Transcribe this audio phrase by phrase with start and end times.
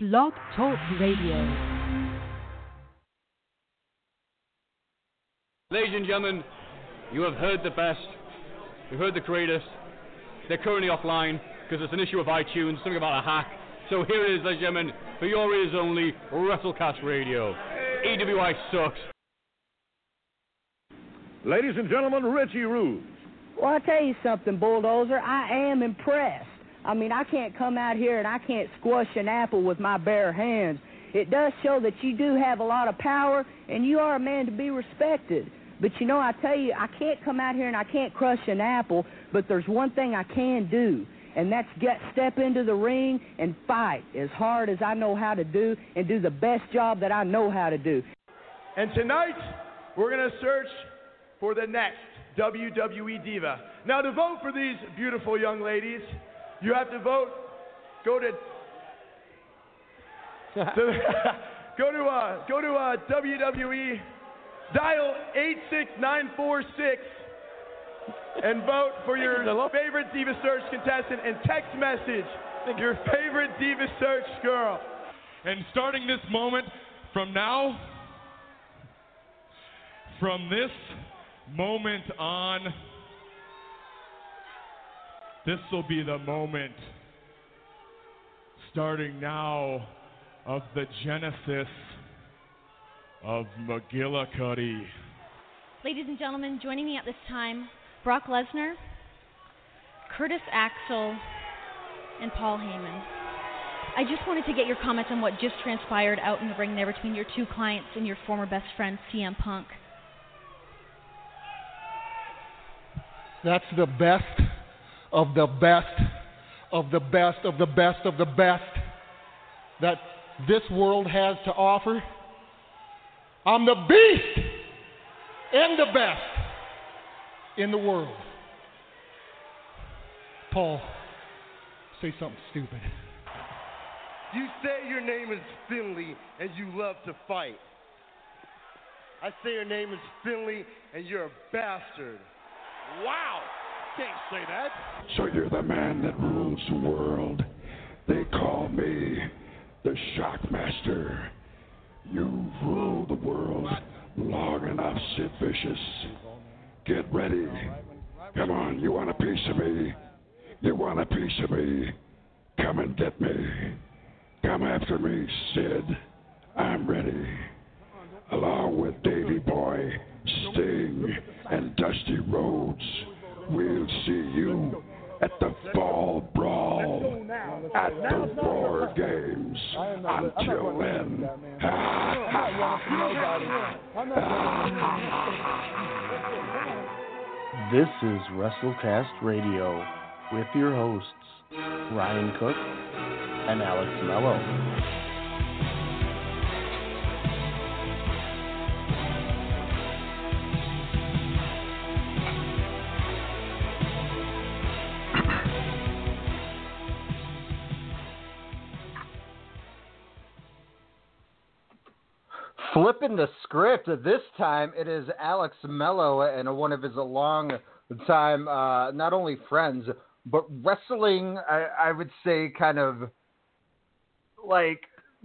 [0.00, 1.34] Blog Talk Radio.
[5.72, 6.44] Ladies and gentlemen,
[7.12, 7.98] you have heard the best.
[8.92, 9.66] You've heard the greatest.
[10.46, 13.48] They're currently offline because it's an issue of iTunes, something about a hack.
[13.90, 17.56] So here it is, ladies and gentlemen, for your ears only, WrestleCast Radio.
[18.06, 19.00] EWI sucks.
[21.44, 23.02] Ladies and gentlemen, Richie Rude.
[23.60, 25.18] Well, I tell you something, Bulldozer.
[25.18, 26.46] I am impressed.
[26.88, 29.98] I mean, I can't come out here and I can't squash an apple with my
[29.98, 30.80] bare hands.
[31.12, 34.18] It does show that you do have a lot of power and you are a
[34.18, 35.50] man to be respected.
[35.82, 38.38] But you know, I tell you, I can't come out here and I can't crush
[38.46, 41.06] an apple, but there's one thing I can do,
[41.36, 45.34] and that's get step into the ring and fight as hard as I know how
[45.34, 48.02] to do and do the best job that I know how to do.
[48.76, 49.36] And tonight,
[49.96, 50.66] we're going to search
[51.38, 51.98] for the next
[52.38, 53.60] WWE Diva.
[53.86, 56.00] Now, to vote for these beautiful young ladies,
[56.60, 57.28] you have to vote.
[58.04, 58.30] Go to.
[60.54, 60.64] to
[61.78, 64.00] go to uh, go to uh, WWE.
[64.74, 67.00] Dial eight six nine four six
[68.42, 72.26] and vote for your favorite Diva Search contestant and text message
[72.76, 74.80] your favorite Diva Search girl.
[75.44, 76.66] And starting this moment
[77.12, 77.78] from now,
[80.20, 80.70] from this
[81.54, 82.60] moment on,
[85.48, 86.74] this will be the moment,
[88.70, 89.88] starting now,
[90.44, 91.66] of the genesis
[93.24, 94.84] of McGillicuddy.
[95.86, 97.66] Ladies and gentlemen, joining me at this time,
[98.04, 98.74] Brock Lesnar,
[100.18, 101.16] Curtis Axel,
[102.20, 103.02] and Paul Heyman.
[103.96, 106.76] I just wanted to get your comments on what just transpired out in the ring
[106.76, 109.66] there between your two clients and your former best friend, CM Punk.
[113.42, 114.48] That's the best
[115.12, 115.86] of the best
[116.72, 118.62] of the best of the best of the best
[119.80, 119.98] that
[120.46, 122.02] this world has to offer.
[123.46, 124.46] I'm the beast
[125.54, 126.20] and the best
[127.56, 128.14] in the world.
[130.52, 130.80] Paul,
[132.00, 132.80] say something stupid.
[134.34, 137.56] You say your name is Finley and you love to fight.
[139.22, 140.64] I say your name is Finley
[140.94, 142.18] and you're a bastard.
[143.04, 143.40] Wow!
[143.98, 144.68] Say that.
[145.16, 147.42] So you're the man that rules the world.
[148.06, 149.18] They call me
[149.82, 151.30] the Shockmaster.
[152.04, 153.66] You've ruled the world
[154.16, 155.78] long enough, Sid Vicious.
[156.86, 157.48] Get ready.
[158.36, 159.92] Come on, you want a piece of me?
[160.60, 161.90] You want a piece of me?
[162.58, 163.34] Come and get me.
[164.44, 165.96] Come after me, Sid.
[166.56, 167.26] I'm ready.
[168.30, 169.90] Along with Davy Boy,
[170.52, 171.16] Sting,
[171.50, 172.82] and Dusty Rhodes,
[173.50, 174.82] we'll see you
[175.20, 177.26] at the Fall Brawl
[177.74, 179.58] at the War Games.
[179.76, 181.28] Until then,
[187.72, 189.84] This is WrestleCast Radio
[190.32, 191.08] with your hosts,
[191.92, 194.77] Ryan Cook and Alex Mello.
[212.74, 217.52] Flipping the script, this time it is Alex Mello and one of his long
[218.06, 219.86] time, uh, not only friends,
[220.26, 223.10] but wrestling, I, I would say, kind of
[224.44, 224.82] like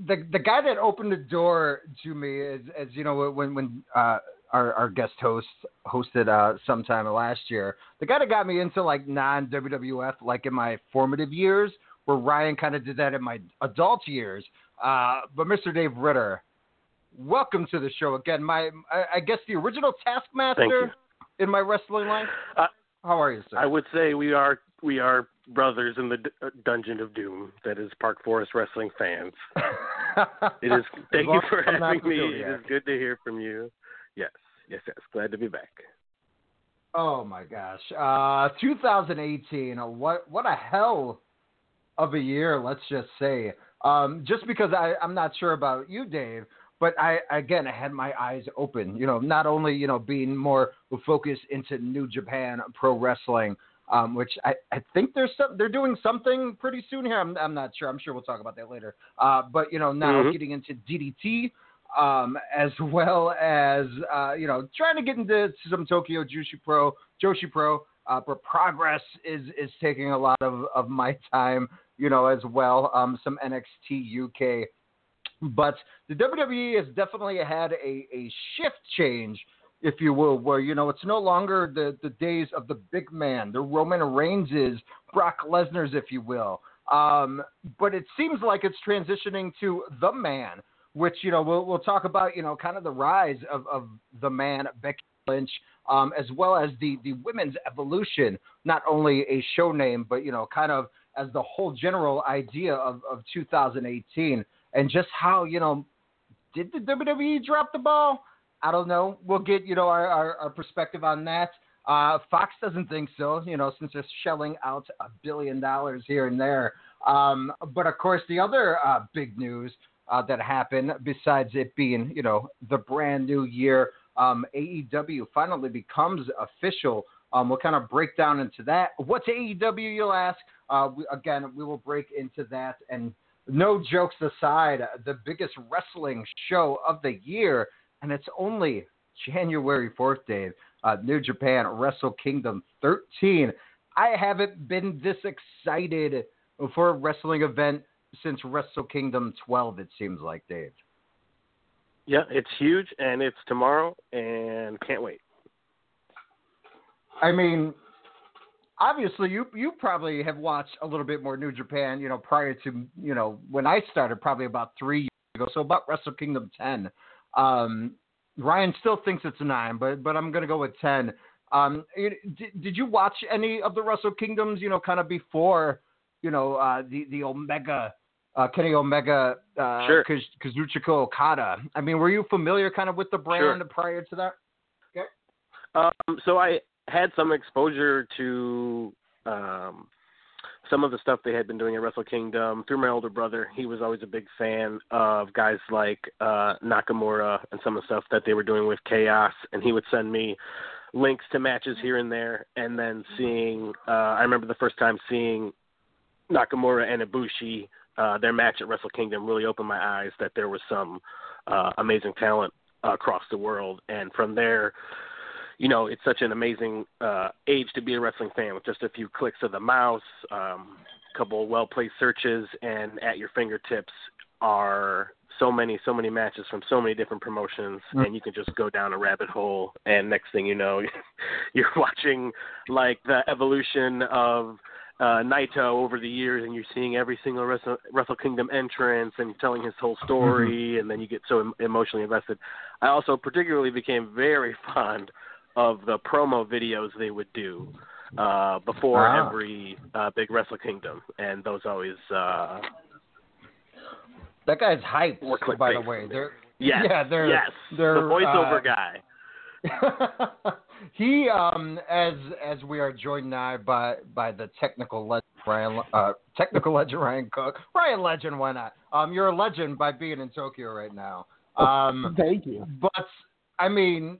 [0.07, 3.83] the the guy that opened the door to me is, as you know, when when
[3.95, 4.19] uh,
[4.51, 5.47] our our guest host
[5.85, 10.45] hosted uh, sometime last year, the guy that got me into like non WWF, like
[10.45, 11.71] in my formative years,
[12.05, 14.45] where Ryan kind of did that in my adult years.
[14.83, 15.73] Uh, but Mr.
[15.73, 16.41] Dave Ritter,
[17.17, 18.43] welcome to the show again.
[18.43, 20.93] My, I, I guess the original Taskmaster
[21.39, 22.27] in my wrestling life.
[22.57, 22.67] Uh,
[23.03, 23.57] How are you, sir?
[23.57, 27.51] I would say we are we are brothers in the d- uh, Dungeon of Doom.
[27.65, 29.33] That is Park Forest Wrestling fans.
[30.61, 30.83] it is.
[31.11, 32.17] Thank you for I'm having me.
[32.17, 33.71] It is good to hear from you.
[34.15, 34.31] Yes,
[34.69, 34.97] yes, yes.
[35.11, 35.71] Glad to be back.
[36.95, 39.79] Oh my gosh, uh, 2018.
[39.79, 41.21] uh, What what a hell
[41.97, 42.59] of a year.
[42.59, 43.53] Let's just say.
[43.83, 46.45] Um, just because I I'm not sure about you, Dave,
[46.83, 48.97] but I again I had my eyes open.
[48.97, 50.71] You know, not only you know being more
[51.05, 53.55] focused into New Japan Pro Wrestling.
[53.91, 57.19] Um, which I, I think there's some, they're doing something pretty soon here.
[57.19, 57.89] I'm, I'm not sure.
[57.89, 58.95] I'm sure we'll talk about that later.
[59.17, 60.31] Uh, but you know now Mhm.
[60.31, 61.51] getting into DDT,
[61.97, 66.93] um, as well as uh, you know trying to get into some Tokyo Joshi Pro,
[67.21, 67.85] Joshi Pro.
[68.07, 72.43] Uh, but progress is is taking a lot of, of my time you know, as
[72.43, 72.91] well.
[72.93, 74.67] Um, some NXT UK.
[75.49, 75.75] But
[76.07, 79.39] the WWE has definitely had a, a shift change,
[79.81, 83.11] if you will, where, you know, it's no longer the, the days of the big
[83.11, 84.49] man, the Roman Reigns
[85.13, 86.61] Brock Lesnar's, if you will.
[86.91, 87.43] Um,
[87.79, 90.61] but it seems like it's transitioning to the man,
[90.93, 93.89] which, you know, we'll, we'll talk about, you know, kind of the rise of, of
[94.21, 95.51] the man, Becky Lynch,
[95.89, 100.31] um, as well as the, the women's evolution, not only a show name, but, you
[100.31, 100.87] know, kind of
[101.17, 105.85] as the whole general idea of, of 2018 and just how, you know,
[106.53, 108.23] did the WWE drop the ball?
[108.61, 109.19] I don't know.
[109.25, 111.51] We'll get, you know, our, our, our perspective on that.
[111.85, 116.27] Uh, Fox doesn't think so, you know, since they're shelling out a billion dollars here
[116.27, 116.73] and there.
[117.05, 119.71] Um, but of course, the other uh, big news
[120.09, 125.69] uh, that happened, besides it being, you know, the brand new year, um, AEW finally
[125.69, 127.03] becomes official.
[127.33, 128.91] Um, we'll kind of break down into that.
[128.97, 130.37] What's AEW, you'll ask?
[130.69, 132.77] Uh, we, again, we will break into that.
[132.89, 133.13] And
[133.47, 137.67] no jokes aside, the biggest wrestling show of the year,
[138.01, 138.85] and it's only
[139.27, 140.53] January 4th, Dave.
[140.83, 143.53] Uh, New Japan Wrestle Kingdom 13.
[143.95, 146.25] I haven't been this excited
[146.75, 147.83] for a wrestling event
[148.21, 150.71] since Wrestle Kingdom 12, it seems like, Dave.
[152.05, 155.21] Yeah, it's huge, and it's tomorrow, and can't wait.
[157.21, 157.73] I mean,
[158.79, 162.53] obviously, you you probably have watched a little bit more New Japan, you know, prior
[162.53, 165.47] to you know when I started, probably about three years ago.
[165.53, 166.89] So about Wrestle Kingdom 10.
[167.35, 167.93] Um,
[168.37, 171.13] Ryan still thinks it's a nine, but but I'm gonna go with 10.
[171.51, 172.13] Um, did,
[172.61, 174.59] did you watch any of the Wrestle Kingdoms?
[174.61, 175.81] You know, kind of before,
[176.21, 177.93] you know, uh, the the Omega
[178.35, 180.03] uh, Kenny Omega, uh, sure.
[180.43, 181.57] Kazuchika Okada.
[181.75, 183.65] I mean, were you familiar kind of with the brand Sure.
[183.65, 184.33] prior to that?
[184.95, 185.07] Okay.
[185.75, 188.93] Um, so I had some exposure to
[189.25, 189.87] um,
[190.69, 193.47] some of the stuff they had been doing at Wrestle Kingdom through my older brother.
[193.55, 197.87] He was always a big fan of guys like uh, Nakamura and some of the
[197.87, 200.35] stuff that they were doing with Chaos, and he would send me
[200.93, 202.45] links to matches here and there.
[202.55, 205.51] And then seeing, uh, I remember the first time seeing
[206.31, 210.49] Nakamura and Ibushi, uh, their match at Wrestle Kingdom really opened my eyes that there
[210.49, 210.99] was some
[211.47, 212.53] uh, amazing talent
[212.83, 213.81] uh, across the world.
[213.89, 214.73] And from there,
[215.57, 218.83] you know, it's such an amazing uh, age to be a wrestling fan with just
[218.83, 220.01] a few clicks of the mouse,
[220.31, 220.77] um,
[221.13, 223.93] a couple well placed searches, and at your fingertips
[224.41, 228.05] are so many, so many matches from so many different promotions, Mm.
[228.05, 229.73] and you can just go down a rabbit hole.
[229.85, 230.81] And next thing you know,
[231.53, 232.31] you're watching
[232.69, 234.57] like the evolution of
[234.99, 239.37] uh, Naito over the years, and you're seeing every single Wrestle, Wrestle Kingdom entrance and
[239.39, 242.37] telling his whole story, and then you get so em- emotionally invested.
[242.81, 245.11] I also particularly became very fond
[245.55, 247.67] of the promo videos they would do
[248.17, 249.27] uh, before Ah.
[249.27, 251.95] every uh, big Wrestle Kingdom, and those always.
[252.13, 252.59] Uh,
[254.45, 256.05] That guy's hyped, More clickbait by the way.
[256.07, 259.01] They're, yes, yeah, they're, yes, they're, the voiceover uh, guy.
[260.93, 262.13] he, um, as
[262.45, 267.29] as we are joined now by by the technical legend Ryan, uh, technical legend Ryan
[267.31, 268.73] Cook, Ryan Legend, why not?
[268.91, 271.25] Um, you're a legend by being in Tokyo right now.
[271.55, 272.65] Um, Thank you.
[272.81, 272.91] but
[273.63, 274.19] I mean,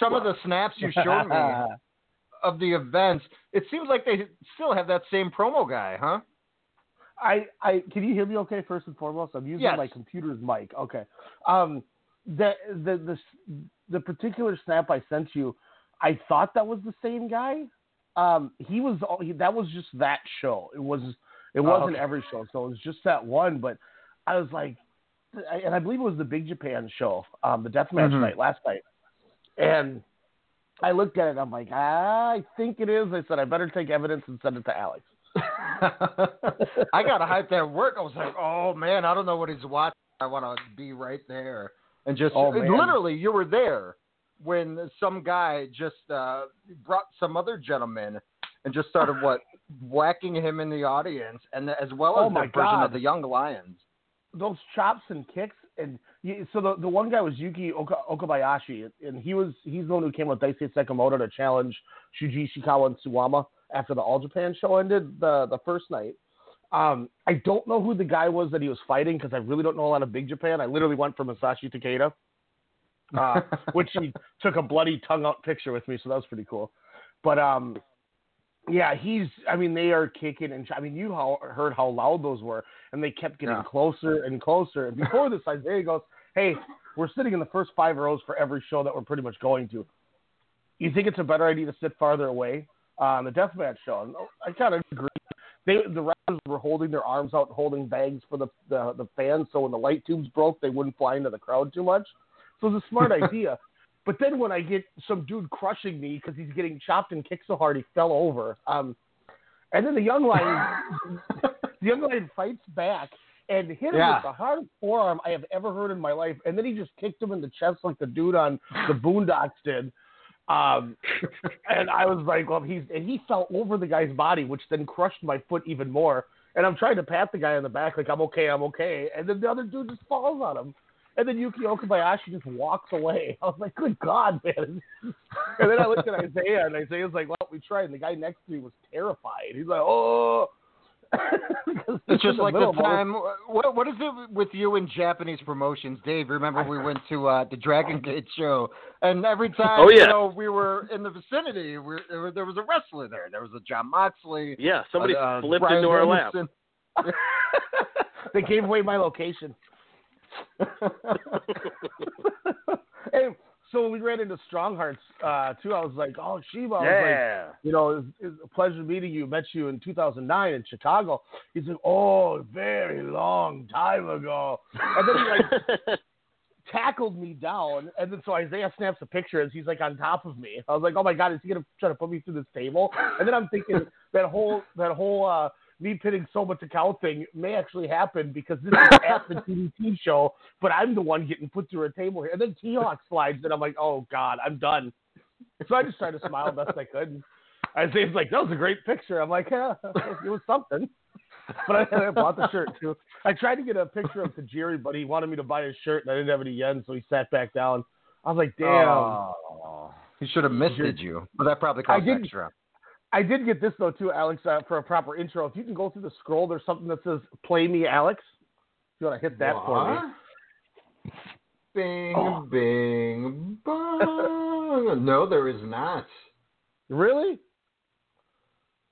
[0.00, 1.36] some of the snaps you showed me
[2.42, 6.20] of the events, it seems like they still have that same promo guy, huh?
[7.20, 9.34] I, I can you hear me okay first and foremost?
[9.34, 9.76] I'm using Yes.
[9.76, 10.72] my computer's mic.
[10.78, 11.04] Okay.
[11.46, 11.82] Um
[12.26, 12.52] the
[12.84, 13.18] the the
[13.88, 15.56] the particular snap I sent you,
[16.02, 17.64] I thought that was the same guy.
[18.16, 20.70] Um he was all- he, that was just that show.
[20.74, 21.00] It was
[21.54, 22.02] it Oh, wasn't okay.
[22.06, 23.78] every show, so it was just that one, but
[24.26, 24.85] I was like I-
[25.34, 28.20] and I believe it was the Big Japan show, um the deathmatch Mhm.
[28.20, 28.82] night last night.
[29.58, 30.02] And
[30.82, 33.12] I looked at it and I'm like, I think it is.
[33.12, 35.02] I said I better take evidence and send it to Alex.
[35.36, 37.96] I got a hyped at work.
[37.98, 39.96] I was like, oh man, I don't know what he's watching.
[40.20, 41.72] I want to be right there
[42.06, 43.96] and just Oh, literally, you were there
[44.42, 46.44] when some guy just uh,
[46.84, 48.20] brought some other gentleman
[48.64, 49.40] and just started what
[49.80, 53.00] whacking him in the audience, and as well Oh, as my the version of the
[53.00, 53.76] Young Lions.
[54.38, 58.90] Those chops and kicks and you, so the the one guy was Yuki Oka, Okabayashi
[59.06, 61.76] and he was he's the one who came with Daisuke Sekimoto to challenge
[62.20, 66.14] Shuji Ishikawa and Suwama after the All Japan show ended the the first night.
[66.72, 69.62] Um, I don't know who the guy was that he was fighting because I really
[69.62, 70.60] don't know a lot of Big Japan.
[70.60, 72.12] I literally went for Masashi Takeda,
[73.16, 73.40] uh,
[73.72, 74.12] which he
[74.42, 76.72] took a bloody tongue out picture with me, so that was pretty cool.
[77.22, 77.76] But um,
[78.68, 79.28] yeah, he's.
[79.48, 80.68] I mean, they are kicking and.
[80.76, 83.62] I mean, you how, heard how loud those were, and they kept getting Yeah.
[83.62, 84.88] closer and closer.
[84.88, 86.02] And before this, Isaiah goes,
[86.34, 86.56] "Hey,
[86.96, 89.68] we're sitting in the first five rows for every show that we're pretty much going
[89.68, 89.86] to.
[90.78, 92.66] You think it's a better idea to sit farther away
[92.98, 94.14] on the deathmatch show?" And
[94.46, 95.08] I kind of agree.
[95.64, 99.48] they the wrestlers were holding their arms out, holding bags for the, the the fans,
[99.52, 102.06] so when the light tubes broke, they wouldn't fly into the crowd too much.
[102.60, 103.58] So it was a smart idea.
[104.04, 107.48] But then when I get some dude crushing me because he's getting chopped and kicked
[107.48, 108.94] so hard he fell over, um,
[109.72, 110.64] and then the young lion,
[111.80, 113.10] the young lion fights back
[113.48, 114.14] and hit him Yeah.
[114.16, 116.90] with the hardest forearm I have ever heard in my life, and then he just
[117.00, 119.92] kicked him in the chest like the dude on the Boondocks did.
[120.48, 120.96] Um,
[121.68, 124.86] and I was like, well, he's and he fell over the guy's body, which then
[124.86, 126.26] crushed my foot even more.
[126.54, 129.08] And I'm trying to pat the guy on the back, like I'm okay, I'm okay,
[129.16, 130.74] and then the other dude just falls on him.
[131.18, 133.38] And then Yuki Okabayashi just walks away.
[133.42, 134.80] I was like, good God, man.
[135.02, 137.84] and then I looked at Isaiah, and Isaiah's like, well, we tried.
[137.86, 139.54] And the guy next to me was terrified.
[139.54, 140.48] He's like, oh.
[142.08, 143.12] It's just like the middle of all this- time.
[143.48, 146.28] What what is it with you and Japanese promotions, Dave?
[146.30, 148.68] Remember we went to uh, the Dragon Gate show,
[149.02, 150.02] and every time Oh, yeah.
[150.02, 153.28] you know we were in the vicinity, we there was- there was a wrestler there.
[153.30, 154.56] There was a John Moxley.
[154.58, 156.32] Yeah, somebody uh, flipped Brian into our lap.
[158.34, 159.54] They gave away my location.
[163.12, 163.28] hey,
[163.72, 166.82] so when we ran into Strong Hearts uh, too, I was like, "Oh, CIMA," I
[166.82, 167.44] was Yeah.
[167.46, 169.26] like, you know, it's, it's a pleasure meeting you.
[169.26, 171.22] Met you in 2009 in Chicago.
[171.54, 175.98] He's like, "Oh, very long time ago," and then he like
[176.70, 180.26] tackled me down, and then so Isaiah snaps a picture as he's like on top
[180.26, 180.62] of me.
[180.68, 182.46] I was like, "Oh my god, is he gonna try to put me through this
[182.54, 185.48] table?" And then I'm thinking that whole that whole uh,
[185.80, 189.34] me pitting Soma Takao thing may actually happen because this is at the
[189.80, 192.30] DDT show, but I'm the one getting put through a table here.
[192.32, 194.92] And then T Hawk slides, and I'm like, "Oh god, I'm done."
[195.68, 197.08] So I just tried to smile best I could.
[197.08, 197.22] And
[197.76, 199.74] Isaiah's like, "That was a great picture." I'm like, "Yeah,
[200.24, 200.88] it was something."
[201.68, 202.96] But I, I bought the shirt too.
[203.24, 205.76] I tried to get a picture of Tajiri, but he wanted me to buy his
[205.84, 207.84] shirt, and I didn't have any yen, so he sat back down.
[208.24, 212.04] I was like, "Damn." Oh, he should have misted you, but that probably cost I
[212.04, 212.50] did- extra.
[213.16, 215.46] I did get this though too, Alex, uh, for a proper intro.
[215.46, 219.00] If you can go through the scroll, there's something that says "Play Me, Alex." If
[219.00, 219.90] you want to hit that for
[221.04, 221.10] me.
[221.74, 222.42] Bing, Oh.
[222.42, 225.02] bing, bong.
[225.06, 226.06] no, there is not.
[226.90, 227.38] Really?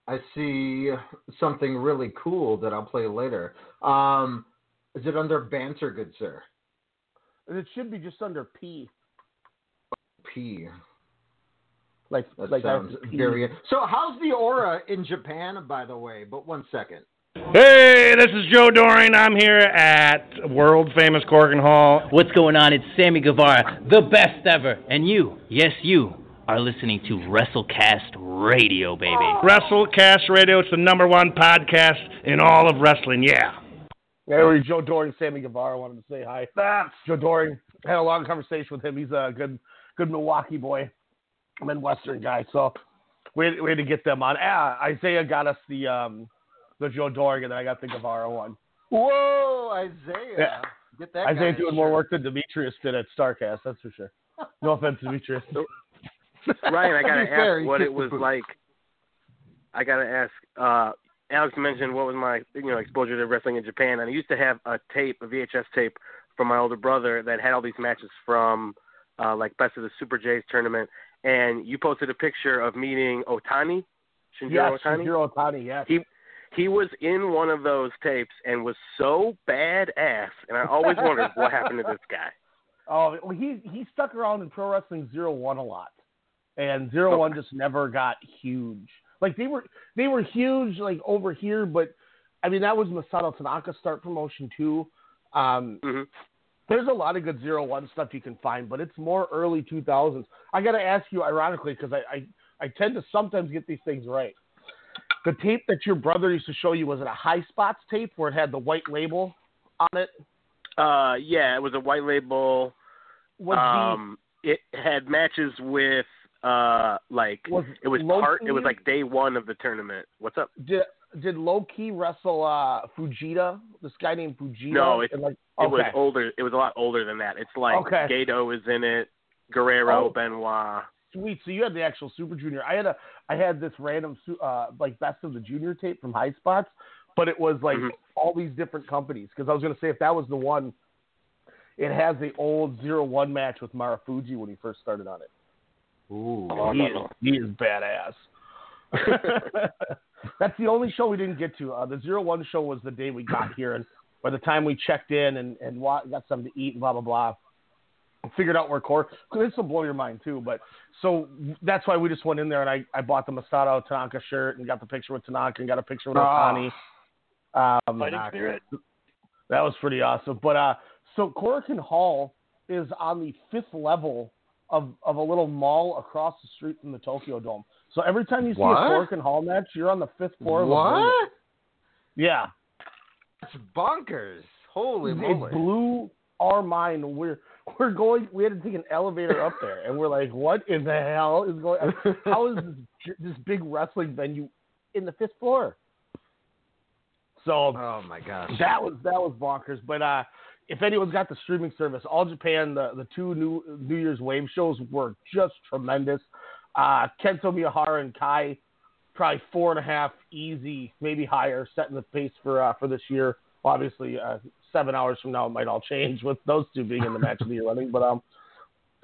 [0.08, 0.90] I see
[1.38, 3.54] something really cool that I'll play later.
[3.82, 4.46] Um,
[4.94, 6.42] is it under banter, good sir?
[7.46, 8.88] It should be just under P.
[10.34, 10.68] P.
[12.14, 13.50] Like That like I have sounds very.
[13.68, 16.22] So, how's the aura in Japan, by the way?
[16.22, 17.00] But one second.
[17.52, 19.16] Hey, this is Joe Doering.
[19.16, 22.06] I'm here at world famous Korakuen Hall.
[22.10, 22.72] What's going on?
[22.72, 24.78] It's Sammy Guevara, the best ever.
[24.88, 26.14] And you, yes, you,
[26.46, 29.16] are listening to WrestleCast Radio, baby.
[29.42, 30.60] WrestleCast Radio.
[30.60, 33.24] It's the number one podcast in all of wrestling.
[33.24, 33.58] Yeah.
[34.28, 36.46] Yeah, we're Joe Doering, Sammy Guevara wanted to say hi.
[36.54, 38.96] That's Joe Doering had a long conversation with him.
[38.96, 39.58] He's a good,
[39.96, 40.90] good Milwaukee boy,
[41.62, 42.44] Midwestern guy.
[42.52, 42.72] So
[43.34, 44.36] we had, we had to get them on.
[44.40, 46.28] Ah, Isaiah got us the um,
[46.80, 48.56] the Joe Doering, and then I got the Guevara one.
[48.90, 50.34] Whoa, Isaiah.
[50.38, 50.62] Yeah.
[50.98, 53.60] Get that Isaiah guy a doing more work than Demetrius did at Starcast.
[53.64, 54.12] That's for sure.
[54.62, 55.42] No offense, Demetrius.
[56.70, 58.44] Ryan, I gotta be fair, ask what it was like.
[59.72, 60.32] I gotta ask.
[60.56, 60.92] uh
[61.30, 64.28] Alex mentioned what was my you know exposure to wrestling in Japan, and I used
[64.28, 65.96] to have a tape, a VHS tape
[66.36, 68.74] from my older brother that had all these matches from
[69.18, 70.88] uh like Best of the Super J's tournament.
[71.24, 73.84] And you posted a picture of meeting Otani,
[74.40, 74.98] Shinjiro Yes, Otani.
[74.98, 75.86] Shinjiro Otani, yes.
[75.88, 76.00] He
[76.54, 81.30] he was in one of those tapes and was so badass, and I always wondered
[81.34, 82.28] what happened to this guy.
[82.86, 85.92] Oh, well, he he stuck around in Pro Wrestling Zero One a lot,
[86.58, 88.90] and Zero One just never got huge.
[89.22, 89.64] Like they were
[89.96, 91.94] they were huge like over here, but
[92.42, 94.86] I mean that was Masato Tanaka start promotion too.
[95.32, 95.80] Um,
[96.68, 99.62] There's a lot of good Zero One stuff you can find, but it's more early
[99.62, 100.24] 2000s.
[100.52, 102.26] I got to ask you, ironically, because I, I
[102.60, 104.34] I tend to sometimes get these things right.
[105.24, 108.12] The tape that your brother used to show you was it a High Spots tape
[108.16, 109.34] where it had the white label
[109.80, 110.08] on it?
[110.78, 112.74] Uh, yeah, it was a white label.
[113.38, 116.06] Was the- um, it had matches with
[116.42, 118.42] uh, like Was it was part.
[118.46, 120.06] It was like day one of the tournament.
[120.18, 120.50] What's up?
[120.66, 120.82] Did
[121.20, 123.60] did Low Ki wrestle uh, Fujita?
[123.82, 124.72] This guy named Fujita.
[124.72, 126.32] No, it, And, like, it was older.
[126.36, 127.36] It was a lot older than that.
[127.38, 128.06] It's like Okay.
[128.08, 129.08] Gato is in it,
[129.52, 130.10] Guerrero, Oh.
[130.10, 130.82] Benoit.
[131.12, 131.38] Sweet.
[131.44, 132.62] So you had the actual Super Junior.
[132.64, 132.96] I had a
[133.28, 136.68] I had this random su- uh, like best of the junior tape from High Spots,
[137.16, 137.90] but it was like Mhm.
[138.16, 139.28] all these different companies.
[139.28, 140.72] Because I was gonna say if that was the one,
[141.78, 145.30] it has the old zero one match with Marufuji when he first started on it.
[146.12, 148.14] Ooh, Oh, he, no, is, he is badass.
[150.40, 151.72] That's the only show we didn't get to.
[151.72, 153.84] Uh, the zero one show was the day we got here, and
[154.22, 157.02] by the time we checked in and and got something to eat and blah blah
[157.02, 157.34] blah,
[158.36, 159.08] figured out where core.
[159.32, 160.42] This will blow your mind too.
[160.44, 160.60] But
[161.02, 161.28] so
[161.62, 164.58] that's why we just went in there and I, I bought the Masato Tanaka shirt
[164.58, 166.70] and got the picture with Tanaka and got a picture with Otani.
[167.54, 168.62] Um, Fighting spirit.
[169.48, 170.40] that was pretty awesome.
[170.42, 170.74] But uh,
[171.14, 172.34] so Korakuen Hall
[172.68, 174.32] is on the fifth level
[174.70, 177.64] of of a little mall across the street from the Tokyo Dome.
[177.94, 178.72] So every time you see What?
[178.76, 180.66] a Korakuen Hall match, you're on the fifth floor.
[180.66, 181.30] What?
[182.16, 182.46] Yeah.
[183.40, 184.42] That's bonkers.
[184.72, 185.52] Holy it moly.
[185.52, 186.10] blew
[186.40, 187.04] our mind.
[187.04, 187.38] We're
[187.78, 188.28] we're going.
[188.32, 191.44] We had to take an elevator up there, and we're like, "What in the hell
[191.44, 191.92] is going?
[192.24, 192.56] How is
[193.06, 194.48] this this big wrestling venue
[194.94, 195.76] in the fifth floor?"
[197.44, 199.80] So, oh my gosh, that was that was bonkers.
[199.86, 200.24] But uh,
[200.68, 204.48] if anyone's got the streaming service, All Japan, the the two new New Year's Wave
[204.54, 206.20] shows were just tremendous.
[206.76, 208.58] Uh, Kento Miyahara and Kai,
[209.14, 213.02] probably four and a half, easy, maybe higher, setting the pace for uh, for this
[213.08, 213.36] year.
[213.64, 214.38] Obviously, uh,
[214.72, 217.40] seven hours from now, it might all change with those two being in the match
[217.40, 217.90] of the year running.
[217.90, 218.22] But um,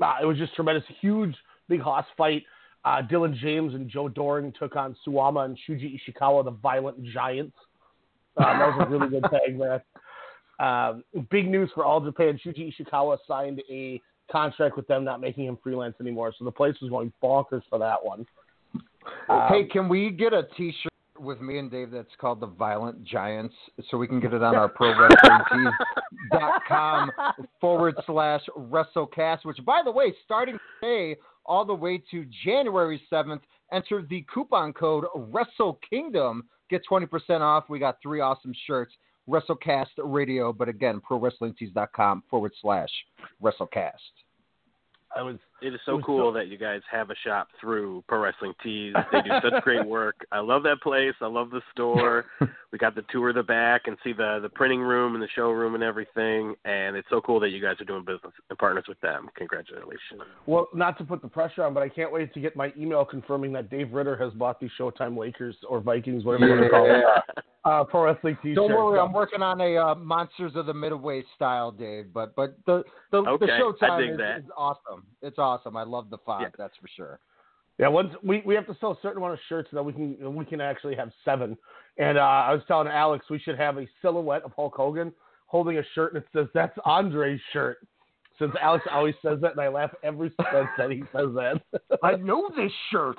[0.03, 1.35] uh, it was just tremendous, huge,
[1.69, 2.45] big hoss fight.
[2.85, 7.57] Uh, Dylan James and Joe Doering took on Suwama and Shuji Ishikawa, the Violent Giants.
[8.37, 9.83] Um, that was a really good tag match.
[10.59, 12.39] Um, big news for All Japan.
[12.45, 16.32] Shuji Ishikawa signed a contract with them, not making him freelance anymore.
[16.38, 18.26] So the place was going bonkers for that one.
[19.28, 23.04] Um, hey, can we get a T-shirt with me and Dave that's called the Violent
[23.04, 23.54] Giants,
[23.90, 27.10] so we can get it on our ProWrestlingTees.com
[27.60, 29.44] forward slash WrestleCast.
[29.44, 34.72] Which, by the way, starting today all the way to January seventh, enter the coupon
[34.72, 36.44] code Wrestle Kingdom.
[36.70, 37.64] Get twenty percent off.
[37.68, 38.94] We got three awesome shirts.
[39.30, 42.90] WrestleCast Radio, but again, ProWrestlingTees.com forward slash
[43.42, 43.92] WrestleCast.
[45.16, 45.37] I was.
[45.62, 48.55] It is so was cool so- that you guys have a shop through Pro Wrestling
[48.62, 48.95] Tees.
[49.12, 50.25] They do such great work.
[50.31, 51.14] I love that place.
[51.21, 52.26] I love the store.
[52.73, 55.29] we got the tour of the back and see the the printing room and the
[55.35, 56.55] showroom and everything.
[56.64, 59.29] And it's so cool that you guys are doing business and partners with them.
[59.37, 60.23] Congratulations.
[60.47, 63.05] Well, not to put the pressure on, but I can't wait to get my email
[63.05, 66.71] confirming that Dave Ritter has bought these Showtime Lakers or Vikings, whatever you want to
[66.71, 68.57] call it, uh, Pro Wrestling T-shirt.
[68.57, 72.07] Don't worry, I'm working on a uh, Monsters of the Midway style, Dave.
[72.12, 75.05] But but the the, Okay, the Showtime dig is, awesome.
[75.21, 75.50] It's awesome.
[75.76, 76.54] I love the font.
[76.56, 77.21] That's for sure.
[77.78, 79.95] Yeah, once we, we have to sell a certain amount of shirts so that we
[79.95, 81.56] can we can actually have seven.
[81.97, 85.13] And uh, I was telling Alex we should have a silhouette of Hulk Hogan
[85.47, 87.78] holding a shirt and it says that's Andre's shirt.
[88.39, 91.60] Since Alex always says that, and I laugh every time that he says that.
[92.02, 93.19] I know this shirt.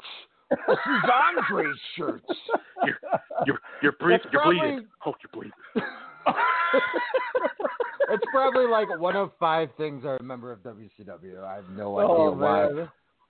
[0.50, 2.24] This is Andre's shirt.
[2.86, 2.98] You're
[3.46, 3.60] you're
[4.02, 4.88] you're, you're bleeding.
[5.00, 5.52] Hulk, you're bleeding.
[8.10, 11.44] it's probably like one of five things I remember of WCW.
[11.44, 12.88] I have no idea Oh, why.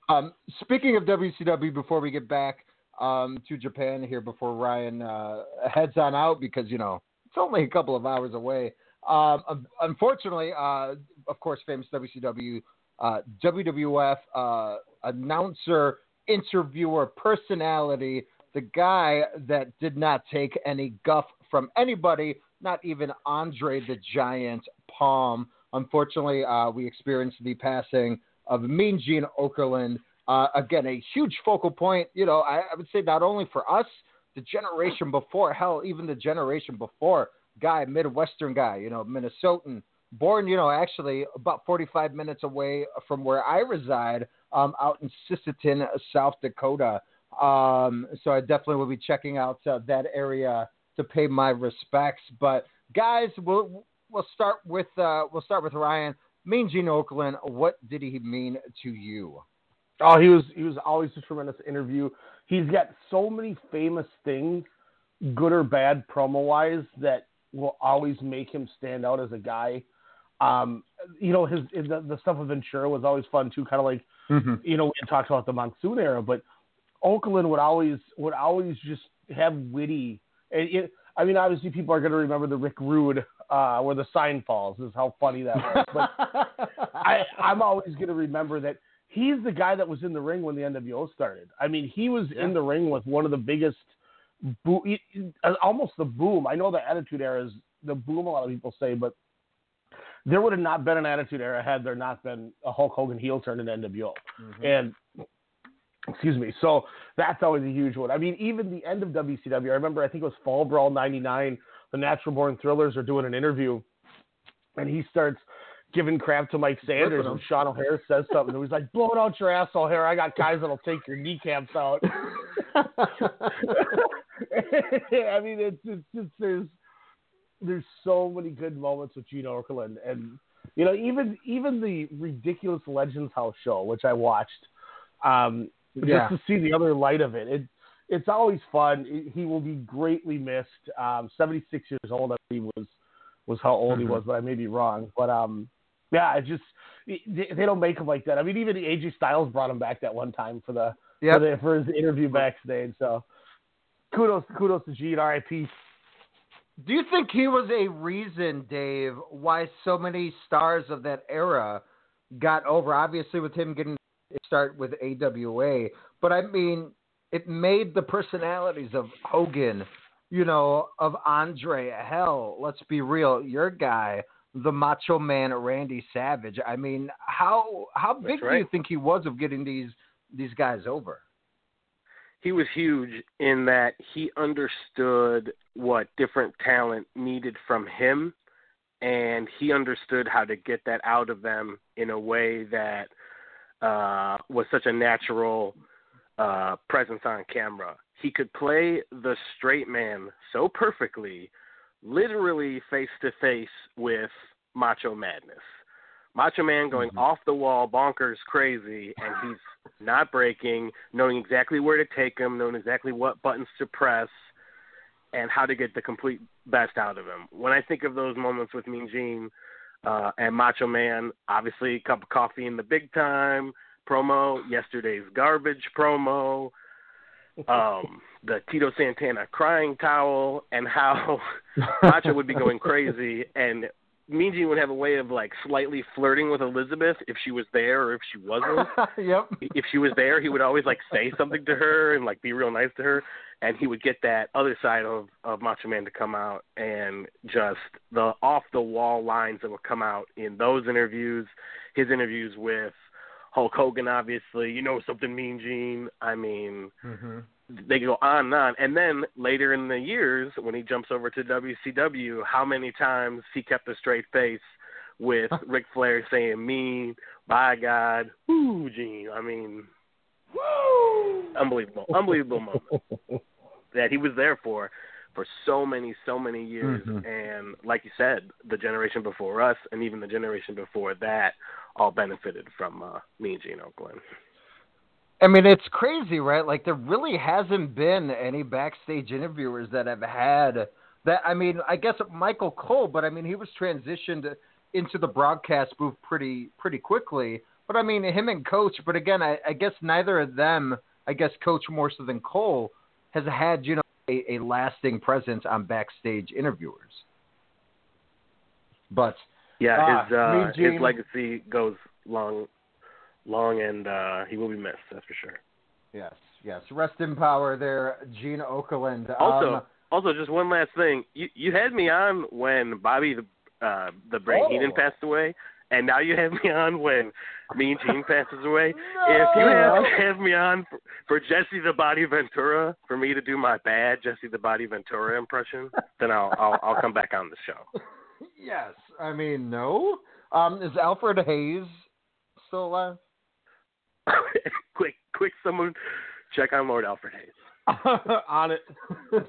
[0.09, 2.65] Um, speaking of WCW, before we get back
[2.99, 7.63] um, to Japan here, before Ryan uh, heads on out, because you know it's only
[7.63, 8.73] a couple of hours away.
[9.07, 10.95] Um, unfortunately, uh,
[11.27, 12.61] of course, famous WCW,
[12.99, 21.71] uh, WWF uh, announcer, interviewer, personality, the guy that did not take any guff from
[21.77, 25.47] anybody, not even Andre the Giant Palm.
[25.73, 29.97] Unfortunately, uh, we experienced the passing of Mean Gene Okerlund.
[30.27, 32.07] Uh, again, a huge focal point.
[32.13, 33.85] You know, I, I would say not only for us,
[34.35, 37.29] the generation before, hell, even the generation before.
[37.61, 43.23] Guy, Midwestern guy, you know, Minnesotan, born, you know, actually about 45 minutes away from
[43.23, 47.01] where I reside, um, out in Sisseton, South Dakota.
[47.41, 52.23] Um, so I definitely will be checking out uh, that area to pay my respects.
[52.39, 56.15] But guys, we'll we'll start with uh, we'll start with Ryan.
[56.45, 59.41] Mean Gene Okerlund, what did he mean to you?
[59.99, 62.09] Oh, he was he was always a tremendous interview.
[62.47, 64.65] He's got so many famous things,
[65.35, 69.83] good or bad, promo wise, that will always make him stand out as a guy.
[70.39, 70.83] Um,
[71.19, 73.63] you know, his, his the, the stuff with Ventura was always fun too.
[73.65, 74.01] Kind of like
[74.63, 76.41] you know we talked about the monsoon era, but
[77.03, 79.03] Okerlund would always would always just
[79.35, 80.19] have witty.
[80.51, 83.95] And it, I mean, obviously people are going to remember the Rick Rude uh, where
[83.95, 84.79] the sign falls.
[84.79, 85.85] Is how funny that was.
[85.93, 90.21] But I, I'm always going to remember that he's the guy that was in the
[90.21, 91.49] ring when the NWO started.
[91.59, 93.77] I mean, he was in the ring with one of the biggest,
[94.63, 94.83] bo-
[95.43, 96.47] uh, almost the boom.
[96.47, 97.51] I know the Attitude Era is
[97.83, 98.27] the boom.
[98.27, 99.13] A lot of people say, but
[100.25, 103.19] there would have not been an Attitude Era had there not been a Hulk Hogan
[103.19, 104.13] heel turn in NWO.
[104.63, 104.93] And
[106.07, 106.53] excuse me.
[106.61, 106.83] So
[107.17, 108.11] that's always a huge one.
[108.11, 109.51] I mean, even the end of WCW.
[109.51, 110.03] I remember.
[110.03, 111.57] I think it was Fall Brawl '99.
[111.91, 113.81] The Natural Born Thrillers are doing an interview,
[114.77, 115.39] and he starts
[115.93, 117.39] giving crap to Mike Sanders, and.
[117.49, 118.55] Sean O'Haire says something.
[118.55, 120.07] And he's like, "Blow it out your asshole hair.
[120.07, 122.01] I got guys that'll take your kneecaps out."
[122.75, 122.85] I
[125.41, 126.67] mean, it's it's just there's
[127.61, 130.37] there's so many good moments with Gene Okerlund, and
[130.75, 134.67] You know, even even the ridiculous Legends House show, which I watched,
[135.23, 136.29] um, Yeah.
[136.29, 137.63] just to see the other light of it, it
[138.09, 139.05] it's always fun.
[139.07, 140.89] It- he will be greatly missed.
[140.97, 142.87] Um, Seventy six years old, I believe was
[143.47, 144.09] was how old he Mhm.
[144.09, 145.11] was, but I may be wrong.
[145.17, 145.67] But um,
[146.11, 146.63] yeah, it just
[147.07, 148.37] they, they don't make him like that.
[148.37, 151.33] I mean, even AJ Styles brought him back that one time for the Yep.
[151.35, 152.93] for, the, for his interview backstage.
[152.99, 153.23] So
[154.13, 155.67] kudos kudos to Gene, R.I.P.
[156.85, 161.81] Do you think he was a reason, Dave, why so many stars of that era
[162.39, 162.93] got over?
[162.93, 163.97] Obviously, with him getting a
[164.45, 165.87] start with AWA,
[166.21, 166.91] but I mean,
[167.31, 169.85] it made the personalities of Hogan,
[170.29, 171.91] you know, of Andre.
[172.05, 176.59] Hell, let's be real, your guy, the Macho Man Randy Savage.
[176.65, 179.89] I mean, how how big do you think he was of getting these
[180.35, 181.21] these guys over?
[182.41, 188.33] he was huge in that he understood what different talent needed from him
[189.01, 193.07] and he understood how to get that out of them in a way that
[193.81, 195.75] uh was such a natural
[196.37, 197.95] uh presence on camera.
[198.21, 201.49] He could play the straight man so perfectly,
[202.03, 203.67] literally face to face
[203.97, 204.29] with
[204.75, 205.57] Macho Madness.
[206.33, 209.57] Macho Man going off the wall, bonkers, crazy, and he's
[209.99, 214.29] not breaking, knowing exactly where to take him, knowing exactly what buttons to press,
[215.33, 217.47] and how to get the complete best out of him.
[217.51, 219.49] When I think of those moments with Mean Gene
[220.05, 223.71] uh, and Macho Man, obviously cup of coffee in the big time
[224.09, 226.71] promo, yesterday's garbage promo,
[227.67, 231.39] um, the Tito Santana crying towel, and how
[232.03, 233.85] Macho would be going crazy, and
[234.31, 237.65] Mean Gene would have a way of like slightly flirting with Elizabeth if she was
[237.73, 238.87] there or if she wasn't.
[239.17, 239.49] yep.
[239.75, 242.53] If she was there, he would always like say something to her and like be
[242.53, 243.23] real nice to her,
[243.61, 247.27] and he would get that other side of of Macho Man to come out and
[247.45, 247.79] just
[248.11, 251.47] the off the wall lines that would come out in those interviews,
[251.93, 252.93] his interviews with
[253.51, 254.71] Hulk Hogan, obviously.
[254.71, 256.07] You know something, Mean Gene.
[256.21, 257.39] I mean, Mm-hmm.
[257.87, 258.75] They go on and on.
[258.79, 263.43] And then later in the years, when he jumps over to WCW, how many times
[263.53, 264.59] he kept a straight face
[265.19, 267.15] with Ric Flair saying "mean,"
[267.47, 269.83] "by God," "Woo, Gene." I mean,
[271.59, 273.43] unbelievable, unbelievable moment
[273.93, 274.91] that he was there for
[275.33, 277.05] for so many, so many years.
[277.07, 277.25] Mhm.
[277.25, 281.53] And like you said, the generation before us, and even the generation before that,
[281.95, 284.19] all benefited from uh, Mean Gene Okerlund.
[285.41, 286.65] I mean, it's crazy, right?
[286.65, 290.87] Like there really hasn't been any backstage interviewers that have had
[291.25, 291.41] that.
[291.43, 294.53] I mean, I guess Michael Cole, but I mean, he was transitioned
[294.93, 297.61] into the broadcast booth pretty pretty quickly.
[297.87, 298.95] But I mean, him and Coach.
[299.05, 300.97] But again, I, I guess neither of them.
[301.27, 302.91] I guess Coach more so than Cole
[303.31, 307.11] has had you know a, a lasting presence on backstage interviewers.
[309.09, 309.35] But
[309.79, 312.67] Yeah, Ah, his uh, Mean his legacy goes long,
[313.45, 314.97] long, and uh, he will be missed.
[315.11, 315.59] That's for sure.
[316.13, 319.33] yes, yes, rest in power, there, Gene Okerlund.
[319.39, 321.23] Also, Um, also, just one last thing.
[321.33, 323.45] You you had me on when Bobby the
[323.85, 324.69] uh, the Brain Oh.
[324.69, 325.55] Heenan passed away,
[325.89, 327.31] and now you have me on when
[327.75, 328.93] Mean Gene passes away.
[329.29, 333.41] If you have, have me on for, for Jesse the Body Ventura for me to
[333.41, 337.49] do my bad Jesse the Body Ventura impression, then I'll I'll, I'll come back on
[337.49, 337.99] the show.
[338.59, 340.17] Yes, I mean no.
[340.51, 341.85] Um, is Alfred Hayes
[342.67, 343.17] still alive?
[344.95, 345.93] quick, quick, someone
[346.55, 347.51] check on Lord Alfred Hayes.
[348.47, 348.81] on it.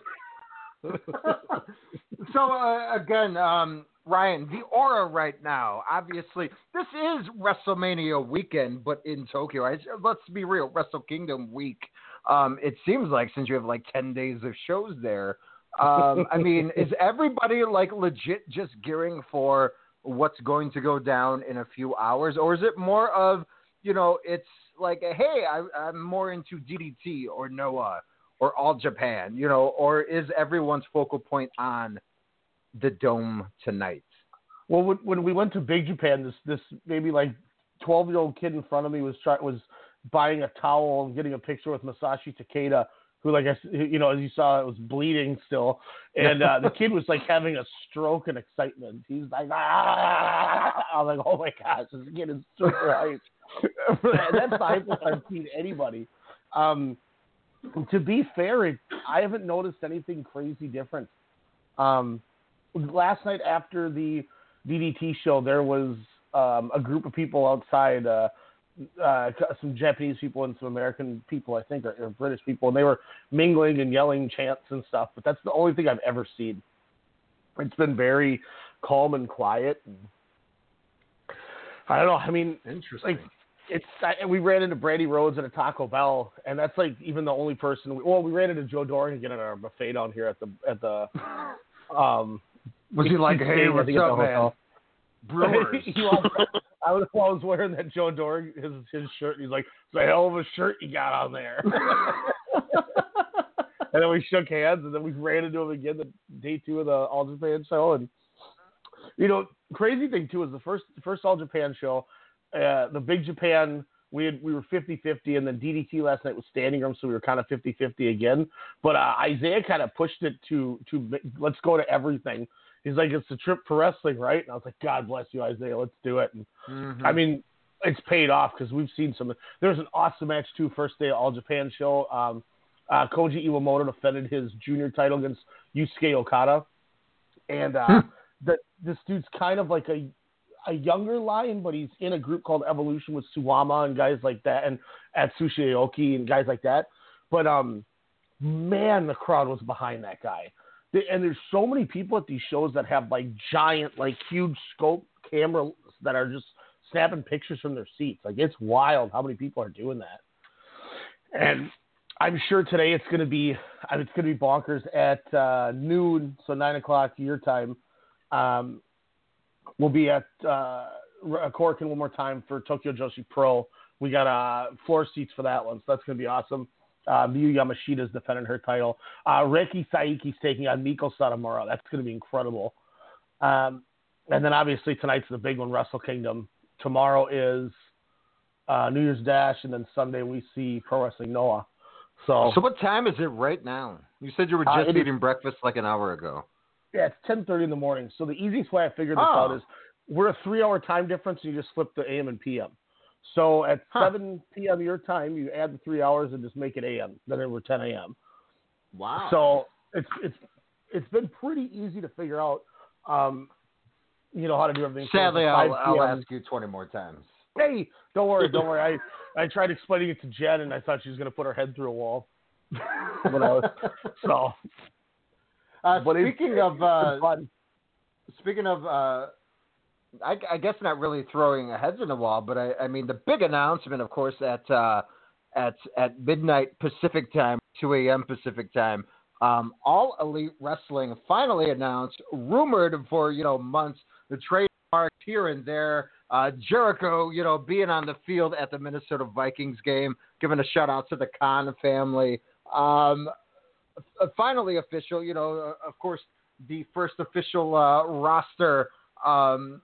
[2.32, 5.82] so uh, again, um, Ryan, the aura right now.
[5.90, 9.64] Obviously, this is WrestleMania weekend, but in Tokyo.
[9.64, 11.78] I, let's be real, Wrestle Kingdom week.
[12.28, 15.36] Um, it seems like since you have like ten days of shows there.
[15.80, 21.42] Um, I mean, is everybody like legit just gearing for what's going to go down
[21.48, 23.44] in a few hours, or is it more of
[23.82, 24.46] you know, it's
[24.78, 28.00] like, hey, I, I'm more into DDT or Noah
[28.38, 31.98] or All Japan, you know, or is everyone's focal point on
[32.80, 34.04] the dome tonight?
[34.68, 37.32] Well, when, we went to Big Japan, this this maybe like
[37.84, 39.60] twelve year old kid in front of me was try, was
[40.10, 42.86] buying a towel and getting a picture with Masashi Takeda,
[43.22, 45.80] who like I you know as you saw it was bleeding still,
[46.16, 49.02] and uh, the kid was like having a stroke in excitement.
[49.08, 50.71] He's like, ah!
[50.92, 53.20] I'm like, oh my gosh, this is super hyped.
[54.02, 56.08] That's the hypest I've seen anybody.
[56.54, 56.96] Um,
[57.90, 58.78] to be fair, it,
[59.08, 61.08] I haven't noticed anything crazy different.
[61.78, 62.20] Um,
[62.74, 64.24] last night after the
[64.68, 65.96] DDT show, there was
[66.34, 68.28] um, a group of people outside, uh,
[69.02, 72.76] uh, some Japanese people and some American people, I think, or, or British people, and
[72.76, 73.00] they were
[73.30, 75.10] mingling and yelling chants and stuff.
[75.14, 76.62] But that's the only thing I've ever seen.
[77.58, 78.40] It's been very
[78.82, 79.82] calm and quiet.
[81.92, 82.14] I don't know.
[82.14, 83.16] I mean, Interesting.
[83.16, 83.20] like
[83.68, 87.24] it's I, we ran into Brandi Rhodes at a Taco Bell, and that's like even
[87.24, 87.94] the only person.
[87.94, 90.48] We, well, we ran into Joe Doering again at our buffet down here at the
[90.68, 91.06] at the.
[91.94, 92.40] Um,
[92.96, 94.26] Was he like, "Hey, I what's think, at up, man?
[94.28, 94.54] hotel.
[95.24, 95.76] Brewers.
[95.84, 96.30] he was,
[96.86, 99.36] I was, I was wearing that Joe Doering his his shirt.
[99.38, 101.62] He's like, "It's a hell of a shirt you got on there."
[103.92, 106.08] and then we shook hands, and then we ran into him again the
[106.40, 107.92] day two of the All Japan show.
[107.92, 108.08] And
[109.16, 112.06] you know, crazy thing too is the first first All Japan show,
[112.54, 113.84] uh, the Big Japan.
[114.10, 117.14] We had, we were 50-50, and then DDT last night was standing room, so we
[117.14, 118.46] were kind of 50-50 again.
[118.82, 122.46] But uh, Isaiah kind of pushed it to to let's go to everything.
[122.84, 124.42] He's like, it's a trip for wrestling, right?
[124.42, 125.78] And I was like, God bless you, Isaiah.
[125.78, 126.30] Let's do it.
[126.34, 127.06] And Mhm.
[127.06, 127.42] I mean,
[127.84, 129.32] it's paid off because we've seen some.
[129.60, 130.70] There's an awesome match too.
[130.76, 132.06] First day of All Japan show.
[132.10, 132.42] Um,
[132.90, 135.40] uh, Koji Iwamoto defended his junior title against
[135.74, 136.66] Yusuke Okada,
[137.48, 138.02] and uh,
[138.44, 140.06] the, this dude's kind of like a
[140.68, 144.42] a younger lion, but he's in a group called Evolution with Suwama and guys like
[144.44, 144.78] that, and
[145.16, 146.86] Atsushi Aoki and guys like that.
[147.32, 147.84] But um,
[148.40, 150.52] man, the crowd was behind that guy.
[150.92, 155.06] And there's so many people at these shows that have like giant, like huge scope
[155.30, 156.44] cameras that are just
[156.90, 158.20] snapping pictures from their seats.
[158.24, 160.20] Like it's wild how many people are doing that.
[161.32, 161.70] And
[162.20, 163.56] I'm sure today it's going to be
[163.90, 167.74] it's going to be bonkers at uh, noon, so nine o'clock your time.
[168.32, 168.80] Um,
[169.78, 170.86] we'll be at uh,
[171.24, 173.68] Korakuen one more time for Tokyo Joshi Pro.
[174.00, 176.66] We got uh, floor seats for that one, so that's going to be awesome.
[177.06, 178.96] Uh, Miyu Yamashita is defending her title.
[179.26, 181.66] Uh, Reika Saiki's taking on Meiko Satomura.
[181.66, 182.74] That's going to be incredible.
[183.40, 183.82] Um,
[184.30, 186.48] and then obviously tonight's the big one, Wrestle Kingdom.
[186.80, 187.26] Tomorrow
[187.66, 187.72] is
[188.68, 191.66] uh, New Year's Dash, and then Sunday we see Pro Wrestling Noah.
[192.26, 193.98] So, So what time is it right now?
[194.20, 196.44] You said you were Uh, just is- eating breakfast like an hour ago.
[196.94, 198.10] Yeah, it's ten thirty in the morning.
[198.18, 199.38] So the easiest way I figured this Oh.
[199.38, 199.62] out is
[200.08, 202.70] we're a three hour time difference, and you just flip the AM and PM.
[203.34, 204.06] So at Huh.
[204.06, 207.18] seven PM your time, you add the three hours and just make it AM.
[207.26, 208.16] Then it were ten AM.
[208.96, 209.28] Wow.
[209.30, 210.36] So it's it's
[210.92, 212.62] it's been pretty easy to figure out.
[213.06, 213.48] Um,
[214.34, 215.08] you know how to do everything.
[215.12, 217.24] Sadly, I'll, I'll ask you 20 more times.
[217.56, 218.98] Hey, don't worry, don't worry.
[219.36, 221.46] I I tried explaining it to Jen, and I thought she was going to put
[221.46, 222.28] her head through a wall.
[223.24, 223.64] Was,
[224.22, 224.52] so,
[225.84, 227.36] Uh, but it's- speaking of uh,
[228.38, 229.26] speaking of, uh,
[230.24, 233.06] I, I guess not really throwing a heads in the wall, but I, I mean
[233.06, 235.02] the big announcement, of course, at uh,
[235.56, 238.24] at at midnight Pacific time, 2 a.m.
[238.24, 239.04] Pacific time.
[239.40, 243.98] Um, All Elite Wrestling finally announced, rumored for you know months,
[244.30, 246.10] the trademark here and there.
[246.30, 250.64] Uh, Jericho, you know, being on the field at the Minnesota Vikings game, giving a
[250.64, 252.40] shout out to the Khan family.
[252.72, 253.28] Um,
[254.20, 255.22] uh, finally official.
[255.22, 256.20] You know, uh, of course,
[256.68, 258.90] the first official uh, roster.
[259.24, 259.82] Um,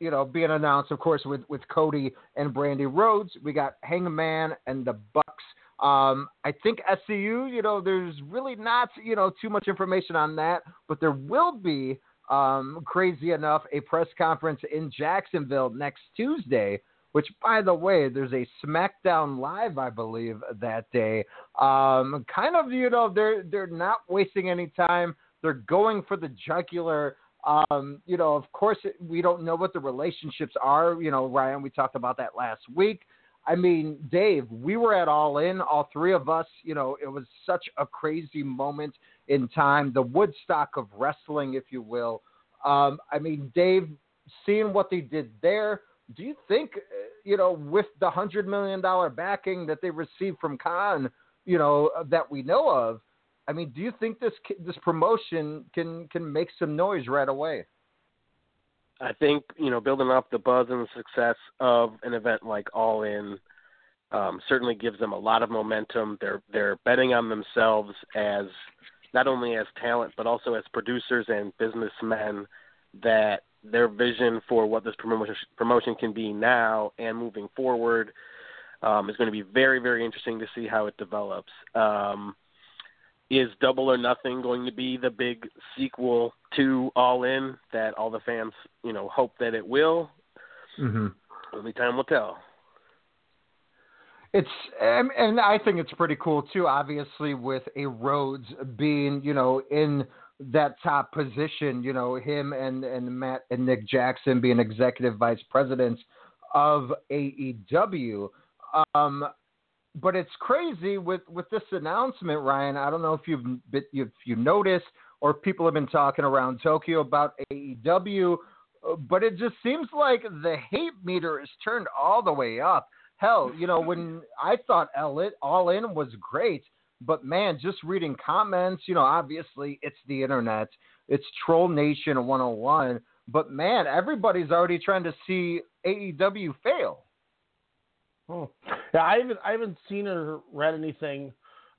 [0.00, 3.32] you know, being announced, of course, with with Cody and Brandi Rhodes.
[3.42, 5.44] We got Hangman and the Bucks.
[5.80, 7.52] Um, I think SCU.
[7.52, 11.52] You know, there's really not you know too much information on that, but there will
[11.52, 11.98] be.
[12.30, 16.78] Um, crazy enough, a press conference in Jacksonville next Tuesday
[17.12, 21.24] which by the way, there's a SmackDown Live, I believe, that day.
[21.58, 25.14] Um, kind of, you know, they're they're not wasting any time.
[25.42, 27.16] They're going for the jugular.
[27.46, 31.00] Um, you know, of course, we don't know what the relationships are.
[31.00, 33.02] You know, Ryan, we talked about that last week.
[33.46, 36.46] I mean, Dave, we were at All In, all three of us.
[36.62, 38.94] You know, it was such a crazy moment
[39.28, 42.22] in time, the Woodstock of wrestling, if you will.
[42.64, 43.88] Um, I mean, Dave,
[44.44, 45.82] seeing what they did there,
[46.14, 46.80] do you think, uh,
[47.24, 51.10] you know, with the hundred million dollar backing that they received from Khan,
[51.44, 53.00] you know, uh, that we know of,
[53.48, 57.64] I mean, do you think this this promotion can can make some noise right away?
[59.00, 62.68] I think you know building up the buzz and the success of an event like
[62.74, 63.38] All In
[64.12, 66.18] um, certainly gives them a lot of momentum.
[66.20, 68.46] They're they're betting on themselves as
[69.14, 72.46] not only as talent but also as producers and businessmen.
[73.02, 78.12] That their vision for what this promotion promotion can be now and moving forward
[78.82, 81.52] um, is going to be very very interesting to see how it develops.
[81.74, 82.34] Um,
[83.30, 88.10] is Double or Nothing going to be the big sequel to All In that all
[88.10, 90.10] the fans, you know, hope that it will?
[90.80, 91.08] Mm-hmm.
[91.52, 92.38] Only time will tell.
[94.32, 94.48] It's
[94.80, 96.66] and, and I think it's pretty cool too.
[96.66, 100.04] Obviously, with a Rhodes being you know in
[100.40, 105.42] that top position, you know him and and Matt and Nick Jackson being executive vice
[105.50, 106.02] presidents
[106.54, 108.28] of AEW.
[108.94, 109.24] Um,
[109.94, 112.76] but it's crazy with with this announcement, Ryan.
[112.76, 114.86] I don't know if you've if you noticed
[115.20, 118.36] or people have been talking around Tokyo about AEW.
[119.08, 122.88] but it just seems like the hate meter is turned all the way up.
[123.16, 126.62] Hell, you know, when I thought All In was great,
[127.00, 130.68] but man, just reading comments, you know, obviously it's the internet,
[131.08, 137.04] it's Troll Nation 101, but man, everybody's already trying to see AEW fail.
[138.28, 138.50] Oh.
[138.92, 141.32] Yeah, I haven't I haven't seen or read anything.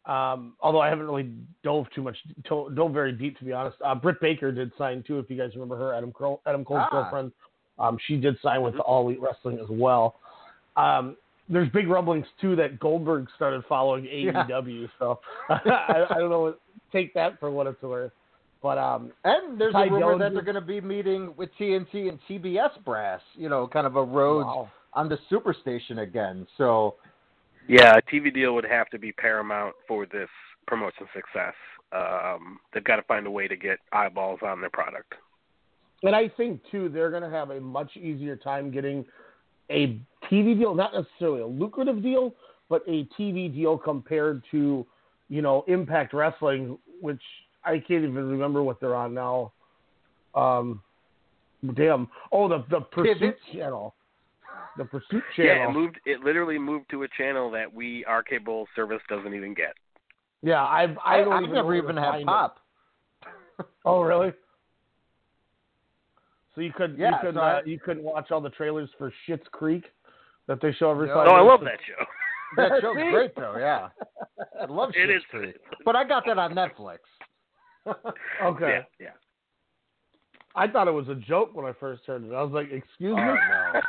[0.05, 1.29] Um, although I haven't really
[1.63, 3.77] dove too much, to, dove very deep to be honest.
[3.85, 6.81] Uh, Britt Baker did sign too, if you guys remember her, Adam Cole, Adam Cole's
[6.85, 6.89] Ah.
[6.89, 7.31] girlfriend.
[7.77, 10.19] Um, she did sign with All Elite Wrestling as well.
[10.75, 11.15] Um,
[11.49, 14.45] there's big rumblings too that Goldberg started following Yeah.
[14.47, 16.55] AEW, so I, I don't know.
[16.91, 18.11] Take that for what it's worth.
[18.61, 21.49] But um, And there's Ty a rumor Dillinger- that they're going to be meeting with
[21.59, 24.69] TNT and TBS brass, you know, kind of a road Wow.
[24.93, 26.45] on the Superstation again.
[26.57, 26.95] So,
[27.67, 30.27] Yeah, a TV deal would have to be paramount for this
[30.67, 31.53] promotion success.
[31.93, 35.13] Um, they've got to find a way to get eyeballs on their product.
[36.03, 39.05] And I think too, they're going to have a much easier time getting
[39.71, 39.99] a
[40.31, 42.33] TV deal, not necessarily a lucrative deal,
[42.69, 44.85] but a TV deal compared to,
[45.29, 47.21] you know, Impact Wrestling, which
[47.63, 49.53] I can't even remember what they're on now.
[50.35, 50.81] Um,
[51.75, 52.07] damn.
[52.31, 53.39] Oh, the the Pursuit Pivot.
[53.53, 53.95] channel.
[54.77, 55.69] The Pursuit Yeah, channel.
[55.69, 55.99] it moved.
[56.05, 59.73] It literally moved to a channel that we our cable service doesn't even get.
[60.41, 62.27] Yeah, I've I I, don't I've even never know where even had find it.
[62.27, 62.59] pop.
[63.85, 64.31] Oh, really?
[66.55, 68.89] So you could Yeah, you could so uh, I- you couldn't watch all the trailers
[68.97, 69.85] for Schitt's Creek
[70.49, 71.13] that they show every No.
[71.13, 72.03] five Oh, I love that show.
[72.57, 73.89] That show's great, though, yeah.
[74.59, 75.23] I love It Schitt's is.
[75.29, 75.55] Creek.
[75.85, 76.97] But I got that on Netflix.
[78.43, 78.81] Okay.
[78.99, 79.09] Yeah, yeah.
[80.55, 82.33] I thought it was a joke when I first heard it.
[82.33, 83.79] I was like, "Excuse me." Oh,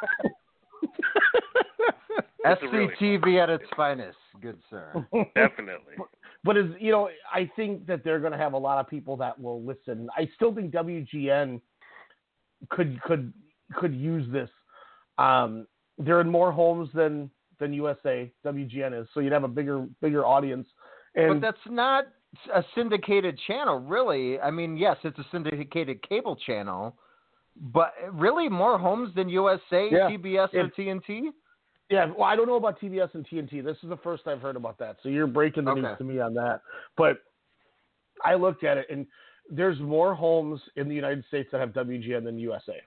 [2.45, 4.93] It's a really SCTV at its finest, good sir.
[5.35, 5.95] Definitely.
[6.45, 9.17] But as you know, I think that they're going to have a lot of people
[9.19, 10.09] that will listen.
[10.17, 11.61] I still think WGN
[12.71, 13.33] could could
[13.75, 14.49] could use this.
[15.19, 15.67] Um,
[16.01, 18.33] they're in more homes than than USA.
[18.45, 20.67] WGN is, so you'd have a bigger bigger audience.
[21.15, 22.07] And but that's not
[22.55, 24.41] a syndicated channel, really.
[24.41, 26.97] I mean, yes, it's a syndicated cable channel,
[27.57, 30.09] but really more homes than USA, Yeah.
[30.09, 31.31] TBS, or TNT.
[31.91, 33.65] Yeah, well, I don't know about TBS and TNT.
[33.65, 34.99] This is the first I've heard about that.
[35.03, 36.63] So you're breaking the news to me on that.
[36.97, 37.19] But
[38.25, 39.07] I looked at it, and
[39.51, 42.81] there's more homes in the United States that have WGN than USA.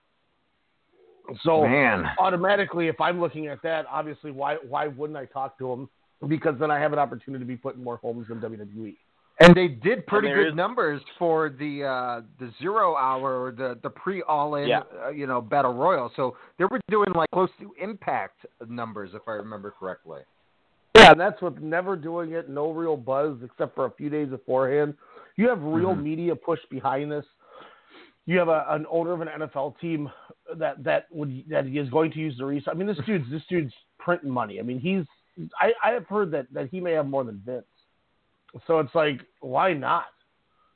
[1.42, 2.04] So Man.
[2.18, 5.88] automatically, if I'm looking at that, obviously, why why wouldn't I talk to them?
[6.28, 8.40] Because then I have an opportunity to be putting more homes than.
[8.40, 8.96] WWE.
[9.40, 13.78] And they did pretty good is- numbers for the uh, the zero hour or the
[13.82, 14.82] the pre all in Yeah.
[15.04, 16.12] uh, you know battle royal.
[16.14, 20.20] So they were doing like close to impact numbers if I remember correctly.
[20.94, 24.28] Yeah, and that's with never doing it, no real buzz except for a few days
[24.28, 24.94] beforehand.
[25.36, 26.02] You have real Mhm.
[26.02, 27.26] media push behind this.
[28.26, 30.10] You have a, an owner of an NFL team
[30.56, 32.74] that that would that is going to use the resource.
[32.74, 34.58] I mean, this dude's this dude's printing money.
[34.58, 35.04] I mean, he's
[35.60, 37.64] I I have heard that that he may have more than Vince.
[38.66, 40.06] So it's like, why not?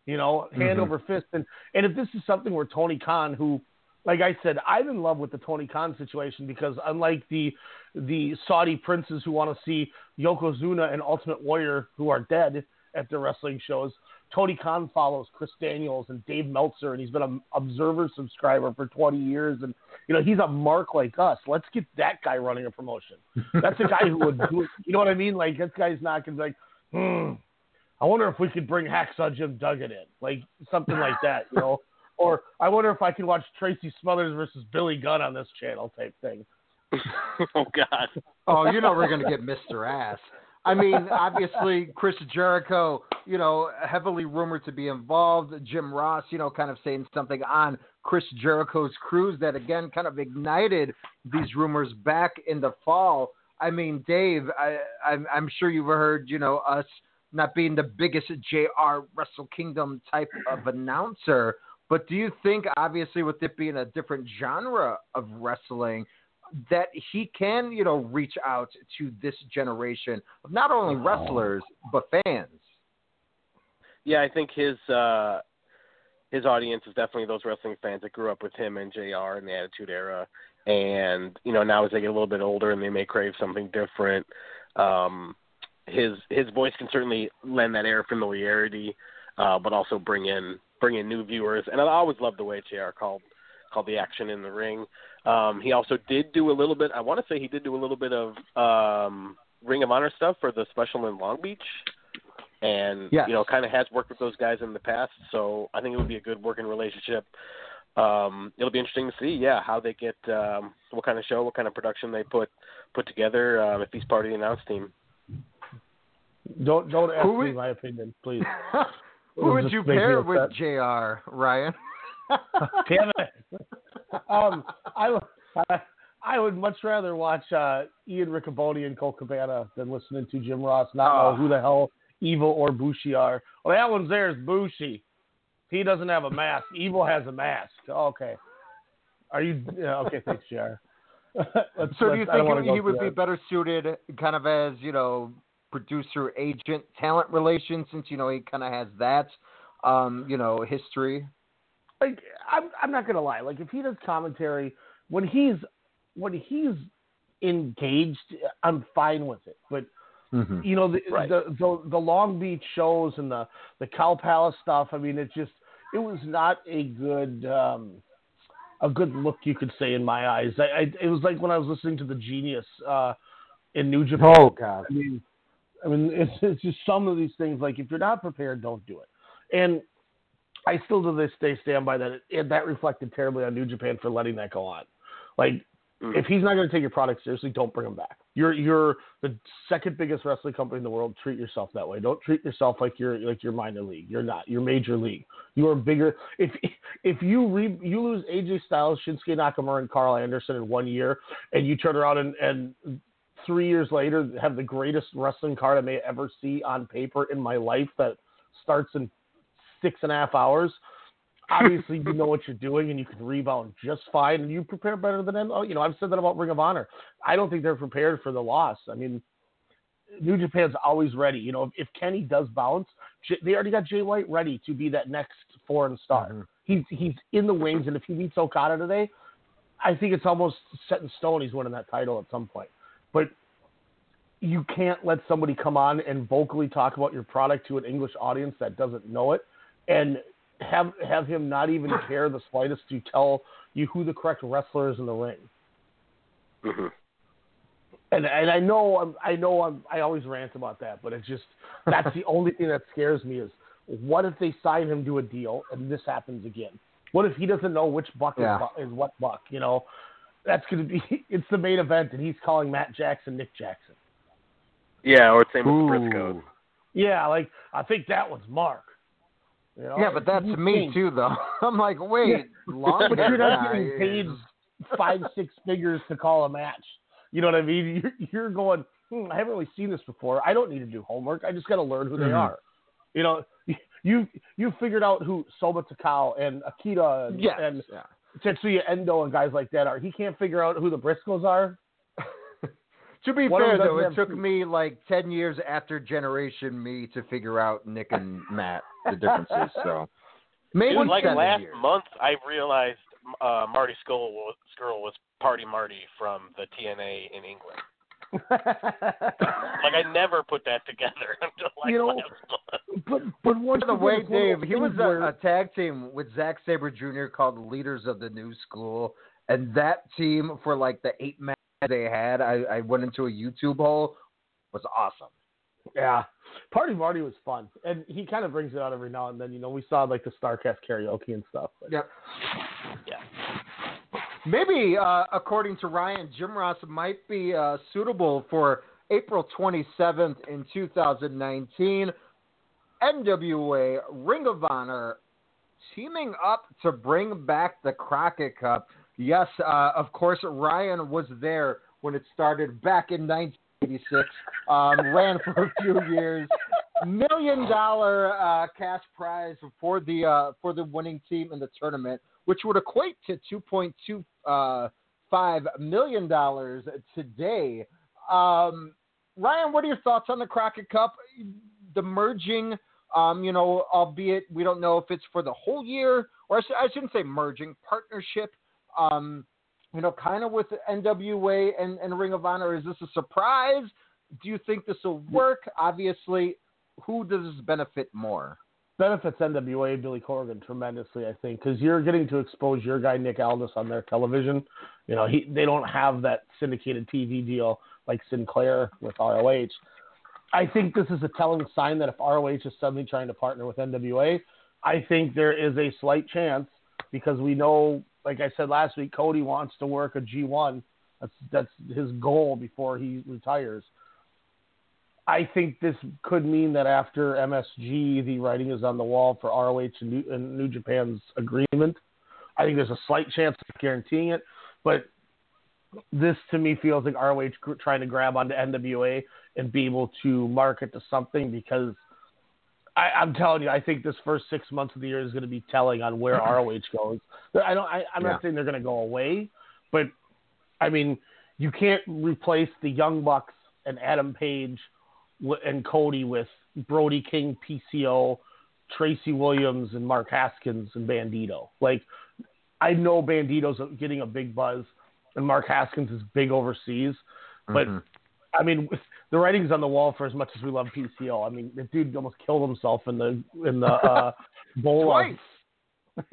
[0.07, 0.83] You know, hand Mhm.
[0.83, 1.27] over fist.
[1.33, 3.61] And and if this is something where Tony Khan, who,
[4.05, 7.55] like I said, I'm in love with the Tony Khan situation because unlike the
[7.95, 13.09] the Saudi princes who want to see Yokozuna and Ultimate Warrior who are dead at
[13.11, 13.93] their wrestling shows,
[14.35, 18.87] Tony Khan follows Chris Daniels and Dave Meltzer, and he's been an Observer subscriber for
[18.87, 19.75] 20 years, and
[20.07, 21.39] you know he's a mark like us.
[21.47, 23.17] Let's get that guy running a promotion.
[23.55, 24.69] That's a guy who would do it.
[24.85, 25.35] You know what I mean?
[25.35, 26.55] Like this guy's not gonna be like,
[26.93, 27.33] hmm.
[28.01, 31.61] I wonder if we could bring Hacksaw Jim Duggan in, like something like that, you
[31.61, 31.79] know.
[32.21, 35.93] Or I wonder if I can watch Tracy Smothers versus Billy Gunn on this channel
[35.97, 36.45] type thing.
[37.55, 38.09] oh God.
[38.49, 39.89] Oh, you know we're gonna get Mr.
[39.89, 40.19] Ass.
[40.69, 45.55] I mean, obviously Chris Jericho, you know, heavily rumored to be involved.
[45.65, 50.07] Jim Ross, you know, kind of saying something on Chris Jericho's cruise that again kind
[50.07, 53.33] of ignited these rumors back in the fall.
[53.61, 56.87] I mean, Dave, I, I'm, I'm sure you've heard, you know, us
[57.33, 61.57] not being the biggest JR Wrestle Kingdom type of announcer,
[61.89, 66.05] but do you think, obviously, with it being a different genre of wrestling,
[66.71, 72.09] that he can, you know, reach out to this generation of not only wrestlers but
[72.11, 72.49] fans?
[74.05, 75.41] Yeah, I think his uh
[76.31, 79.47] his audience is definitely those wrestling fans that grew up with him and JR in
[79.47, 80.27] the Attitude Era.
[80.67, 83.33] And, you know, now as they get a little bit older and they may crave
[83.39, 84.27] something different,
[84.77, 85.35] um
[85.87, 88.95] his his voice can certainly lend that air of familiarity,
[89.39, 91.65] uh, but also bring in bring in new viewers.
[91.71, 93.23] And I always love the way JR called
[93.73, 94.85] called the action in the ring.
[95.29, 97.75] Um he also did do a little bit I want to say he did do
[97.77, 101.63] a little bit of um Ring of Honor stuff for the special in Long Beach
[102.63, 103.27] and Yes.
[103.29, 105.95] you know kind of has worked with those guys in the past so i think
[105.95, 107.25] it would be a good working relationship
[107.97, 111.43] um, it'll be interesting to see, yeah, how they get um, what kind of show,
[111.43, 112.49] what kind of production they put
[112.95, 114.93] put together um, if he's part of the announce team.
[116.65, 118.45] Don't don't ask Who me would- my opinion, please.
[119.35, 120.57] Who would you pair with upset.
[120.59, 121.29] Jr.
[121.31, 121.75] Ryan?
[122.89, 123.31] Damn it.
[124.29, 124.65] um,
[124.97, 125.23] I, would-
[125.71, 125.81] I
[126.25, 130.63] I would much rather watch uh, Ian Riccaboni and Colt Cabana than listening to Jim
[130.63, 131.31] Ross not Oh.
[131.31, 133.43] know who the hell Evil or Bushi are.
[133.65, 135.05] Well, that one's there is Bushi.
[135.71, 136.65] He doesn't have a mask.
[136.75, 137.71] Evil has a mask.
[137.89, 138.35] Okay.
[139.31, 140.21] Are you yeah, okay?
[140.25, 140.75] Thanks, Jr.
[141.99, 143.15] So do you let's- I don't wanna think go he would be that.
[143.15, 143.87] better suited,
[144.19, 145.33] kind of as you know,
[145.71, 149.29] producer agent talent relations, since you know he kind of has that,
[149.85, 151.27] um, you know, history?
[152.01, 152.21] Like
[152.51, 153.41] I'm I'm not gonna lie.
[153.41, 154.75] Like if he does commentary
[155.09, 155.57] when he's
[156.15, 156.75] when he's
[157.43, 158.19] engaged,
[158.63, 159.57] I'm fine with it.
[159.71, 159.85] But
[160.31, 160.61] Mm-hmm.
[160.63, 161.27] you know the, Right.
[161.27, 164.89] the the the Long Beach shows and the the Cow Palace stuff.
[164.93, 165.53] I mean, it just
[165.95, 168.03] it was not a good um
[168.83, 170.53] a good look you could say in my eyes.
[170.59, 173.15] I, I it was like when I was listening to the Genius uh
[173.75, 174.35] in New Japan.
[174.39, 174.85] Oh God.
[174.91, 175.23] I mean,
[175.83, 177.59] I mean, it's it's just some of these things.
[177.61, 179.57] Like if you're not prepared, don't do it.
[179.57, 179.81] And
[180.69, 182.21] I still to this day stand by that.
[182.29, 184.85] It, that reflected terribly on New Japan for letting that go on.
[185.39, 185.65] Like
[186.03, 186.13] hmm.
[186.15, 188.19] if he's not going to take your product seriously, don't bring him back.
[188.35, 189.35] You're you're the
[189.69, 191.17] second biggest wrestling company in the world.
[191.23, 192.01] Treat yourself that way.
[192.01, 194.11] Don't treat yourself like you're like you're minor league.
[194.11, 194.47] You're not.
[194.47, 195.25] You're major league.
[195.55, 196.17] You are bigger.
[196.39, 196.51] If
[197.03, 201.21] if you re, you lose AJ Styles, Shinsuke Nakamura, and Carl Anderson in one year,
[201.53, 203.01] and you turn around and, and
[203.47, 207.41] three years later have the greatest wrestling card I may ever see on paper in
[207.41, 208.19] my life that
[208.63, 209.11] starts in
[209.83, 210.73] six and a half hours.
[211.51, 214.97] Obviously, you know what you're doing, and you can rebound just fine, and you prepare
[214.97, 215.51] better than them.
[215.51, 216.89] Oh, you know, I've said that about Ring of Honor.
[217.27, 218.77] I don't think they're prepared for the loss.
[218.91, 219.23] I mean,
[220.21, 221.39] New Japan's always ready.
[221.39, 222.87] You know, if, if Kenny does bounce,
[223.27, 225.33] J- they already got Jay White ready to be that next
[225.67, 226.29] foreign star.
[226.29, 226.43] Mm-hmm.
[226.65, 229.11] He's he's in the wings, and if he beats Okada today,
[229.83, 230.57] I think it's almost
[230.89, 231.41] set in stone.
[231.41, 232.69] He's winning that title at some point.
[233.13, 233.31] But
[234.41, 238.13] you can't let somebody come on and vocally talk about your product to an English
[238.21, 239.41] audience that doesn't know it,
[239.89, 240.19] and
[240.61, 243.43] have have him not even care the slightest to tell
[243.75, 245.37] you who the correct wrestler is in the ring.
[246.65, 246.87] Mm-hmm.
[248.13, 251.27] And and I know I'm, I know I'm, I always rant about that, but it's
[251.27, 251.45] just
[251.87, 253.51] that's the only thing that scares me is
[253.87, 256.79] what if they sign him to a deal and this happens again?
[257.13, 258.57] What if he doesn't know which buck Yeah.
[258.57, 259.43] is, bu- is what buck?
[259.49, 259.85] You know,
[260.45, 263.95] that's going to be it's the main event and he's calling Matt Jackson Nick Jackson.
[265.05, 266.43] Yeah, or same with the Briscoes.
[266.93, 268.83] Yeah, like I think that one's Mark.
[269.79, 271.35] You know, Yeah, but that's you me think- too, though.
[271.63, 272.43] I'm like, wait, Yeah.
[272.67, 274.27] long but you're not getting paid
[274.97, 276.85] five, six figures to call a match.
[277.31, 278.03] You know what I mean?
[278.21, 280.47] You're, you're going, hmm, I haven't really seen this before.
[280.47, 281.45] I don't need to do homework.
[281.45, 282.37] I just got to learn who they Mhm.
[282.39, 282.59] are.
[283.15, 283.45] You know,
[284.03, 284.27] you
[284.57, 288.03] you figured out who Soma Takao and Akita and, Yes, and yeah.
[288.45, 289.99] Tetsuya Endo and guys like that are.
[289.99, 291.79] He can't figure out who the Briscoes are.
[293.25, 297.23] To be One fair, though, it took me like 10 years after Generation Me to
[297.25, 299.71] figure out Nick and Matt, the differences.
[299.83, 300.09] So
[300.75, 301.75] maybe Dude, like last years.
[301.81, 302.99] month, I realized
[303.41, 307.81] uh, Marty Scurll was, Scurll was Party Marty from the TNA in England.
[308.51, 313.05] Like I never put that together until like You know, last month.
[313.07, 315.29] But but once By the you way, get it's one of Dave, he was a,
[315.29, 317.27] a tag team with Zack Sabre Jr.
[317.27, 319.15] called Leaders of the New School,
[319.49, 321.57] and that team for like the eight matches
[321.89, 324.17] they had, I, I went into a YouTube hole,
[324.73, 325.29] was awesome.
[325.95, 326.25] Yeah.
[326.71, 327.69] Party Marty was fun.
[327.85, 329.53] And he kind of brings it out every now and then.
[329.53, 331.71] You know, we saw like the Starcast karaoke and stuff.
[331.81, 332.09] But Yep.
[333.07, 333.17] Yeah.
[334.47, 340.65] Maybe, uh, according to Ryan, Jim Ross might be uh, suitable for April 27th in
[340.73, 342.13] 2019.
[343.03, 345.19] NWA Ring of Honor
[345.95, 348.89] teaming up to bring back the Crockett Cup.
[349.17, 353.27] Yes, uh, of course, Ryan was there when it started back in
[353.81, 354.29] 1986.
[354.69, 356.49] Um, ran for a few years.
[357.07, 362.21] Million dollar uh, cash prize for the uh, for the winning team in the tournament,
[362.47, 363.39] which would equate to
[363.73, 367.87] 2.25 million dollars today.
[368.31, 368.95] Um,
[369.37, 371.15] Ryan, what are your thoughts on the Crockett Cup?
[371.95, 372.77] The merging,
[373.15, 376.61] um, you know, albeit we don't know if it's for the whole year, or I,
[376.63, 378.51] sh- I shouldn't say merging, partnership.
[378.99, 379.47] Um,
[379.95, 382.77] you know, kind of with NWA and, and Ring of Honor.
[382.77, 383.85] Is this a surprise?
[384.43, 385.69] Do you think this will work?
[385.79, 386.57] Obviously,
[387.03, 388.59] who does this benefit more?
[388.99, 393.39] benefits NWA Billy Corgan tremendously, I think, because you're getting to expose your guy Nick
[393.39, 394.63] Aldis on their television.
[395.07, 399.69] You know, he they don't have that syndicated TV deal like Sinclair with ROH.
[400.53, 403.67] I think this is a telling sign that if ROH is suddenly trying to partner
[403.67, 404.41] with NWA,
[404.83, 406.67] I think there is a slight chance
[407.13, 410.83] because we know, like I said last week, Cody wants to work a G1.
[411.21, 413.85] That's that's his goal before he retires.
[415.27, 419.51] I think this could mean that after MSG, the writing is on the wall for
[419.51, 421.97] ROH and New, and New Japan's agreement.
[422.57, 424.43] I think there's a slight chance of guaranteeing it,
[424.85, 425.05] but
[426.13, 427.51] this to me feels like ROH
[427.81, 429.23] trying to grab onto NWA
[429.57, 431.95] and be able to market to something because
[432.99, 435.43] I, I'm telling you, I think this first six months of the year is going
[435.43, 437.19] to be telling on where ROH goes.
[437.65, 437.87] I don't.
[437.87, 438.33] I, I'm Yeah.
[438.33, 439.49] not saying they're going to go away,
[439.93, 440.07] but
[440.81, 441.19] I mean,
[441.59, 443.55] you can't replace the Young Bucks
[443.87, 444.79] and Adam Page
[445.65, 446.49] and Cody with
[446.89, 448.39] Brody King, PCO,
[448.97, 451.69] Tracy Williams, and Mark Haskins and Bandito.
[451.81, 452.03] Like,
[452.81, 454.85] I know Bandito's getting a big buzz,
[455.37, 457.15] and Mark Haskins is big overseas,
[457.69, 458.03] but Mhm.
[458.55, 458.89] I mean,
[459.31, 461.47] the writing's on the wall for as much as we love PCO.
[461.47, 464.33] I mean, the dude almost killed himself in the in the uh,
[464.77, 465.13] bowl.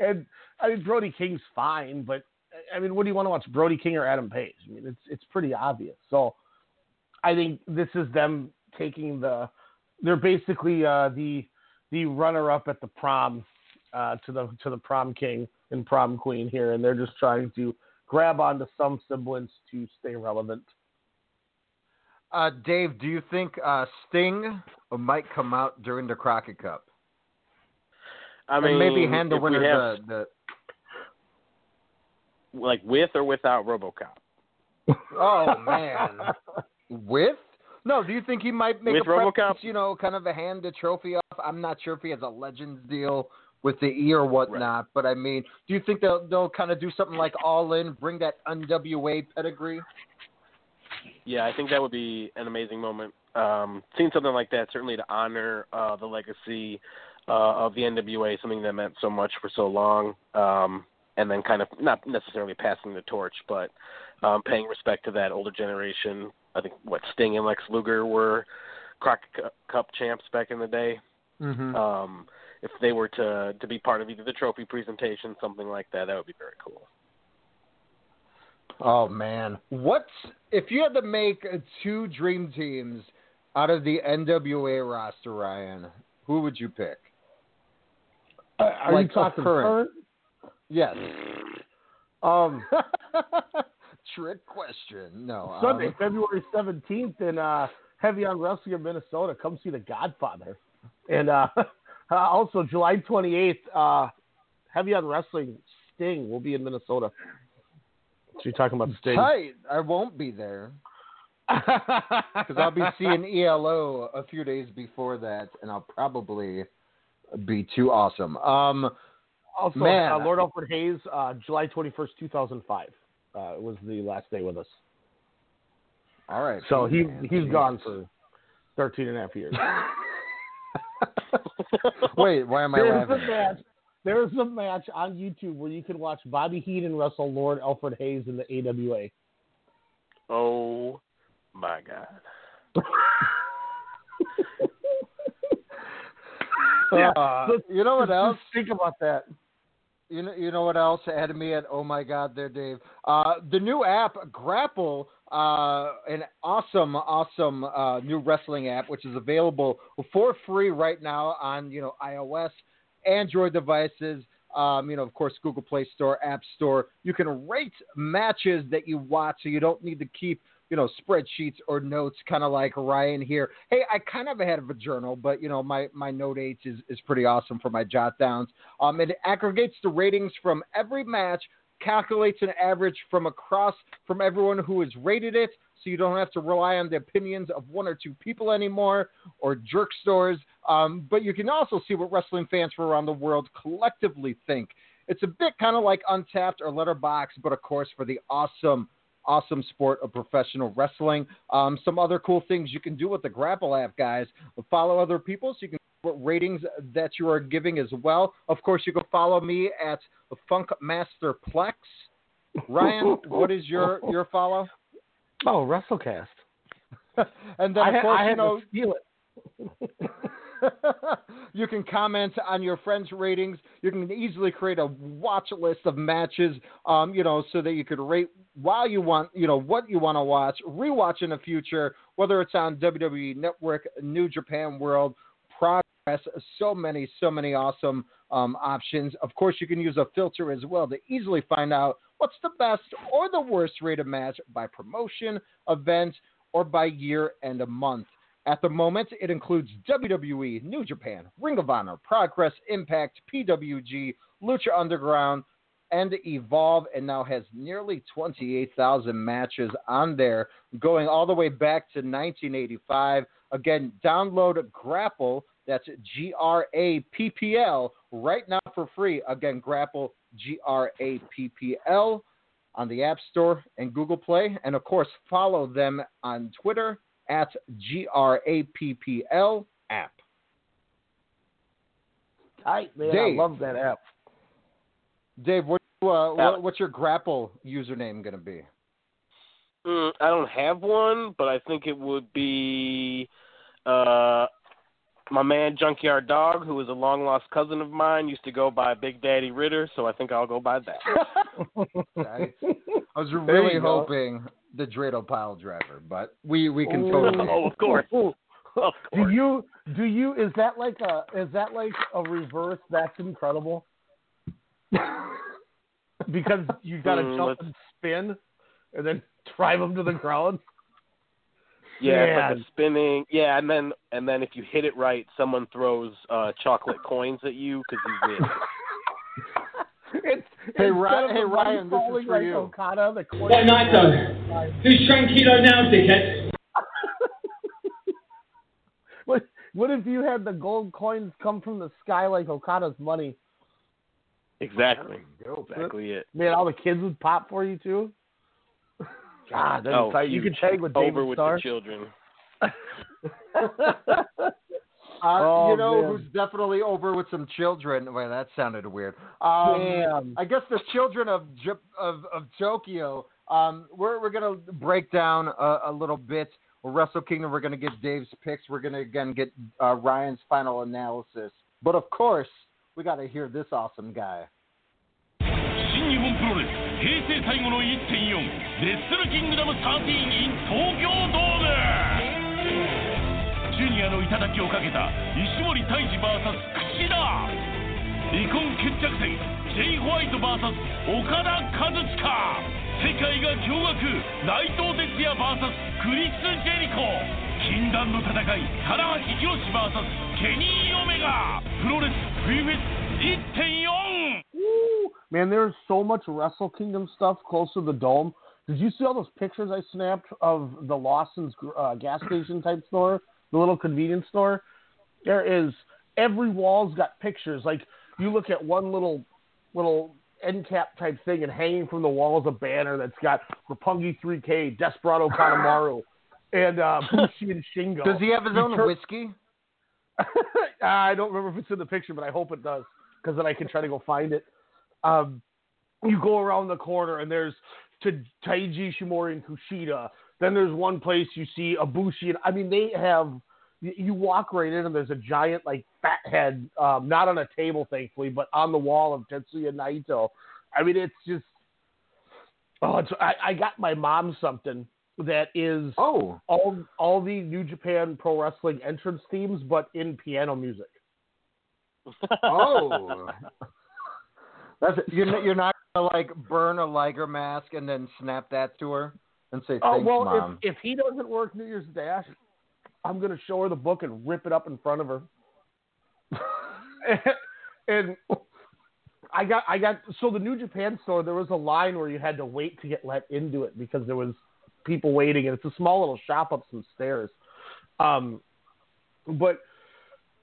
[0.00, 0.26] and
[0.60, 2.24] I mean, Brody King's fine, but
[2.74, 4.54] I mean, what do you want to watch, Brody King or Adam Page?
[4.68, 5.96] I mean, it's it's pretty obvious.
[6.10, 6.34] So,
[7.24, 9.48] I think this is them taking the.
[10.02, 11.46] They're basically uh, the
[11.90, 13.44] the runner up at the prom
[13.92, 17.50] uh, to the to the prom king and prom queen here, and they're just trying
[17.56, 17.74] to
[18.06, 20.62] grab onto some semblance to stay relevant.
[22.32, 24.62] Uh, Dave, do you think uh, Sting
[24.96, 26.84] might come out during the Crockett Cup?
[28.48, 30.26] I and mean, maybe hand the winner have- the,
[32.52, 34.96] like with or without RoboCop.
[35.16, 36.18] Oh man,
[36.88, 37.36] with?
[37.84, 39.56] No, do you think he might make With a RoboCop?
[39.62, 41.38] you know, kind of a hand the trophy off?
[41.42, 43.28] I'm not sure if he has a Legends deal
[43.62, 46.80] with the E or whatnot, but I mean, do you think they'll they'll kind of
[46.80, 49.80] do something like All In, bring that NWA pedigree?
[51.30, 53.14] Yeah, I think that would be an amazing moment.
[53.36, 56.80] Um, seeing something like that, certainly to honor uh, the legacy
[57.28, 60.84] uh, of the NWA, something that meant so much for so long, um,
[61.16, 63.70] and then kind of not necessarily passing the torch, but
[64.24, 66.32] um, paying respect to that older generation.
[66.56, 68.44] I think what Sting and Lex Luger were
[68.98, 70.98] Crockett Cup champs back in the day.
[71.40, 71.76] Mm-hmm.
[71.76, 72.26] Um,
[72.62, 76.06] if they were to to be part of either the trophy presentation, something like that,
[76.06, 76.88] that would be very cool.
[78.80, 80.04] Oh man, what's
[80.52, 81.44] if you had to make
[81.82, 83.02] two dream teams
[83.56, 85.86] out of the NWA roster, Ryan?
[86.26, 86.98] Who would you pick?
[88.58, 89.66] Uh, are Like you talking current?
[89.66, 89.90] current?
[90.68, 90.96] Yes.
[92.22, 92.62] Um,
[94.14, 95.26] Trick question.
[95.26, 95.58] No.
[95.62, 97.66] Sunday, um, February seventeenth, in uh,
[97.96, 99.34] Heavy on Wrestling in Minnesota.
[99.40, 100.58] Come see The Godfather,
[101.08, 101.64] and uh, uh,
[102.14, 104.08] also July twenty eighth, uh,
[104.68, 105.56] Heavy on Wrestling
[105.94, 107.10] Sting will be in Minnesota.
[108.34, 109.16] So you're talking about Sting?
[109.16, 109.54] Tight.
[109.70, 110.72] I won't be there
[111.48, 116.64] because I'll be seeing ELO a few days before that, and I'll probably
[117.44, 118.36] be too awesome.
[118.38, 118.90] Um,
[119.60, 122.90] Also, man, uh, Lord Alfred Hayes, uh, July twenty first, two thousand five,
[123.34, 124.66] uh, was the last day with us.
[126.28, 126.62] all right.
[126.68, 127.26] So he man.
[127.28, 128.08] he's gone for
[128.76, 129.54] 13 and a half years.
[132.16, 133.64] Wait, why am I There's laughing?
[134.04, 134.30] A match.
[134.32, 138.24] There's a match on YouTube where you can watch Bobby Heenan wrestle Lord Alfred Hayes
[138.26, 139.08] in the AWA.
[140.28, 141.00] Oh
[141.54, 142.06] my God.
[146.92, 147.10] Yeah.
[147.10, 148.36] Uh, you know what let's else?
[148.52, 149.24] Think about that.
[150.08, 152.78] You know, you know what else had me at oh my god there, Dave.
[153.04, 159.14] Uh, the new app Grapple, uh, an awesome, awesome uh, new wrestling app, which is
[159.14, 159.78] available
[160.12, 162.50] for free right now on you know iOS,
[163.06, 164.24] Android devices.
[164.54, 166.88] Um, you know, of course, Google Play Store, App Store.
[167.04, 170.40] You can rate matches that you watch, so you don't need to keep
[170.70, 173.50] you know spreadsheets or notes, kind of like Ryan here.
[173.70, 176.78] Hey, I kind of have a journal, but you know my my note aids is
[176.88, 178.48] is pretty awesome for my jot downs.
[178.80, 181.42] Um, it aggregates the ratings from every match,
[181.80, 183.74] calculates an average from across
[184.06, 185.50] from everyone who has rated it,
[185.82, 189.10] so you don't have to rely on the opinions of one or two people anymore
[189.38, 190.38] or jerk stores.
[190.68, 194.70] Um, but you can also see what wrestling fans from around the world collectively think.
[195.08, 198.88] It's a bit kind of like Untappd or Letterboxd, but of course for the awesome
[199.26, 201.26] awesome sport of professional wrestling.
[201.50, 204.26] Um, some other cool things you can do with the Grapple app, guys.
[204.70, 206.62] Follow other people so you can see what ratings
[206.94, 208.34] that you are giving as well.
[208.48, 210.00] Of course, you can follow me at
[210.48, 211.74] Funk Master Plex.
[212.68, 214.66] Ryan, what is your your follow?
[215.46, 216.26] Oh, WrestleCast.
[217.58, 220.10] and then I, of course I you know to steal it.
[221.52, 223.58] you can comment on your friends' ratings.
[223.82, 227.84] You can easily create a watch list of matches, um, you know, so that you
[227.84, 228.28] could rate
[228.60, 232.40] while you want, you know, what you want to watch, rewatch in the future, whether
[232.40, 235.14] it's on WWE Network, New Japan World,
[235.58, 236.20] Progress,
[236.58, 239.14] so many, so many awesome um, options.
[239.22, 242.50] Of course, you can use a filter as well to easily find out what's the
[242.58, 246.14] best or the worst rated match by promotion, event,
[246.52, 248.06] or by year and a month.
[248.46, 254.68] At the moment, it includes WWE, New Japan, Ring of Honor, Progress, Impact, PWG, Lucha
[254.76, 255.44] Underground,
[255.92, 261.90] and Evolve, and now has nearly 28,000 matches on there, going all the way back
[261.92, 263.24] to 1985.
[263.52, 269.22] Again, download Grapple, that's G R A P P L, right now for free.
[269.28, 272.24] Again, Grapple, G R A P P L,
[272.74, 274.58] on the App Store and Google Play.
[274.64, 276.98] And of course, follow them on Twitter
[277.28, 277.48] at
[277.78, 280.12] G R A P P L app.
[282.64, 283.12] Tight, man.
[283.12, 283.38] Dave.
[283.38, 284.00] I love that app.
[285.44, 288.62] Dave, what, uh, what, what's your Grapple username going to be?
[289.86, 293.28] Mm, I don't have one, but I think it would be
[293.86, 294.46] uh,
[295.30, 298.70] my man Junkyard Dog, who is a long lost cousin of mine, used to go
[298.70, 300.98] by Big Daddy Ritter, so I think I'll go by that.
[302.16, 302.50] Nice.
[303.16, 304.00] I was really you go.
[304.00, 304.44] hoping
[304.76, 307.10] the Dreidel pile driver, but we, we can Ooh.
[307.10, 307.46] totally.
[307.50, 308.06] Oh, of course.
[308.76, 309.64] Of Do you
[309.96, 312.78] do you is that like a is that like a reverse?
[312.88, 313.84] That's incredible.
[316.30, 318.36] because you got to Mm, jump let's- and spin,
[318.94, 319.22] and then
[319.56, 320.58] drive them to the ground.
[322.00, 323.24] Yeah, it's like a spinning.
[323.30, 327.40] Yeah, and then and then if you hit it right, someone throws uh chocolate coins
[327.44, 328.50] at you because you win.
[330.12, 330.46] It's,
[330.76, 332.56] Hey, instead Ryan- hey, the Ryan, money this is for like you.
[332.56, 334.10] Okada, the coin That night, though.
[334.82, 336.50] Who's tranquilo now, dickhead?
[339.26, 343.36] What what if you had the gold coins come from the sky like Okada's money?
[344.60, 345.18] Exactly.
[345.40, 346.26] Exactly it.
[346.34, 348.10] Man, all the kids would pop for you too.
[349.50, 350.30] God, that's oh, tight.
[350.30, 351.56] You can could tag with David over with Starr.
[351.56, 352.06] the children.
[355.22, 356.10] Uh, Oh, you know man.
[356.10, 358.12] who's definitely over with some children?
[358.14, 359.14] Wait, that sounded weird.
[359.42, 360.34] Um, Damn.
[360.38, 361.46] I guess the children of
[361.98, 363.26] of, of Tokyo.
[363.48, 366.50] Um, we're we're gonna break down a, a little bit.
[366.82, 367.50] Wrestle Kingdom.
[367.50, 368.68] We're gonna get Dave's picks.
[368.70, 371.52] We're gonna again get uh, Ryan's final analysis.
[371.82, 372.48] But of course,
[372.96, 374.44] we got to hear this awesome guy.
[376.10, 377.94] 日本プロレス平成最後の1.4
[378.82, 381.70] レッスルキングダム13 in 東京ドーム。
[383.78, 385.06] ジュニアの頂をかけた
[385.38, 386.50] 石森泰治 VS
[386.98, 387.14] 櫛田。
[388.34, 389.38] 離婚決着戦
[389.70, 390.74] ジェイ・ホワイト VS
[391.14, 392.02] 岡田和親。
[392.02, 394.02] 世界が驚愕
[394.42, 395.62] 内藤哲也 VS
[396.02, 397.06] クリス・ジェリコ。
[397.70, 399.94] 禁断の戦い棚橋宏 VS
[400.42, 401.62] ケニー・オメガ。
[401.80, 402.18] プロレス
[402.50, 403.09] 冬フェス
[404.54, 405.10] Woo!
[405.30, 408.34] Man, there's so much Wrestle Kingdom stuff close to the dome.
[408.66, 412.82] Did you see all those pictures I snapped of the Lawson's uh, gas station type
[412.86, 413.20] store,
[413.52, 414.62] the little convenience store?
[415.24, 415.72] There is
[416.16, 417.62] every wall's got pictures.
[417.64, 417.82] Like
[418.18, 419.24] you look at one little
[419.74, 423.42] little end cap type thing, and hanging from the wall is a banner that's got
[423.68, 426.00] Roppongi 3K, Desperado Kanemaru,
[426.54, 428.04] and uh, Bushi and Shingo.
[428.04, 429.30] Does he have his own turn- whiskey?
[430.82, 432.84] I don't remember if it's in the picture, but I hope it does
[433.22, 434.44] because then I can try to go find it.
[435.04, 435.42] Um,
[436.04, 437.54] you go around the corner and there's
[438.02, 440.08] to Taiji Ishimori and Kushida.
[440.40, 443.32] Then there's one place you see Ibushi, and I mean they have.
[443.82, 447.38] You you walk right in and there's a giant like fat head, um, not on
[447.38, 450.28] a table thankfully, but on the wall of Tetsuya Naito.
[450.76, 451.44] I mean it's just.
[452.82, 454.86] Oh, it's, I, I got my mom something
[455.18, 460.54] that is oh all all the New Japan Pro Wrestling entrance themes, but in piano
[460.54, 460.86] music.
[462.42, 463.28] Oh,
[464.80, 468.78] that's you're not, you're not gonna like burn a Liger mask and then snap that
[468.78, 469.14] to her
[469.52, 470.58] and say Oh thanks, well, mom.
[470.62, 472.24] if if he doesn't work New Year's Dash,
[473.04, 475.22] I'm gonna show her the book and rip it up in front of her.
[477.88, 478.16] and
[479.32, 482.18] I got I got so the New Japan store there was a line where you
[482.18, 484.34] had to wait to get let into it because there was
[484.84, 487.30] people waiting and it's a small little shop up some stairs.
[487.98, 488.40] Um,
[489.26, 489.60] but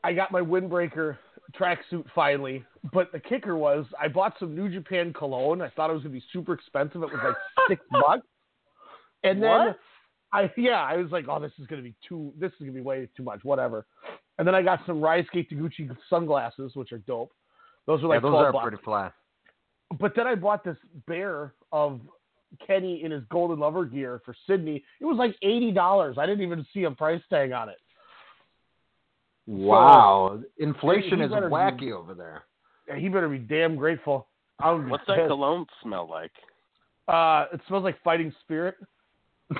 [0.03, 1.18] I got my windbreaker
[1.60, 2.64] tracksuit finally.
[2.93, 5.62] But the kicker was I bought some New Japan cologne.
[5.62, 7.04] I thought it was gonna be super expensive.
[7.04, 7.36] It was like
[7.70, 8.26] six bucks.
[9.24, 9.80] And then What?
[10.34, 12.34] I yeah, I was like, oh, this is gonna be too.
[12.38, 13.43] This is gonna be way too much.
[13.43, 13.86] Whatever.
[14.38, 17.32] And then I got some Ryusuke Taguchi sunglasses, which are dope.
[17.88, 18.64] Those are like yeah, those 12 are bucks.
[18.64, 19.14] pretty flat.
[20.00, 20.76] But then I bought this
[21.08, 22.02] bear of
[22.66, 24.84] Kenny in his golden lover gear for Sydney.
[25.00, 26.18] It was like eighty dollars.
[26.20, 27.78] I didn't even see a price tag on it.
[29.48, 32.43] Wow, inflation he is wacky be- over there.
[32.88, 34.28] Yeah, He better be damn grateful.
[34.60, 36.32] I would be What's that cologne smell like?
[37.08, 38.76] Uh, it smells like fighting spirit.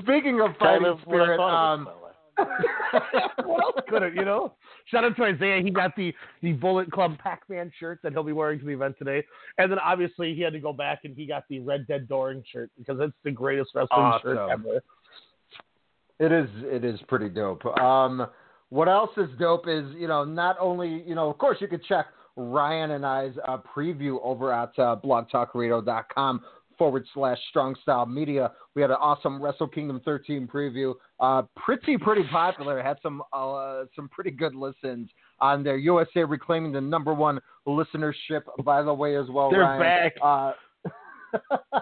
[0.00, 1.88] Speaking of Kind fighting of spirit, thought it would um,
[3.44, 4.54] what else could it, you know?
[4.86, 5.62] Shout out to Isaiah.
[5.62, 8.72] He got the, the Bullet Club Pac Man shirt that he'll be wearing to the
[8.72, 9.24] event today.
[9.58, 12.42] And then obviously he had to go back and he got the Red Dead Doering
[12.52, 14.34] shirt because it's the greatest wrestling Awesome.
[14.36, 14.82] shirt ever.
[16.20, 17.64] It is it is pretty dope.
[17.78, 18.26] Um,
[18.70, 21.84] what else is dope is you know not only you know of course you could
[21.84, 22.06] check
[22.36, 26.42] Ryan and I's uh, preview over at uh, blogtalkradio.com
[26.76, 28.52] forward slash strong style media.
[28.74, 30.94] We had an awesome Wrestle Kingdom 13 preview.
[31.20, 32.82] Uh, pretty pretty popular.
[32.82, 35.10] Had some uh, some pretty good listens
[35.40, 35.76] on there.
[35.76, 39.50] USA reclaiming the number one listenership by the way as well.
[39.50, 39.80] They're Ryan.
[39.80, 40.12] back.
[40.22, 40.52] Uh,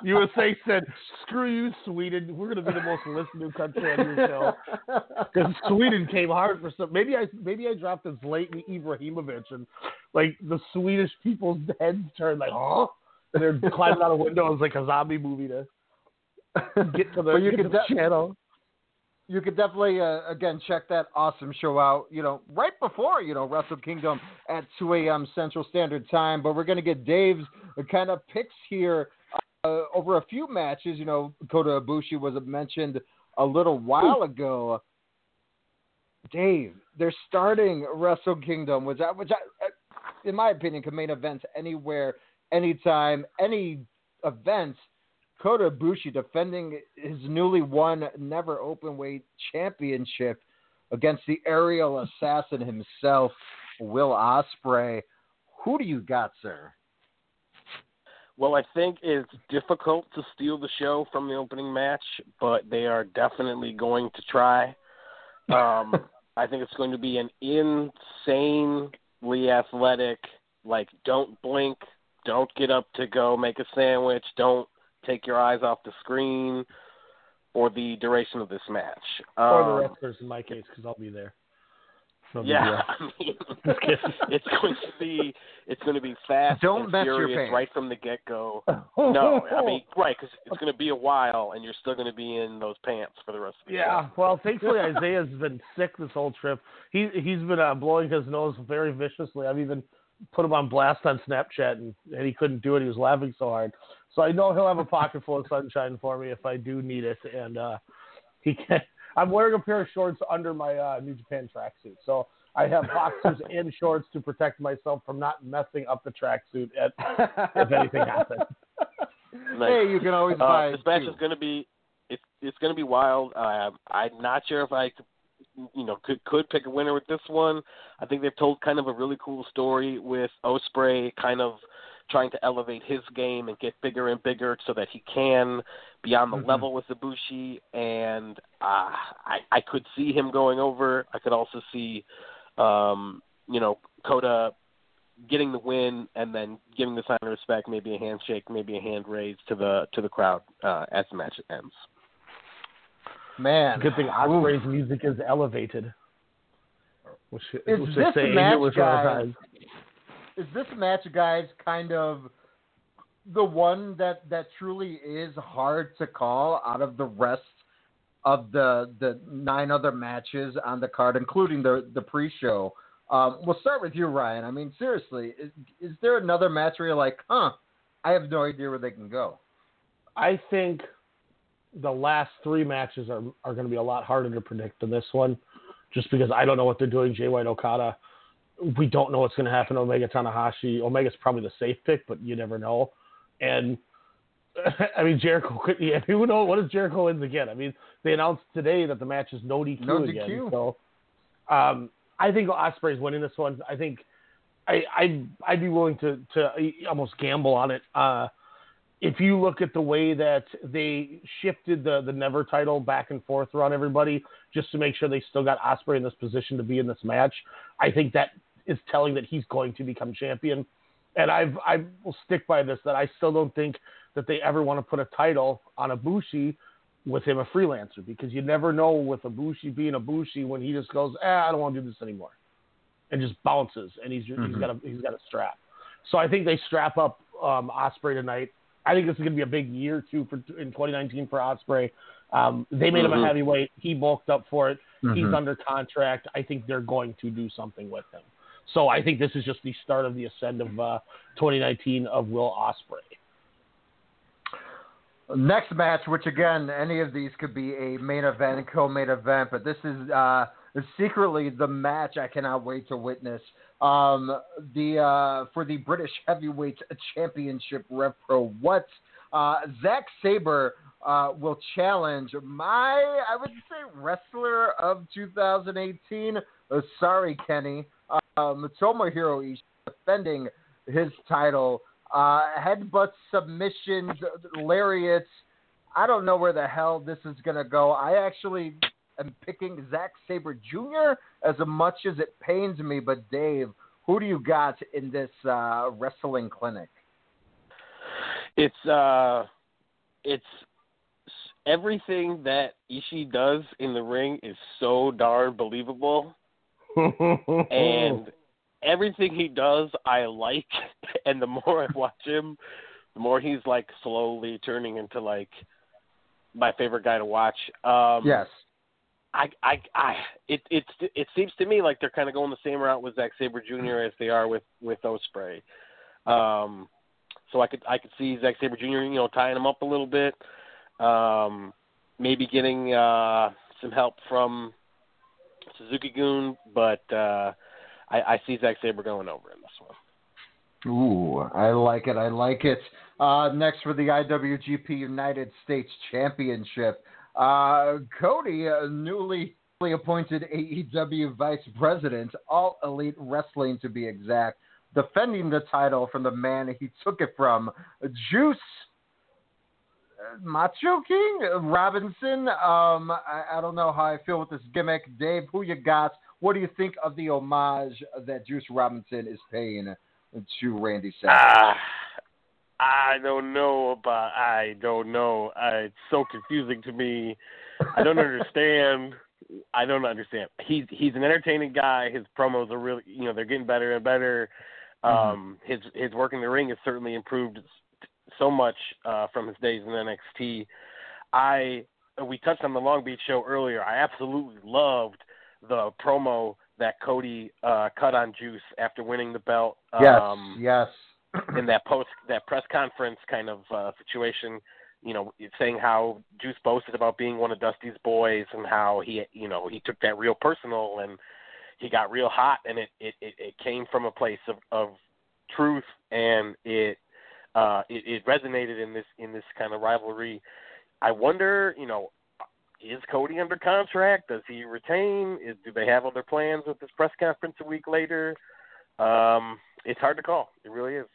[0.04, 0.84] USA said,
[1.22, 2.36] "Screw you, Sweden.
[2.36, 4.52] We're going to be the most listened to country on your show."
[5.32, 6.92] Because Sweden came hard for some.
[6.92, 9.66] Maybe I maybe I dropped this Zlatan Ibrahimovic, and
[10.12, 12.86] like the Swedish people's heads turned like, "Huh?"
[13.32, 15.66] And they're climbing out of windows like a zombie movie to
[16.94, 18.36] get to the, you get to the de- channel.
[19.28, 22.06] you could definitely uh, again check that awesome show out.
[22.10, 25.26] You know, right before you know Wrestle Kingdom at 2 a.m.
[25.34, 26.42] Central Standard Time.
[26.42, 27.44] But we're gonna get Dave's
[27.78, 29.08] uh, kind of picks here
[29.64, 30.98] uh, over a few matches.
[30.98, 33.00] You know, Kota Ibushi was mentioned
[33.38, 34.82] a little while ago.
[36.30, 39.68] Dave, they're starting Wrestle Kingdom, which I, which I, uh,
[40.24, 42.14] in my opinion, can main events anywhere,
[42.52, 43.80] anytime, any
[44.24, 44.76] event.
[45.42, 50.40] Kota Ibushi defending his newly won never open weight championship
[50.92, 53.32] against the aerial assassin himself,
[53.80, 55.02] Will Ospreay.
[55.64, 56.72] Who do you got, sir?
[58.38, 62.02] Well, I think it's difficult to steal the show from the opening match,
[62.40, 64.74] but they are definitely going to try.
[65.52, 65.94] Um,
[66.36, 70.18] I think it's going to be an insanely athletic,
[70.64, 71.76] like don't blink,
[72.24, 74.66] don't get up to go make a sandwich, don't
[75.04, 76.64] take your eyes off the screen
[77.52, 79.02] for the duration of this match.
[79.36, 81.34] or the Um, wrestlers in my case, because I'll be there.
[82.34, 82.82] No yeah.
[82.88, 85.34] I mean, it's going to be
[85.66, 87.52] it's going to be fast Don't and mess your furious pants.
[87.52, 88.64] right from the get go.
[88.98, 92.06] no, I mean right because it's going to be a while, and you're still going
[92.06, 95.60] to be in those pants for the rest of the Yeah, well, thankfully Isaiah's been
[95.76, 96.60] sick this whole trip.
[96.90, 99.46] He he's been uh, blowing his nose very viciously.
[99.46, 99.82] I've even
[100.32, 102.82] put him on blast on Snapchat, and, and he couldn't do it.
[102.82, 103.72] He was laughing so hard.
[104.14, 106.82] So I know he'll have a pocket full of sunshine for me if I do
[106.82, 107.18] need it.
[107.34, 107.78] And uh,
[108.40, 108.80] he can.
[109.16, 112.84] I'm wearing a pair of shorts under my uh, New Japan tracksuit, so I have
[112.92, 118.42] boxers and shorts to protect myself from not messing up the tracksuit if anything happens.
[119.56, 121.08] Like, Hey, you can always uh, buy this match two.
[121.10, 121.66] is going to be
[122.10, 123.32] it's it's going to be wild.
[123.34, 125.06] Uh, I'm not sure if I could,
[125.74, 127.62] you know could could pick a winner with this one.
[127.98, 131.54] I think they've told kind of a really cool story with Ospreay kind of
[132.10, 135.62] trying to elevate his game and get bigger and bigger so that he can
[136.02, 136.48] be on the Mm-hmm.
[136.48, 138.90] level with Ibushi and uh,
[139.24, 141.06] I I could see him going over.
[141.12, 142.04] I could also see
[142.58, 144.50] um you know Kota
[145.30, 148.80] getting the win and then giving the sign of respect, maybe a handshake, maybe a
[148.80, 151.72] hand raise to the to the crowd uh, as the match ends.
[153.38, 155.92] Man, Good thing Ospreay's music is elevated.
[157.30, 159.28] Which, Is which this they match, English guys?
[160.36, 162.30] Is this match, guys, kind of
[163.34, 167.42] the one that that truly is hard to call out of the rest
[168.24, 172.74] of the the nine other matches on the card, including the the pre-show?
[173.10, 174.44] Um, we'll start with you, Ryan.
[174.44, 175.50] I mean, seriously, is,
[175.80, 177.52] is there another match where you're like, huh?
[178.04, 179.38] I have no idea where they can go.
[180.16, 180.80] I think
[181.80, 184.90] the last three matches are are going to be a lot harder to predict than
[184.90, 185.36] this one,
[185.92, 187.14] just because I don't know what they're doing.
[187.14, 187.96] Jay White Okada,
[188.76, 189.76] we don't know what's going to happen.
[189.76, 192.90] Omega Tanahashi, Omega's probably the safe pick, but you never know.
[193.42, 193.76] And
[194.96, 195.76] I mean Jericho could.
[195.78, 196.48] Yeah, who knows?
[196.48, 197.48] What if Jericho wins again?
[197.48, 197.74] I mean,
[198.04, 200.28] they announced today that the match is no DQ No again.
[200.28, 200.50] DQ.
[200.50, 200.76] So,
[201.54, 203.60] um, I think Ospreay's winning this one.
[203.68, 203.98] I think
[204.68, 206.50] I I'd, I'd be willing to to
[206.88, 207.82] almost gamble on it.
[207.94, 208.28] Uh,
[209.00, 213.24] if you look at the way that they shifted the the never title back and
[213.24, 214.22] forth around everybody
[214.54, 217.02] just to make sure they still got Osprey in this position to be in this
[217.02, 217.34] match,
[217.80, 218.30] I think that
[218.66, 220.64] is telling that he's going to become champion.
[221.16, 223.76] And I've I will stick by this that I still don't think
[224.14, 226.56] that they ever want to put a title on Ibushi
[227.04, 230.88] with him a freelancer because you never know with Ibushi being Ibushi when he just
[230.90, 232.30] goes, ah, I don't want to do this anymore,
[233.10, 234.60] and just bounces and he's he's Mhm.
[234.60, 235.58] got a he's got a strap.
[236.10, 238.50] So I think they strap up um, Ospreay tonight.
[238.86, 241.38] I think this is going to be a big year too for in 2019 for
[241.38, 241.90] Ospreay.
[242.32, 243.22] Um, they made him Mhm.
[243.22, 243.70] a heavyweight.
[243.78, 244.78] He bulked up for it.
[245.00, 245.34] He's Mhm.
[245.34, 246.26] under contract.
[246.34, 248.22] I think they're going to do something with him.
[248.74, 250.98] So I think this is just the start of the ascend of uh,
[251.36, 253.00] 2019 of Will Ospreay.
[255.34, 259.64] Next match, which again, any of these could be a main event, co-main event, but
[259.64, 260.46] this is uh,
[260.98, 263.40] secretly the match I cannot wait to witness.
[263.80, 264.38] Um,
[264.74, 266.78] the uh, for the British Heavyweight
[267.14, 268.48] Championship, Rev Pro.
[268.60, 268.86] What?
[269.32, 269.60] Uh,
[270.22, 276.36] Sabre uh, will challenge my, I would say, wrestler of 2018.
[276.70, 277.86] Uh, sorry, Kenny.
[278.10, 280.48] Um, Tomohiro Ishii defending
[280.86, 281.82] his title.
[282.12, 284.12] Uh, headbutt submissions,
[284.56, 285.28] lariats.
[285.96, 287.92] I don't know where the hell this is going to go.
[287.92, 288.76] I actually
[289.18, 291.14] am picking Zack Sabre Jr.
[291.46, 293.00] as much as it pains me.
[293.00, 293.68] But, Dave,
[294.06, 296.88] who do you got in this uh, wrestling clinic?
[298.56, 299.44] It's uh,
[300.24, 300.44] it's
[301.66, 306.34] everything that Ishii does in the ring is so darn believable,
[306.96, 308.32] and
[308.82, 310.66] everything he does I like,
[311.26, 312.56] and the more I watch him,
[313.14, 315.50] the more he's like slowly turning into like
[316.54, 317.56] my favorite guy to watch.
[317.84, 318.46] Um, yes.
[319.34, 320.14] I, I, I,
[320.48, 320.84] it, it,
[321.14, 323.62] it seems to me like they're kind of going the same route with Zack Sabre
[323.66, 324.00] Jr.
[324.00, 325.62] as they are with with Ospreay.
[326.26, 326.88] Um,
[327.50, 328.86] so I could I could see Zack Sabre Jr.
[328.86, 330.34] you know tying him up a little bit,
[331.00, 331.72] um,
[332.18, 334.74] maybe getting uh, some help from
[335.78, 337.52] Suzuki-gun, but uh,
[338.10, 339.96] I, I see Zack Sabre going over in this one.
[340.86, 342.16] Ooh, I like it.
[342.16, 342.80] I like it.
[343.20, 347.04] Uh, next for the IWGP United States Championship,
[347.36, 354.58] uh, Cody, uh, newly appointed AEW Vice President, All Elite Wrestling to be exact,
[354.94, 357.70] defending the title from the man he took it from,
[358.30, 358.56] Juice
[360.42, 362.48] Macho King Robinson.
[362.48, 365.02] Um, I, I, don't know how I feel with this gimmick.
[365.18, 366.12] Dave, who you got?
[366.40, 369.94] What do you think of the homage that Juice Robinson is paying
[370.60, 371.36] to Randy Savage?
[371.36, 371.74] Uh,
[372.80, 374.32] I don't know about.
[374.32, 375.52] I don't know.
[375.56, 377.36] Uh, it's so confusing to me.
[377.96, 379.14] I don't understand.
[379.74, 380.48] I don't understand.
[380.66, 382.10] He's he's an entertaining guy.
[382.10, 384.48] His promos are really, you know, they're getting better and better.
[385.04, 385.30] Mm-hmm.
[385.30, 387.58] Um, his his work in the ring has certainly improved
[388.38, 390.66] so much uh, from his days in NXT.
[391.32, 391.84] I
[392.26, 393.82] we touched on the Long Beach show earlier.
[393.82, 395.22] I absolutely loved
[395.68, 399.78] the promo that Cody uh, cut on Juice after winning the belt.
[399.92, 400.88] Um, yes,
[401.34, 401.44] yes.
[401.58, 404.60] in that post that press conference kind of uh, situation,
[405.02, 409.22] you know, saying how Juice boasted about being one of Dusty's boys and how he,
[409.32, 411.18] you know, he took that real personal and
[411.78, 414.90] he got real hot and it it it, it came from a place of of
[415.56, 416.98] truth and it
[417.54, 420.40] uh, it, it resonated in this in this kind of rivalry.
[421.00, 422.10] I wonder, you know,
[422.80, 424.28] is Cody under contract?
[424.28, 425.38] Does he retain?
[425.44, 428.36] Is, do they have other plans with this press conference a week later?
[428.98, 430.50] Um, it's hard to call.
[430.64, 431.06] It really is.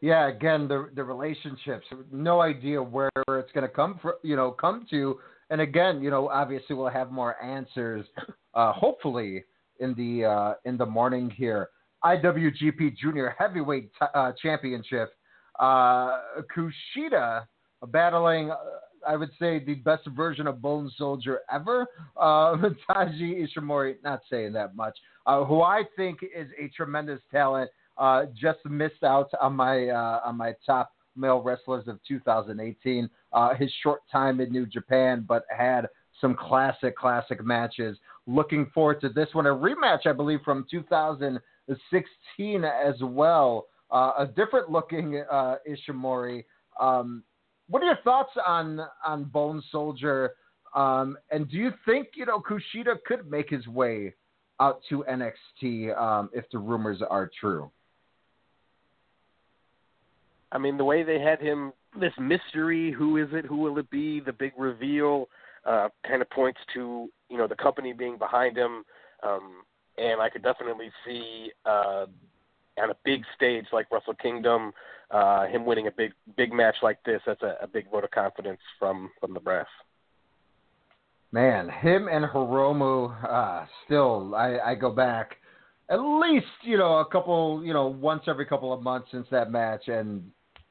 [0.00, 1.86] Yeah, again, the the relationships.
[2.10, 4.14] No idea where it's going to come from.
[4.22, 5.18] You know, come to.
[5.50, 8.06] And again, you know, obviously we'll have more answers.
[8.54, 9.42] Uh, hopefully
[9.80, 11.70] in the uh, in the morning here.
[12.04, 15.12] IWGP Junior Heavyweight t- uh, Championship.
[15.58, 16.18] Uh,
[16.54, 17.46] Kushida
[17.88, 18.56] battling, uh,
[19.06, 21.86] I would say, the best version of Bone Soldier ever.
[22.16, 22.56] Uh,
[22.90, 24.96] Taiji Ishimori, not saying that much,
[25.26, 27.70] uh, who I think is a tremendous talent.
[27.98, 33.10] Uh, just missed out on my on my top male wrestlers of 2018.
[33.58, 35.86] his short time in New Japan, but had
[36.18, 37.98] some classic, classic matches.
[38.26, 39.46] Looking forward to this one.
[39.46, 41.38] A rematch, I believe, from 2000-
[41.90, 43.66] 16 as well.
[43.90, 46.44] Uh, a different looking uh, Ishimori.
[46.80, 47.22] Um,
[47.68, 50.34] what are your thoughts on on Bone Soldier?
[50.74, 54.14] Um, and do you think you know Kushida could make his way
[54.60, 57.70] out to NXT um, if the rumors are true?
[60.52, 63.46] I mean, the way they had him, this mystery, who is it?
[63.46, 64.20] Who will it be?
[64.20, 65.28] The big reveal
[65.66, 68.84] uh, kind of points to you know the company being behind him.
[69.22, 69.62] Um,
[69.98, 72.06] and I could definitely see uh,
[72.80, 74.72] on a big stage like Wrestle Kingdom,
[75.10, 77.20] uh, him winning a big big match like this.
[77.26, 79.66] That's a, a big vote of confidence from from the brass.
[81.30, 85.38] Man, him and Hiromu, uh, still, I, I go back
[85.92, 89.50] at least you know a couple, you know, once every couple of months since that
[89.50, 90.24] match, and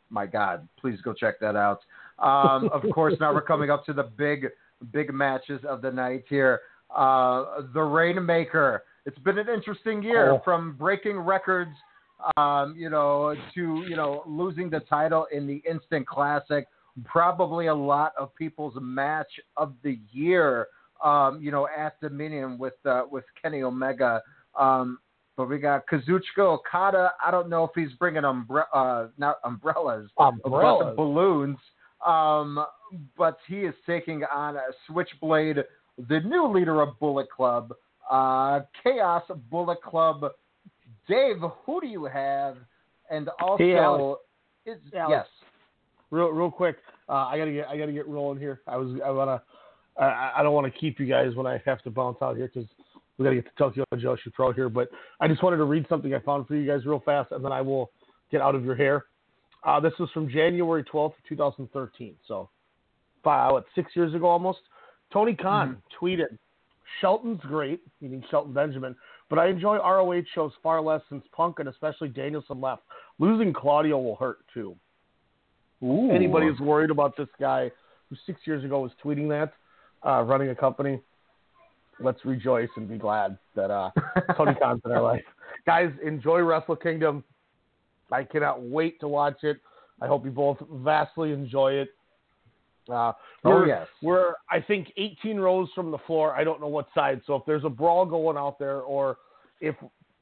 [0.10, 1.82] my God, please go check that out.
[2.20, 4.48] Um, of course, now we're coming up to the big,
[4.92, 6.62] big matches of the night here.
[6.94, 10.42] Uh, the Rainmaker it's been an interesting year oh.
[10.44, 11.76] from breaking records,
[12.38, 16.68] um, you know, to you know losing the title in the Instant Classic.
[17.06, 20.68] Probably a lot of people's match of the year,
[21.04, 24.22] um, you know, at Dominion with uh, with Kenny Omega.
[24.60, 25.00] Um,
[25.38, 27.14] but we got Kazuchika Okada.
[27.26, 30.88] I don't know if he's bringing umbre- uh, not umbrellas, Umbrellas.
[30.90, 31.58] but balloons.
[32.06, 32.64] Um,
[33.18, 35.58] but he is taking on a Switchblade,
[36.10, 37.74] the new leader of Bullet Club,
[38.12, 40.26] uh, Chaos Bullet Club.
[41.08, 42.58] Dave, who do you have?
[43.10, 44.22] And also, Hey, Alex.
[44.66, 45.10] is, Alex.
[45.10, 45.48] yes.
[46.12, 46.78] Real, real quick.
[47.10, 48.62] Uh, I gotta get, I gotta get rolling here.
[48.68, 49.42] I was, I wanna,
[49.98, 52.50] I, I don't want to keep you guys when I have to bounce out here
[52.54, 52.70] because
[53.18, 54.70] we gotta get to Tokyo Joshi Pro here.
[54.70, 54.90] But
[55.20, 57.52] I just wanted to read something I found for you guys real fast, and then
[57.52, 57.92] I will
[58.32, 59.06] get out of your hair.
[59.64, 62.16] Uh, this was from January twelfth, two thousand thirteen.
[62.28, 62.50] So,
[63.24, 64.60] five, what, six years ago almost.
[65.12, 66.38] Tony Khan tweeted,
[67.00, 68.96] "Shelton's great, meaning Shelton Benjamin,
[69.30, 72.84] but I enjoy ROH shows far less since Punk and especially Danielson left.
[73.20, 74.76] Losing Claudio will hurt too."
[75.84, 76.12] Ooh.
[76.12, 77.72] anybody who's worried about this guy
[78.10, 79.54] who six years ago was tweeting that,
[80.08, 81.00] uh, running a company,
[82.00, 83.90] let's rejoice and be glad that uh,
[84.38, 85.24] Tony Khan's in our life.
[85.66, 87.24] Guys, enjoy Wrestle Kingdom.
[88.12, 89.58] I cannot wait to watch it.
[90.02, 91.90] I hope you both vastly enjoy it.
[92.90, 93.14] Uh,
[93.44, 93.88] Oh, we're, yes.
[94.04, 96.36] we're I think 18 rows from the floor.
[96.36, 97.22] I don't know what side.
[97.26, 99.18] So if there's a brawl going out there, or
[99.60, 99.76] if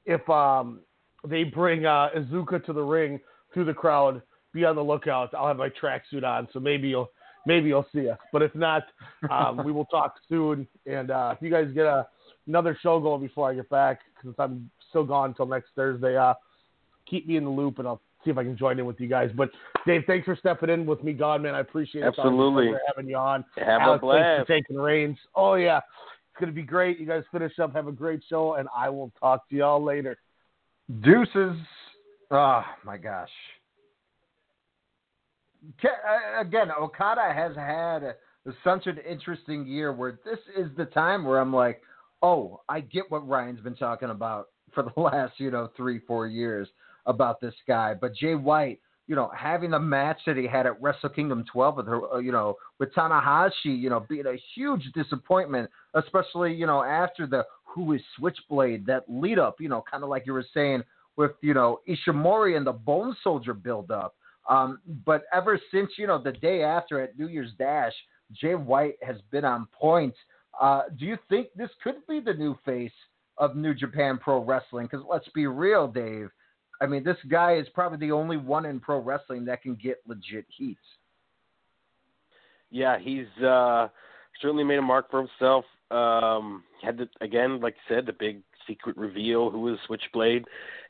[0.05, 0.79] if um,
[1.27, 3.19] they bring uh, Iizuka to the ring
[3.53, 4.21] through the crowd,
[4.53, 5.33] be on the lookout.
[5.33, 7.11] I'll have my tracksuit on, so maybe you'll
[7.45, 8.17] maybe you'll see us.
[8.31, 8.83] But if not,
[9.29, 10.67] um, we will talk soon.
[10.85, 12.07] And uh, if you guys get a,
[12.47, 16.33] another show going before I get back, because I'm still gone until next Thursday, uh,
[17.05, 19.07] keep me in the loop, and I'll see if I can join in with you
[19.07, 19.29] guys.
[19.35, 19.49] But
[19.85, 21.55] Dave, thanks for stepping in with me, God, man.
[21.55, 22.07] I appreciate it.
[22.07, 22.67] It's always a Absolutely.
[22.67, 23.45] pleasure having you on.
[23.57, 24.23] Have a blast.
[24.23, 25.17] Thanks for taking reins.
[25.35, 26.99] Oh yeah, it's gonna be great.
[26.99, 30.17] You guys finish up, have a great show, and I will talk to y'all later.
[31.01, 31.57] Deuces.
[32.31, 33.29] Oh my gosh.
[35.83, 38.15] Uh, Again, Okada has had
[38.63, 41.81] such an interesting year where this is the time where I'm like,
[42.21, 46.27] oh, I get what Ryan's been talking about for the last, you know, three, four
[46.27, 46.67] years
[47.05, 47.93] about this guy.
[47.93, 51.77] But Jay White, you know, having the match that he had at Wrestle Kingdom 12
[51.77, 56.67] with her, uh, you know, with Tanahashi, you know, being a huge disappointment, especially, you
[56.67, 60.33] know, after the Who is Switchblade, that lead up, you know, kind of like you
[60.33, 60.83] were saying
[61.17, 64.15] with, you know, Ishimori and the Bone Soldier build up.
[64.47, 67.93] Um, but ever since, you know, the day after at New Year's Dash,
[68.31, 70.13] Jay White has been on point.
[70.59, 72.91] Uh, do you think this could be the new face
[73.37, 74.87] of New Japan Pro Wrestling?
[74.89, 76.29] Because let's be real, Dave.
[76.81, 80.01] I mean, this guy is probably the only one in pro wrestling that can get
[80.07, 80.77] legit heat.
[82.71, 83.87] Yeah, he's uh,
[84.41, 85.65] certainly made a mark for himself.
[85.91, 90.45] Um, had the, again, like you said, the big secret reveal who is Switchblade,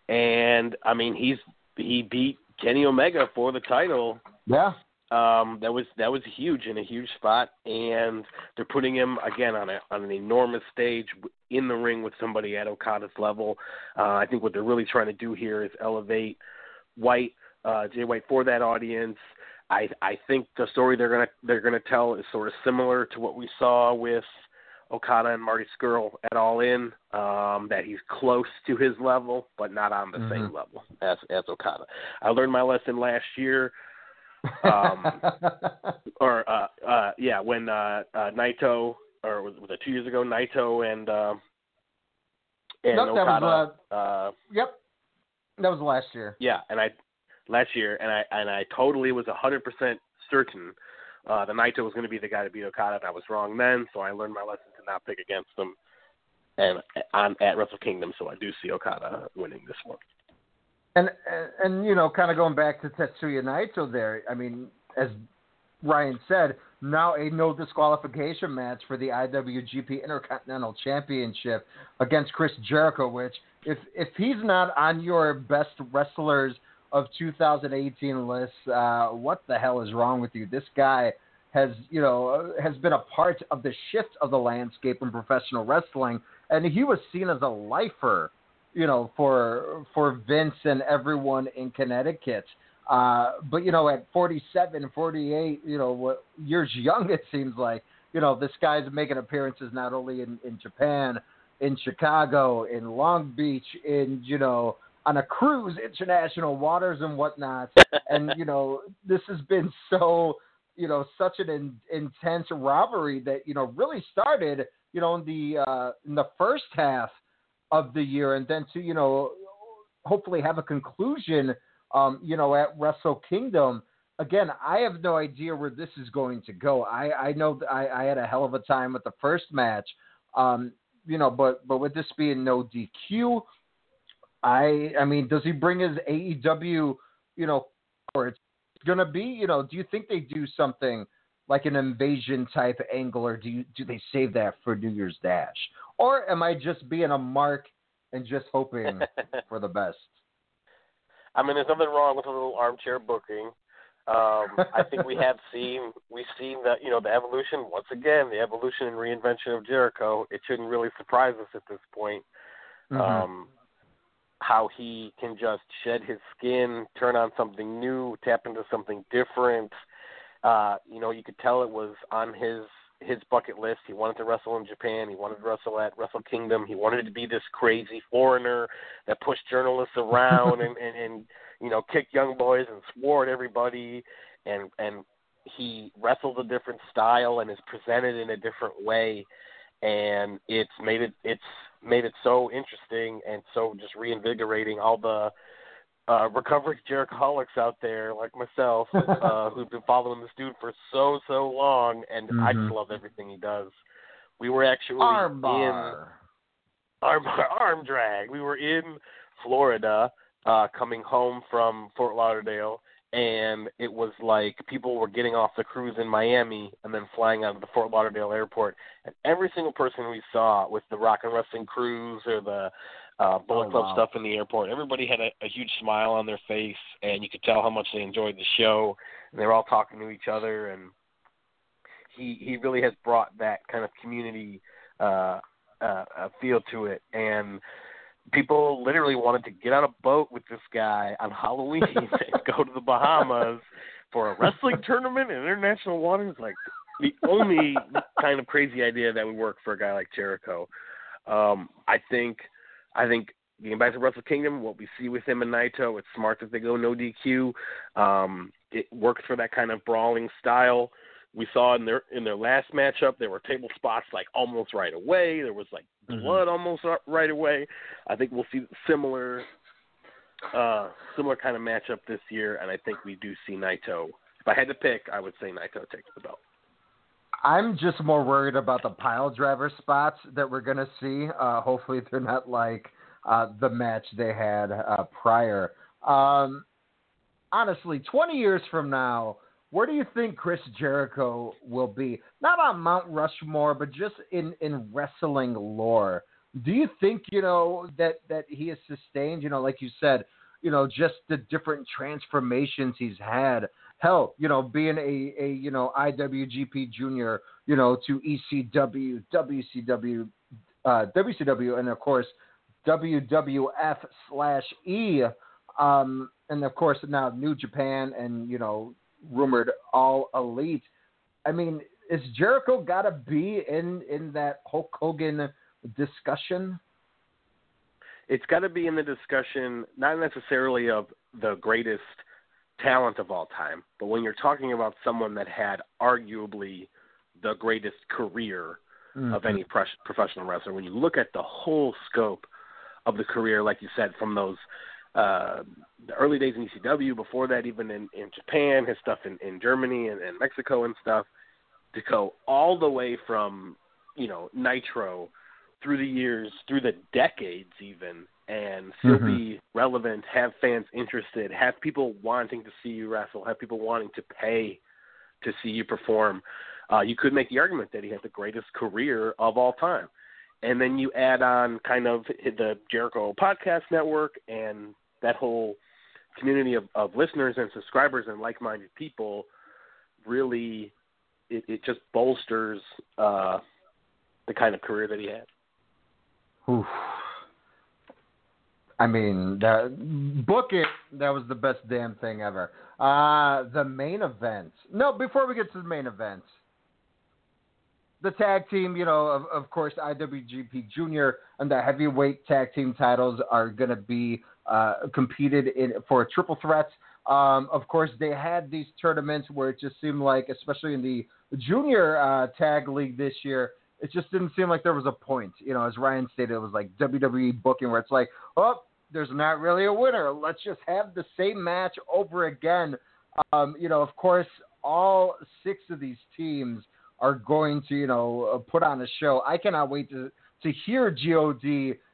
[0.09, 1.37] and I mean he's
[1.77, 4.19] he beat Kenny Omega for the title.
[4.45, 4.73] Yeah.
[5.11, 8.23] Um, that was that was huge in a huge spot, and
[8.55, 11.07] they're putting him again on a on an enormous stage
[11.49, 13.57] in the ring with somebody at Okada's level.
[13.97, 16.37] Uh, I think what they're really trying to do here is elevate
[16.95, 17.33] White,
[17.65, 19.17] uh, Jay White for that audience.
[19.71, 23.19] I I think the story they're gonna they're gonna tell is sort of similar to
[23.19, 24.23] what we saw with
[24.91, 26.91] Okada and Marty Scurll at All In.
[27.13, 31.43] Um, that he's close to his level, but not on the same level as as
[31.49, 31.85] Okada.
[32.21, 33.71] I learned my lesson last year.
[34.63, 35.21] Um,
[36.21, 40.23] or uh, uh, yeah, when uh, uh, Naito, or was, was it two years ago?
[40.23, 41.33] Naito and uh,
[42.83, 44.01] and Nope, that was, Okada.
[44.01, 44.73] uh, Yep.
[45.61, 46.37] That was last year.
[46.39, 46.89] yeah, and I
[47.49, 49.99] last year, and I and I totally was a hundred percent
[50.31, 50.71] certain
[51.27, 53.23] uh, that Naito was going to be the guy to beat Okada, and I was
[53.29, 53.85] wrong then.
[53.93, 55.75] So I learned my lesson to not pick against him,
[56.57, 56.79] and
[57.13, 58.13] I'm at Wrestle Kingdom.
[58.17, 59.97] So I do see Okada winning this one.
[60.95, 61.09] And,
[61.63, 64.23] and you know, kind of going back to Tetsuya Naito there.
[64.29, 64.67] I mean,
[64.97, 65.09] as
[65.83, 71.65] Ryan said, now a no disqualification match for the IWGP Intercontinental Championship
[71.99, 73.07] against Chris Jericho.
[73.07, 73.33] Which,
[73.65, 76.55] if if he's not on your best wrestlers
[76.91, 80.47] of 2018 list, uh, what the hell is wrong with you?
[80.49, 81.13] This guy
[81.51, 85.65] has you know has been a part of the shift of the landscape in professional
[85.65, 88.31] wrestling, and he was seen as a lifer
[88.73, 92.45] you know, for for Vince and everyone in Connecticut.
[92.89, 97.83] Uh, but you know, at 47, 48, you know, what years young it seems like.
[98.13, 101.19] You know, this guy's making appearances not only in in Japan,
[101.59, 107.69] in Chicago, in Long Beach, in you know, on a cruise, international waters and whatnot.
[108.09, 110.37] and you know, this has been so
[110.75, 115.25] you know such an in, intense robbery that you know really started you know in
[115.25, 117.09] the uh, in the first half
[117.71, 119.31] of the year, and then to you know
[120.05, 121.55] hopefully have a conclusion,
[121.93, 123.83] um, you know, at Wrestle Kingdom.
[124.17, 126.83] Again, I have no idea where this is going to go.
[126.83, 129.87] I I know I, I had a hell of a time with the first match,
[130.35, 130.73] um,
[131.05, 133.41] you know, but but with this being no DQ,
[134.43, 136.97] I I mean, does he bring his AEW,
[137.35, 137.67] you know,
[138.13, 138.39] or it's
[138.85, 141.05] gonna be, you know, do you think they do something
[141.49, 145.17] like an invasion type angle, or do you do they save that for New Year's
[145.21, 145.57] Dash,
[145.97, 147.65] or am I just being a mark
[148.13, 148.99] and just hoping
[149.49, 149.97] for the best?
[151.35, 153.51] I mean, there's nothing wrong with a little armchair booking.
[154.07, 158.29] Um, I think we have seen we've seen that you know the evolution once again,
[158.29, 160.27] the evolution and reinvention of Jericho.
[160.31, 162.23] It shouldn't really surprise us at this point.
[162.91, 163.01] Mm-hmm.
[163.01, 163.47] Um,
[164.41, 169.71] how he can just shed his skin, turn on something new, tap into something different.
[170.43, 172.63] Uh, you know, you could tell it was on his
[173.01, 173.79] his bucket list.
[173.87, 175.09] He wanted to wrestle in Japan.
[175.09, 176.65] He wanted to wrestle at Wrestle Kingdom.
[176.67, 178.67] He wanted to be this crazy foreigner
[179.07, 181.25] that pushed journalists around and, and, and
[181.61, 184.03] you know kicked young boys and swore at everybody.
[184.45, 185.03] And and
[185.57, 189.25] he wrestles a different style and is presented in a different way.
[189.81, 191.41] And it's made it it's
[191.83, 195.31] made it so interesting and so just reinvigorating all the
[196.09, 201.19] uh, recovered Jerichoholics out there like myself uh, who've been following this dude for so
[201.27, 202.75] so long, and I just Mhm.
[202.75, 203.71] love everything he does.
[204.39, 205.91] We were actually Armbar.
[205.93, 206.07] in
[207.01, 207.23] arm
[207.59, 208.29] arm drag.
[208.29, 208.99] We were in
[209.43, 210.11] Florida,
[210.45, 212.81] uh, coming home from Fort Lauderdale,
[213.13, 217.43] and it was like people were getting off the cruise in Miami and then flying
[217.43, 221.19] out of the Fort Lauderdale airport, and every single person we saw with the Rock
[221.23, 222.71] and Wrestling cruise or the
[223.19, 223.93] uh, Bullet Oh, Club wow.
[223.93, 227.29] stuff in the airport, everybody had a, a huge smile on their face, and you
[227.29, 228.95] could tell how much they enjoyed the show.
[229.31, 230.89] And they were all talking to each other, and
[232.15, 234.61] he he really has brought that kind of community
[234.99, 235.39] uh,
[235.81, 236.05] uh,
[236.41, 237.59] feel to it, and
[238.31, 242.09] people literally wanted to get on a boat with this guy on Halloween and
[242.45, 243.59] go to the Bahamas
[244.11, 246.35] for a wrestling tournament in international waters.
[246.39, 246.53] Like
[246.99, 247.75] the only
[248.21, 250.67] kind of crazy idea that would work for a guy like Jericho.
[251.27, 252.37] Um, I think,
[252.95, 253.29] I think
[253.61, 256.51] getting back to Wrestle Kingdom, what we see with him and Naito, it's smart that
[256.51, 257.53] they go no DQ.
[257.95, 260.91] Um, it works for that kind of brawling style.
[261.35, 264.93] We saw in their in their last matchup there were table spots like almost right
[264.93, 265.41] away.
[265.41, 267.67] There was like blood almost right away.
[268.07, 269.43] I think we'll see similar
[270.55, 274.07] uh similar kind of matchup this year, and I think we do see Naito.
[274.39, 276.39] If I had to pick, I would say Naito takes the belt.
[277.43, 281.27] I'm just more worried about the pile driver spots that we're gonna see.
[281.39, 282.87] Uh, hopefully, they're not like
[283.25, 285.71] uh, the match they had uh, prior.
[286.05, 286.65] Um,
[287.51, 289.37] honestly, 20 years from now,
[289.71, 292.21] where do you think Chris Jericho will be?
[292.41, 296.23] Not on Mount Rushmore, but just in in wrestling lore.
[296.63, 299.43] Do you think you know that that he has sustained?
[299.43, 300.25] You know, like you said,
[300.61, 303.69] you know, just the different transformations he's had.
[303.99, 310.27] Hell, you know, being a, a you know IWGP Junior, you know, to ECW, WCW,
[310.85, 312.25] uh, WCW, and of course
[312.87, 313.97] WWF
[314.29, 315.23] slash E,
[315.77, 318.93] um, and of course now New Japan, and you know,
[319.31, 320.83] rumored All Elite.
[321.45, 325.49] I mean, is Jericho got to be in in that Hulk Hogan
[325.97, 326.79] discussion?
[328.29, 331.07] It's got to be in the discussion, not necessarily of
[331.41, 332.01] the greatest
[332.83, 336.87] talent of all time, but when you're talking about someone that had arguably
[337.41, 338.79] the greatest career
[339.33, 342.45] of any pres- professional wrestler, when you look at the whole scope
[343.05, 344.57] of the career, like you said, from those
[345.15, 345.63] uh,
[346.07, 349.59] the early days in ECW, before that, even in, in Japan, his stuff in, in
[349.59, 351.25] Germany and, and Mexico and stuff,
[351.95, 353.75] to go all the way from
[354.15, 355.29] you know Nitro
[355.81, 359.37] through the years, through the decades, even, and still Mhm.
[359.37, 364.09] be relevant, have fans interested, have people wanting to see you wrestle, have people wanting
[364.15, 364.79] to pay
[365.43, 366.41] to see you perform.
[366.91, 370.09] Uh, you could make the argument that he has the greatest career of all time.
[370.63, 375.77] And then you add on kind of the Jericho Podcast Network and that whole
[376.37, 379.45] community of, of listeners and subscribers and like-minded people.
[380.25, 380.91] Really,
[381.49, 382.81] it, it just bolsters
[383.17, 383.59] uh,
[384.47, 385.45] the kind of career that he had.
[386.67, 386.87] Oof.
[388.99, 389.95] I mean, the,
[390.45, 390.87] book it.
[391.13, 392.71] That was the best damn thing ever.
[392.99, 394.73] Uh, the main event.
[394.93, 396.43] No, before we get to the main event,
[398.21, 402.93] the tag team, you know, of, of course, IWGP Junior and the heavyweight tag team
[402.93, 406.91] titles are going to be uh, competed in for a triple threats.
[407.25, 411.25] Um, of course, they had these tournaments where it just seemed like, especially in the
[411.57, 413.71] junior uh, tag league this year,
[414.01, 415.53] it just didn't seem like there was a point.
[415.59, 418.81] You know, as Ryan stated, it was like WWE booking where it's like, oh,
[419.11, 420.31] there's not really a winner.
[420.31, 422.95] Let's just have the same match over again.
[423.53, 424.47] Um, you know, of course,
[424.83, 426.83] all six of these teams
[427.19, 429.41] are going to, you know, uh, put on a show.
[429.45, 430.31] I cannot wait to
[430.63, 431.61] to hear God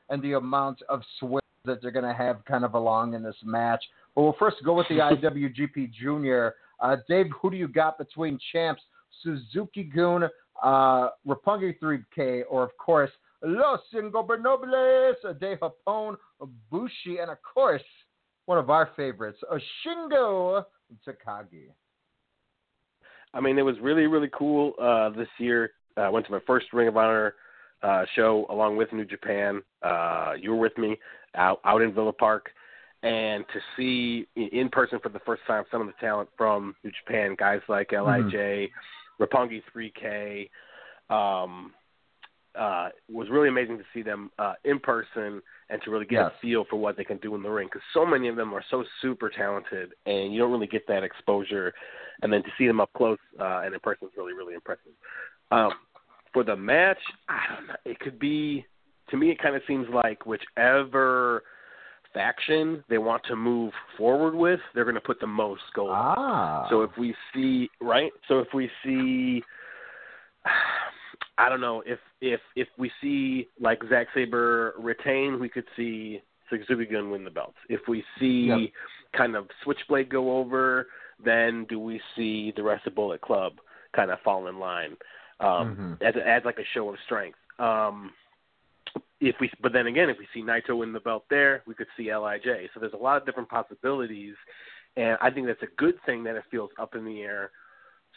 [0.09, 3.35] and the amount of swear that they're going to have kind of along in this
[3.43, 3.83] match.
[4.13, 6.55] But we'll first go with the IWGP Junior.
[6.79, 8.81] Uh, Dave, who do you got between champs
[9.23, 10.29] Suzuki Gun,
[10.63, 13.11] uh, Roppongi 3K, or of course
[13.43, 16.15] Los Ingobernables de Japón,
[16.69, 17.83] Bushi, and of course
[18.45, 19.39] one of our favorites,
[19.83, 20.63] Shingo
[21.07, 21.69] Takagi.
[23.33, 25.71] I mean, it was really, really cool uh, this year.
[25.97, 27.35] Uh, I went to my first Ring of Honor
[27.83, 29.61] uh, show along with New Japan.
[29.83, 30.97] Uh, you were with me
[31.35, 32.49] out, out in Villa Park.
[33.03, 36.91] And to see in person for the first time some of the talent from New
[36.91, 39.23] Japan, guys like Lij, mm-hmm.
[39.23, 40.49] Roppongi 3K,
[41.13, 41.71] um,
[42.57, 46.31] uh, was really amazing to see them uh, in person and to really get yes.
[46.37, 48.53] a feel for what they can do in the ring because so many of them
[48.53, 51.73] are so super talented and you don't really get that exposure.
[52.21, 54.91] And then to see them up close uh, and in person is really really impressive.
[55.51, 55.71] Um,
[56.33, 56.97] for the match
[57.29, 57.75] i don't know.
[57.85, 58.65] It could be
[59.09, 61.43] to me it kind of seems like whichever
[62.13, 65.91] faction they want to move forward with they're going to put the most gold.
[65.93, 66.67] Ah.
[66.69, 68.11] so if we see right?
[68.27, 69.43] So if we see
[71.37, 76.21] I don't know if if if we see like Zack Sabre retain, we could see
[76.49, 77.57] Suzuki Gun win the belts.
[77.69, 78.69] If we see yep.
[79.15, 80.87] kind of Switchblade go over,
[81.23, 83.53] then do we see the rest of Bullet Club
[83.95, 84.95] kind of fall in line
[85.39, 85.93] um, mm-hmm.
[86.01, 87.37] as as like a show of strength?
[87.59, 88.11] Um,
[89.19, 91.87] if we, but then again, if we see Naito win the belt there, we could
[91.97, 92.43] see Lij.
[92.73, 94.35] So there's a lot of different possibilities,
[94.95, 97.51] and I think that's a good thing that it feels up in the air,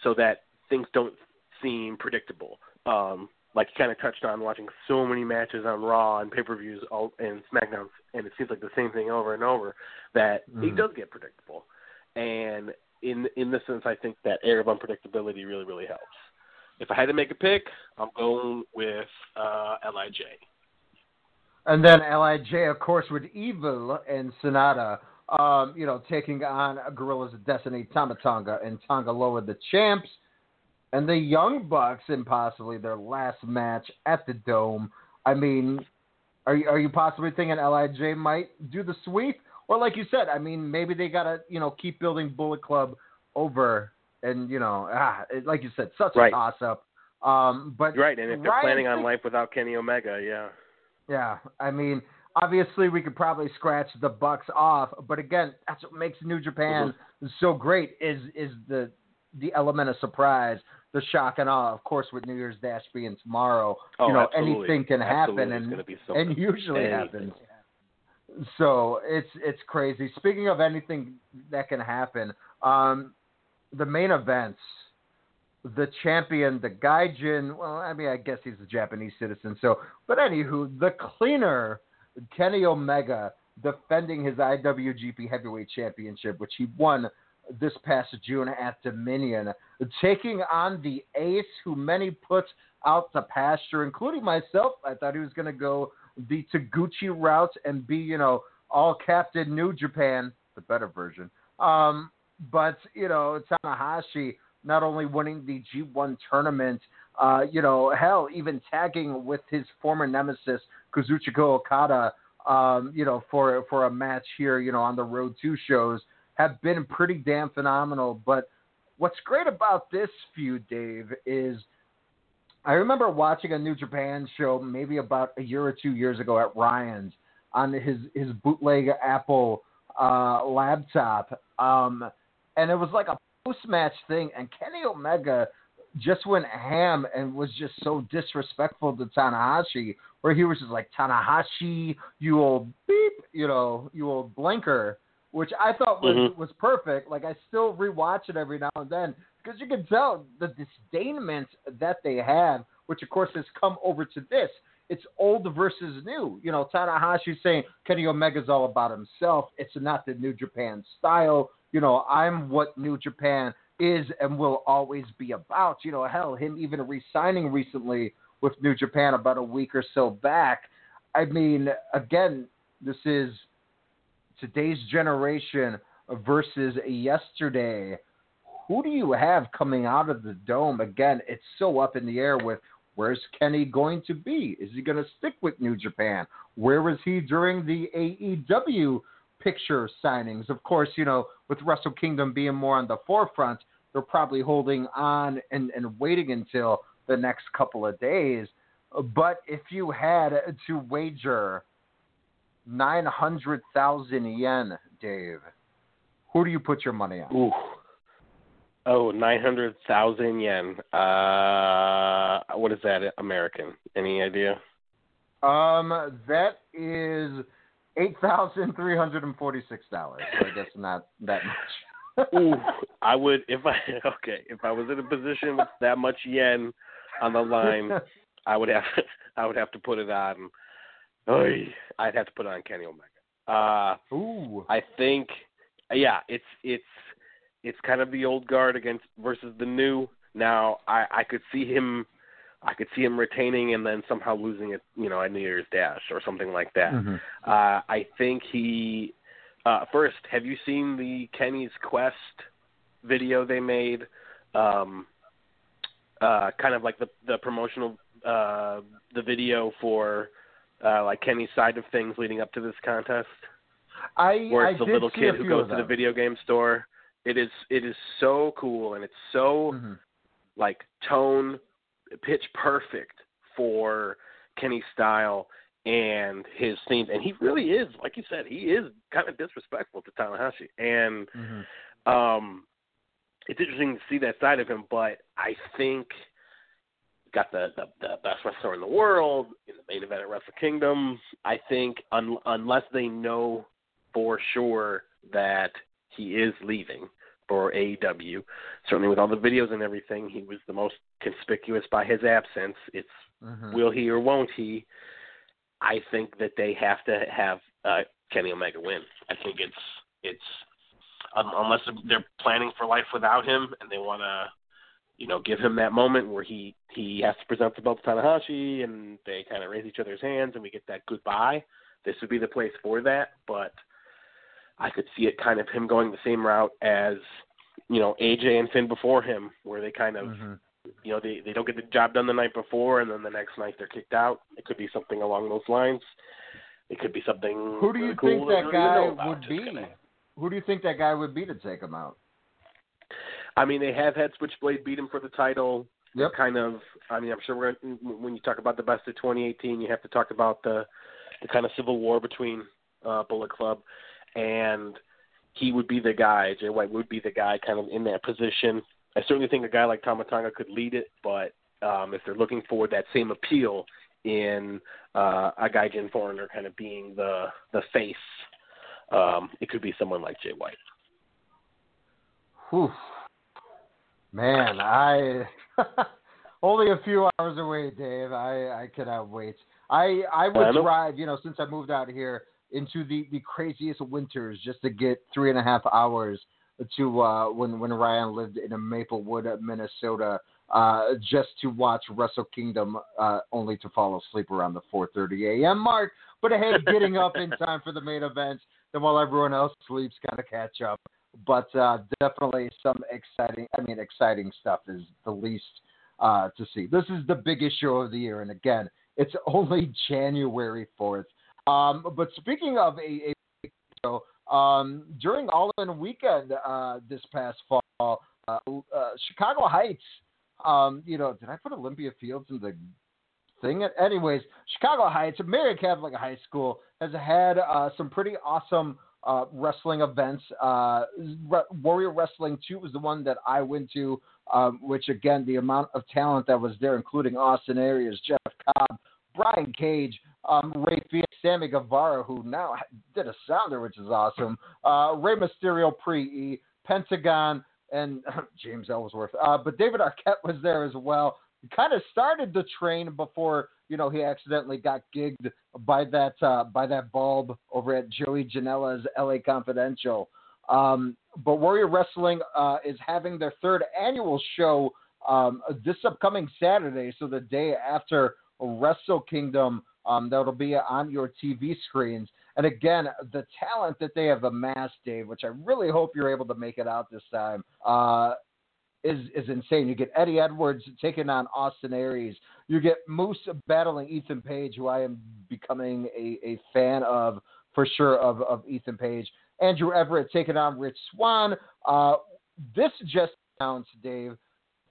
[0.02, 1.14] so that things don't
[1.62, 2.58] seem predictable
[2.88, 6.42] um, like you kind of touched on watching so many matches on Raw and pay
[6.42, 6.82] per views
[7.18, 9.74] and SmackDown, and it seems like the same thing over and over
[10.14, 10.64] that mm.
[10.64, 11.64] it does get predictable.
[12.16, 16.04] And in in this sense, I think that air of unpredictability really really helps.
[16.80, 17.64] If I had to make a pick,
[17.98, 20.20] I'm going with uh, Lij.
[21.66, 24.98] And then Lij, of course, with Evil and Sanada,
[25.28, 30.08] um, you know, taking on Guerrillas of Destiny, Tama Tonga, and Tanga Loa, the champs
[30.92, 34.90] and the Young Bucks in possibly their last match at the Dome.
[35.26, 35.84] I mean,
[36.46, 40.28] are you, are you possibly thinking Lij might do the sweep, or like you said,
[40.28, 42.96] I mean, maybe they gotta you know keep building Bullet Club
[43.36, 43.92] over,
[44.22, 46.28] and you know, ah, like you said, such right.
[46.28, 46.86] a toss up.
[47.22, 50.48] Um, but right, and if they're Ryan planning on life without Kenny Omega, yeah,
[51.08, 52.02] yeah, I mean.
[52.40, 56.88] Obviously, we could probably scratch the Bucks off, but again, that's what makes New Japan
[56.88, 57.26] mm-hmm.
[57.40, 58.92] so great is is the
[59.40, 60.58] the element of surprise
[60.92, 63.76] the shock and awe, of course, with New Year's Dash being tomorrow.
[63.98, 64.64] Oh, you know, absolutely.
[64.64, 65.96] anything can happen, absolutely.
[66.08, 67.28] and and usually anything.
[67.28, 67.32] happens.
[68.56, 70.10] So it's it's crazy.
[70.16, 71.14] Speaking of anything
[71.50, 72.32] that can happen,
[72.62, 73.12] um,
[73.76, 74.60] the main events,
[75.76, 77.56] the champion, the Gaijin.
[77.56, 79.56] Well, I mean, I guess he's a Japanese citizen.
[79.60, 81.80] So, but anywho, the cleaner,
[82.36, 83.32] Kenny Omega,
[83.62, 87.08] defending his IWGP Heavyweight Championship, which he won
[87.60, 89.52] this past June at Dominion,
[90.00, 92.44] taking on the ace who many put
[92.86, 94.74] out the pasture, including myself.
[94.84, 95.92] I thought he was going to go
[96.28, 101.30] the Taguchi route and be, you know, all Captain New Japan, the better version.
[101.58, 102.10] Um,
[102.50, 106.80] but, you know, Tanahashi not only winning the G1 tournament,
[107.20, 110.60] uh, you know, hell, even tagging with his former nemesis,
[110.94, 112.12] Kazuchika Okada,
[112.46, 116.00] um, you know, for for a match here, you know, on the Road 2 shows
[116.38, 118.20] have been pretty damn phenomenal.
[118.24, 118.48] But
[118.96, 121.58] what's great about this feud, Dave, is
[122.64, 126.38] I remember watching a New Japan show maybe about a year or two years ago
[126.38, 127.12] at Ryan's
[127.52, 129.62] on his his bootleg Apple
[129.98, 132.08] uh, laptop, um,
[132.56, 135.48] and it was like a post match thing, and Kenny Omega
[135.96, 140.90] just went ham and was just so disrespectful to Tanahashi, where he was just like
[140.96, 144.98] Tanahashi, you old beep, you know, you old blinker
[145.32, 146.40] which I thought was mm-hmm.
[146.40, 147.10] was perfect.
[147.10, 150.54] Like I still rewatch it every now and then because you can tell the
[150.94, 151.46] disdainment
[151.80, 154.50] that they have, which of course has come over to this.
[154.88, 156.40] It's old versus new.
[156.42, 159.50] You know, Tanahashi saying Kenny Omega's all about himself.
[159.58, 161.50] It's not the New Japan style.
[161.72, 165.78] You know, I'm what New Japan is and will always be about.
[165.84, 170.08] You know, hell, him even resigning recently with New Japan about a week or so
[170.08, 170.62] back.
[171.14, 172.46] I mean, again,
[172.80, 173.30] this is
[174.40, 175.78] today's generation
[176.24, 177.98] versus yesterday.
[178.66, 180.80] Who do you have coming out of the dome?
[180.80, 182.60] Again, it's so up in the air with
[182.94, 184.56] where's Kenny going to be?
[184.60, 186.26] Is he going to stick with New Japan?
[186.56, 189.00] Where was he during the AEW
[189.40, 190.48] picture signings?
[190.50, 193.60] Of course, you know, with Wrestle Kingdom being more on the forefront,
[193.92, 198.48] they're probably holding on and, and waiting until the next couple of days.
[199.14, 200.30] But if you had
[200.66, 201.62] to wager
[202.68, 205.40] nine hundred thousand yen, Dave.
[206.32, 207.34] Who do you put your money on?
[207.34, 207.50] Ooh.
[208.86, 210.76] Oh, 900,000 yen.
[210.98, 213.74] Uh, what is that American?
[213.94, 214.58] Any idea?
[215.42, 217.44] Um, that is
[217.96, 220.22] eight thousand three hundred and forty-six dollars.
[220.40, 221.42] So I guess not that
[222.16, 222.28] much.
[222.34, 222.54] Ooh,
[223.02, 223.76] I would if I
[224.08, 226.72] okay if I was in a position with that much yen
[227.22, 227.90] on the line,
[228.46, 228.82] I would have
[229.36, 230.50] I would have to put it on.
[231.28, 231.68] Oy,
[231.98, 233.04] I'd have to put on Kenny Omega.
[233.46, 234.64] Uh, Ooh.
[234.68, 235.28] I think
[235.92, 236.82] yeah, it's it's
[237.62, 240.08] it's kind of the old guard against versus the new.
[240.34, 242.06] Now I I could see him
[242.62, 245.66] I could see him retaining and then somehow losing it, you know, at New Year's
[245.70, 246.92] Dash or something like that.
[246.92, 247.20] Mhm.
[247.44, 249.14] Uh, I think he.
[249.64, 252.16] Uh, first, have you seen the Kenny's Quest
[253.04, 254.06] video they made?
[254.54, 255.06] Um,
[256.20, 258.80] uh, kind of like the the promotional uh,
[259.14, 260.30] the video for
[260.84, 263.28] uh, like Kenny's side of things leading up to this contest,
[264.16, 266.86] I where I it's the did little kid who goes to the video game store.
[267.24, 269.92] It is it is so cool and it's so Mm-hmm.
[270.56, 271.58] like tone
[272.22, 273.18] pitch perfect
[273.56, 274.16] for
[274.58, 275.48] Kenny's style
[275.84, 277.08] and his themes.
[277.12, 280.68] And he really is, like you said, he is kind of disrespectful to Tanahashi.
[280.78, 282.12] And Mm-hmm.
[282.12, 282.64] um
[283.48, 286.06] it's interesting to see that side of him, but I think
[287.32, 290.52] got the, the the best wrestler in the world in the main event at Wrestle
[290.60, 291.20] Kingdom.
[291.44, 293.66] I think un, unless they know
[294.12, 295.70] for sure that
[296.16, 297.08] he is leaving
[297.48, 298.42] for AEW,
[298.88, 302.76] certainly with all the videos and everything, he was the most conspicuous by his absence.
[302.92, 303.08] It's
[303.42, 303.72] Mhm.
[303.72, 304.84] will he or won't he?
[305.80, 309.02] I think that they have to have uh, Kenny Omega win.
[309.30, 309.72] I think it's
[310.22, 310.42] it's
[311.36, 314.50] um, unless they're planning for life without him and they want to,
[315.18, 318.10] you know, give him that moment where he he has to present the belt to
[318.10, 321.62] Tanahashi and they kind of raise each other's hands and we get that goodbye.
[322.04, 323.74] This would be the place for that, but
[324.78, 327.16] I could see it kind of him going the same route as
[327.88, 330.52] you know AJ and Finn before him, where they kind of Mm-hmm.
[331.02, 333.30] you know they they don't get the job done the night before and then the
[333.30, 334.42] next night they're kicked out.
[334.56, 336.00] It could be something along those lines.
[336.90, 337.78] It could be something.
[337.80, 339.86] Who do you really think we that don't guy would be?
[340.36, 342.16] Who do you think that guy would be to take him out?
[343.58, 345.86] I mean, they have had Switchblade beat him for the title.
[346.14, 346.32] Yep.
[346.36, 346.74] Kind of.
[347.10, 349.88] I mean, I'm sure we're gonna, when you talk about the best of 2018, you
[349.88, 350.86] have to talk about the
[351.42, 352.62] the kind of civil war between
[353.04, 353.80] uh, Bullet Club,
[354.34, 354.96] and
[355.54, 356.54] he would be the guy.
[356.60, 358.80] Jay White would be the guy, kind of in that position.
[359.16, 361.52] I certainly think a guy like Tama Tonga could lead it, but
[361.82, 363.86] um, if they're looking for that same appeal
[364.24, 364.80] in
[365.14, 368.14] uh, a Gaijin foreigner kind of being the the face,
[369.10, 370.76] um, it could be someone like Jay White.
[372.70, 372.92] Whew.
[374.38, 375.48] Man, I
[376.62, 378.30] only a few hours away, Dave.
[378.30, 379.56] I I cannot wait.
[379.90, 383.40] I I I would drive, you know, since I moved out here into the the
[383.40, 386.40] craziest winters just to get three and a half hours
[386.96, 390.38] to uh when when Ryan lived in Maplewood, Minnesota,
[390.72, 395.80] uh just to watch Wrestle Kingdom, uh only to fall asleep around the 4:30 a.m.
[395.80, 396.12] mark.
[396.40, 398.60] But hey, getting up in time for the main event,
[398.92, 401.00] then while everyone else sleeps, kind of catch up
[401.46, 403.66] but uh, definitely some exciting.
[403.76, 405.64] I mean, exciting stuff is the least
[406.18, 406.86] uh, to see.
[406.86, 411.26] This is the biggest show of the year, and again, it's only January fourth.
[411.66, 413.32] Um, but speaking of a,
[413.64, 413.70] a
[414.04, 418.14] show, um, during All In Weekend uh, this past fall, uh,
[418.48, 420.02] uh, Chicago Heights.
[420.64, 422.74] Um, you know, did I put Olympia Fields in the
[423.60, 423.86] thing.
[424.00, 424.42] Anyways,
[424.74, 430.42] Chicago Heights, Marian Catholic High School, has had uh, some pretty awesome uh, wrestling events.
[430.62, 431.04] Uh,
[431.46, 434.20] Re- Warrior Wrestling 2 was the one that I went to,
[434.52, 438.98] um, which again, the amount of talent that was there, including Austin Aries, Jeff Cobb,
[439.34, 440.18] Brian Cage,
[440.48, 442.74] um, Rey Fenix, Sammy Guevara, who now
[443.14, 448.22] did a sounder, which is awesome, uh, Rey Mysterio pre Pentagon, and
[448.62, 449.30] James Ellsworth.
[449.42, 451.38] Uh, but David Arquette was there as well.
[451.74, 455.50] Kind of started the train before you know he accidentally got gigged
[455.80, 460.28] by that uh, by that bulb over at Joey Janela's LA Confidential.
[460.68, 464.90] Um, but Warrior Wrestling uh, is having their third annual show
[465.26, 469.82] um, this upcoming Saturday, so the day after Wrestle Kingdom.
[470.06, 472.30] Um, that'll be on your TV screens.
[472.56, 476.46] And again, the talent that they have amassed, Dave, which I really hope you're able
[476.46, 478.34] to make it out this time, uh,
[479.04, 479.88] is is insane.
[479.88, 482.36] You get Eddie Edwards taking on Austin Aries.
[482.66, 485.18] You get Moose battling Ethan Page, who I am
[485.48, 487.40] becoming a, a fan of
[487.74, 489.30] for sure of, of Ethan Page.
[489.60, 491.54] Andrew Everett taking on Rich Swann.
[491.86, 492.14] Uh,
[492.74, 494.36] this just announced, Dave,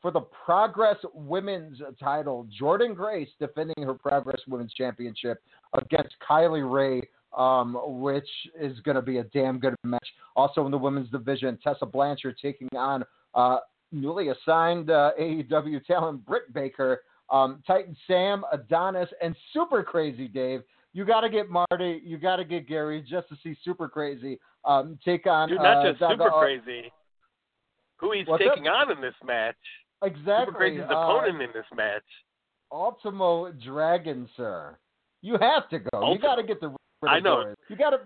[0.02, 2.48] for the Progress Women's title.
[2.60, 5.42] Jordynne Grace defending her Progress Women's Championship
[5.74, 7.02] against Kylie Rae
[7.36, 8.28] um, which
[8.60, 10.08] is going to be a damn good match.
[10.36, 13.04] Also in the women's division, Tessa Blanchard taking on
[13.36, 13.58] uh,
[13.92, 20.62] newly assigned uh, AEW talent Britt Baker, um, Titan Sam, Adonis, and Super Crazy Dave.
[20.94, 22.02] You got to get Marty.
[22.04, 25.50] You got to get Gary just to see Super Crazy um, take on.
[25.50, 26.92] Dude, not uh, just Daga- super crazy.
[27.98, 29.56] Who he's What's taking on in this match?
[30.04, 30.46] Exactly.
[30.46, 32.04] Super crazy's uh, opponent in this match.
[32.72, 34.78] Ultimo Dragon, sir.
[35.22, 36.14] You have to go.
[36.14, 36.76] you got to get the.
[37.08, 37.54] I know.
[37.70, 38.00] You got to.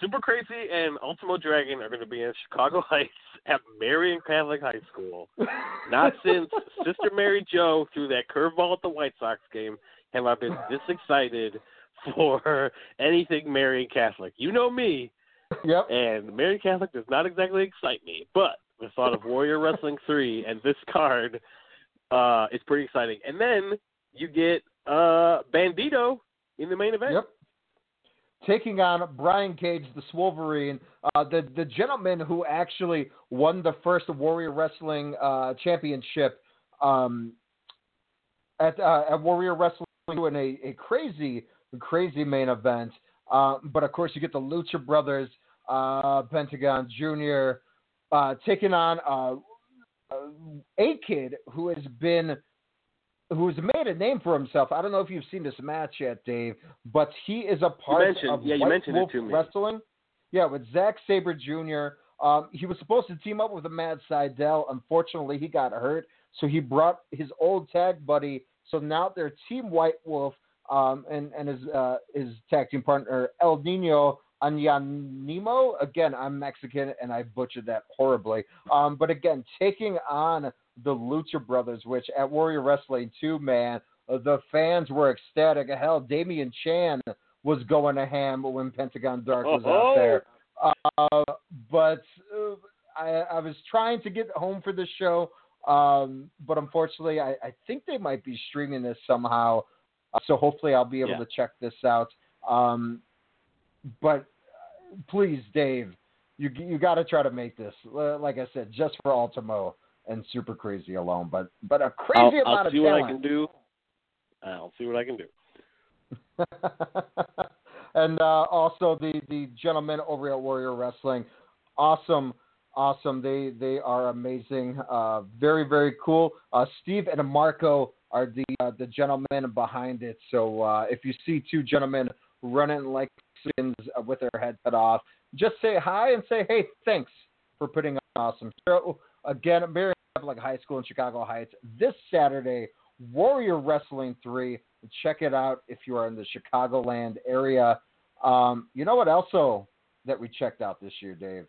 [0.00, 3.10] Super Crazy and Ultimo Dragon are going to be in Chicago Heights
[3.46, 5.28] at Marian Catholic High School.
[5.90, 6.48] Not since
[6.78, 9.76] Sister Mary Joe threw that curveball at the White Sox game
[10.12, 11.60] have I been this excited
[12.14, 14.32] for anything Marian Catholic.
[14.36, 15.10] You know me.
[15.64, 15.90] Yep.
[15.90, 20.46] And Marian Catholic does not exactly excite me, but the thought of Warrior Wrestling 3
[20.46, 21.40] and this card
[22.10, 23.18] uh, is pretty exciting.
[23.26, 23.72] And then
[24.12, 26.18] you get uh, Bandito
[26.58, 27.14] in the main event.
[27.14, 27.28] Yep.
[28.46, 30.80] Taking on Brian Cage, the Swolverine,
[31.14, 36.40] uh, the the gentleman who actually won the first Warrior Wrestling uh, Championship
[36.80, 37.34] um,
[38.58, 41.44] at uh, at Warrior Wrestling in a, a crazy
[41.78, 42.92] crazy main event.
[43.30, 45.28] Uh, but of course, you get the Lucha Brothers,
[45.68, 47.60] uh, Pentagon Junior,
[48.10, 48.98] uh, taking on
[50.78, 52.36] a kid who has been
[53.30, 54.72] who's made a name for himself.
[54.72, 56.56] I don't know if you've seen this match yet, Dave,
[56.92, 59.32] but he is a part of yeah, you White mentioned it Wolf to me.
[59.32, 59.80] Wrestling.
[60.32, 61.96] Yeah, with Zack Sabre Jr.
[62.24, 64.66] Um, he was supposed to team up with the Mad Seidel.
[64.70, 66.06] Unfortunately, he got hurt,
[66.38, 68.44] so he brought his old tag buddy.
[68.68, 70.34] So now they're Team White Wolf
[70.70, 75.74] um, and and his uh, his tag team partner El Nino Anyanimo.
[75.80, 78.44] Again, I'm Mexican and I butchered that horribly.
[78.70, 80.52] Um, but again, taking on
[80.84, 85.68] the Lucha Brothers, which at Warrior Wrestling 2, man, uh, the fans were ecstatic.
[85.68, 87.00] Hell, Damian Chan
[87.42, 89.90] was going to ham when Pentagon Dark was Oh-ho.
[89.90, 90.22] out there.
[90.62, 91.24] Uh,
[91.70, 92.02] but
[92.34, 92.54] uh,
[92.96, 95.30] I, I was trying to get home for the show,
[95.66, 99.62] um, but unfortunately, I, I think they might be streaming this somehow.
[100.12, 101.18] Uh, so hopefully, I'll be able Yeah.
[101.18, 102.08] to check this out.
[102.48, 103.00] Um,
[104.02, 105.94] but uh, please, Dave,
[106.36, 107.74] you you got to try to make this.
[107.84, 109.76] Like I said, just for Ultimo
[110.10, 113.08] and Super Crazy alone, but but a crazy I'll, amount I'll of see what I
[113.08, 113.48] can do.
[114.42, 115.24] I'll see what I can do.
[117.94, 121.24] and uh, also the the gentlemen over at Warrior Wrestling,
[121.78, 122.34] awesome,
[122.74, 123.22] awesome.
[123.22, 124.78] They they are amazing.
[124.90, 126.32] Uh, very very cool.
[126.52, 130.18] Uh, Steve and Marco are the uh, the gentlemen behind it.
[130.30, 132.08] So uh, if you see two gentlemen
[132.42, 133.10] running like
[133.40, 133.76] skins
[134.06, 135.02] with their head cut off,
[135.36, 137.12] just say hi and say hey, thanks
[137.58, 138.98] for putting on an awesome show.
[139.24, 139.62] Again,
[140.20, 142.68] Catholic High School in Chicago Heights this Saturday.
[143.10, 144.58] Warrior Wrestling 3.
[145.02, 147.80] Check it out if you are in the Chicagoland area.
[148.22, 149.66] Um, you know what also
[150.04, 151.46] that we checked out this year, Dave?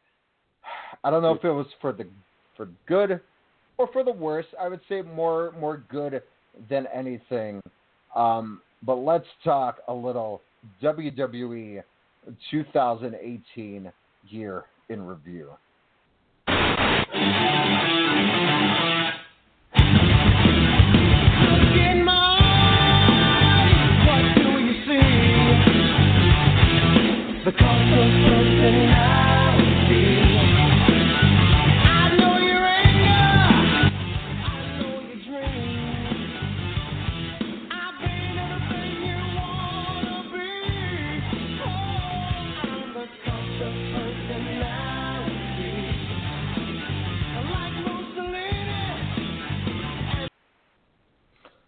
[1.04, 2.08] I don't know if it was for the
[2.56, 3.20] for good
[3.78, 4.46] or for the worse.
[4.60, 6.22] I would say more more good
[6.70, 7.62] than anything.
[8.16, 10.42] Um, but let's talk a little
[10.82, 11.84] WWE
[12.50, 13.92] 2018
[14.30, 15.50] year in review.